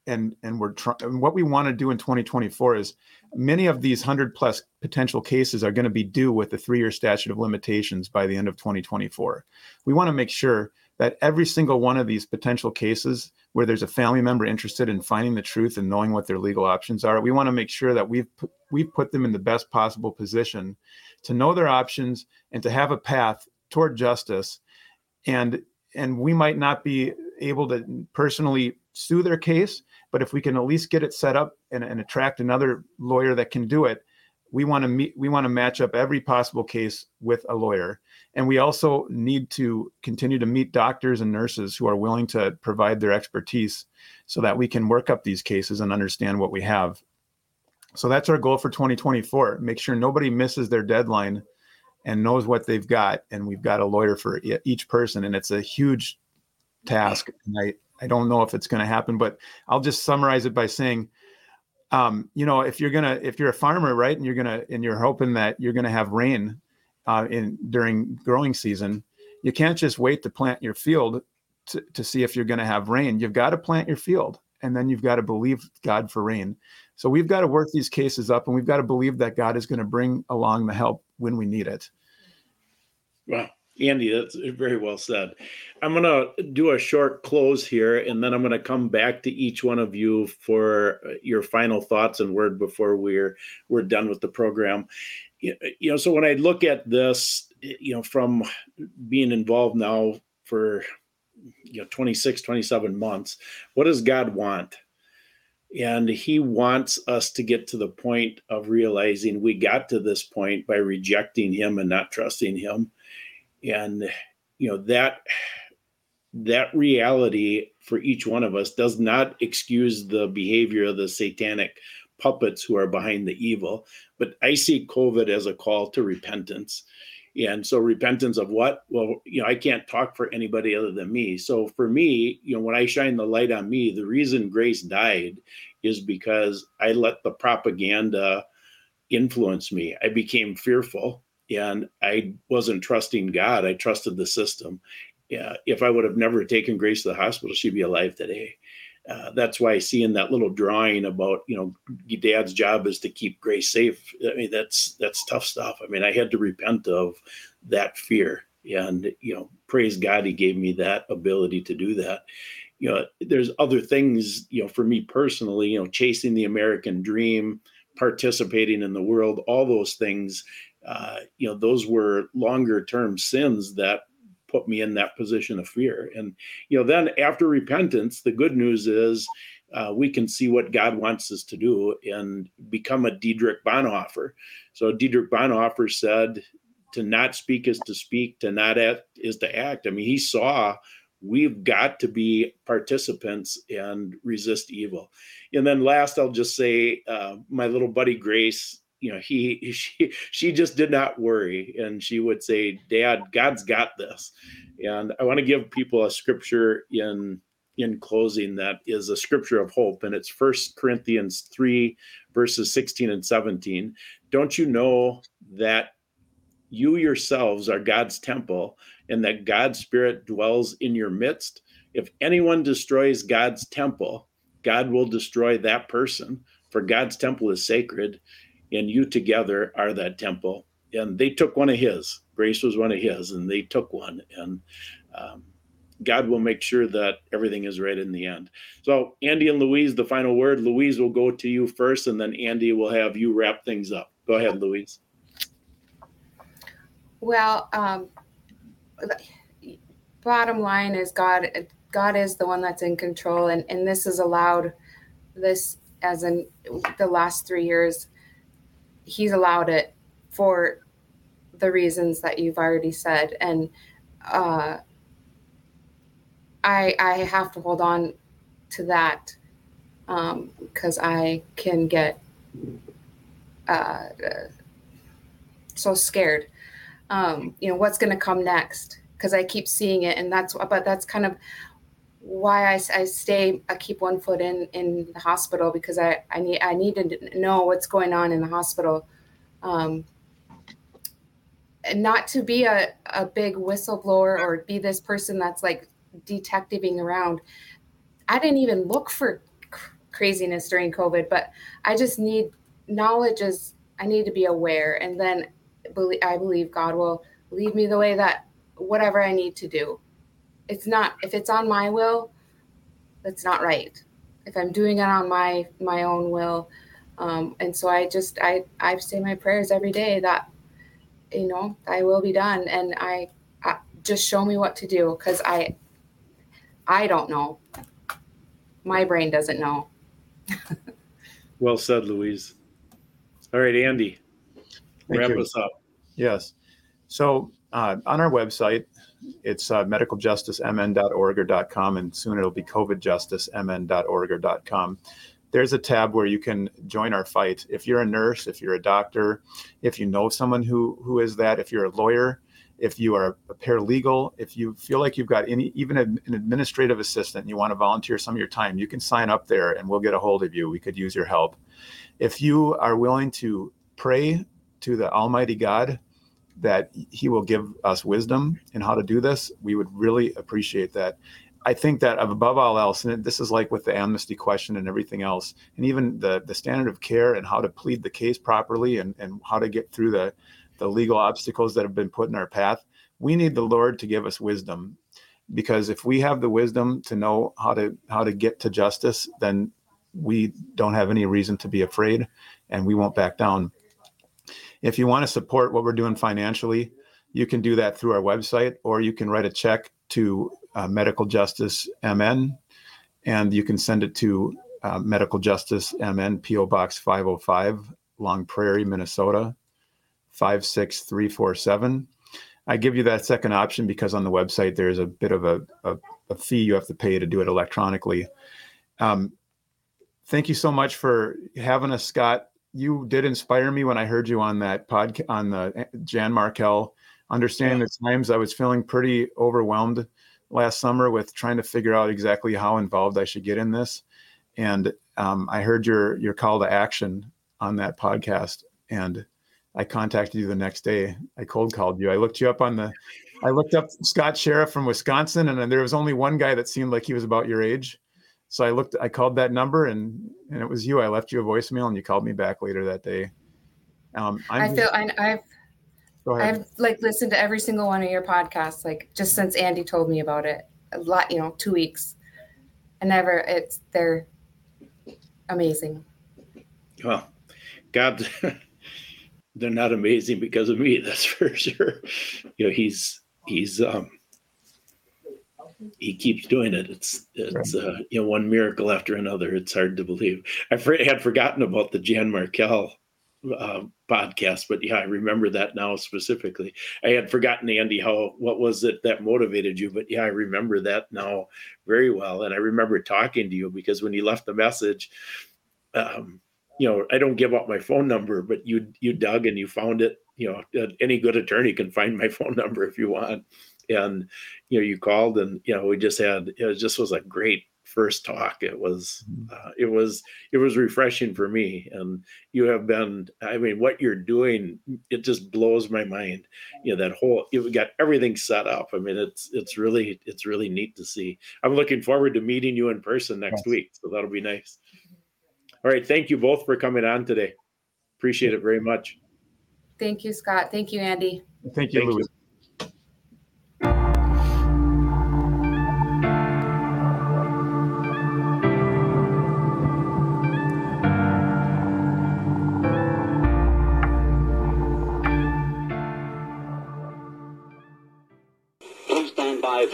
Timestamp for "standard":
376.55-376.89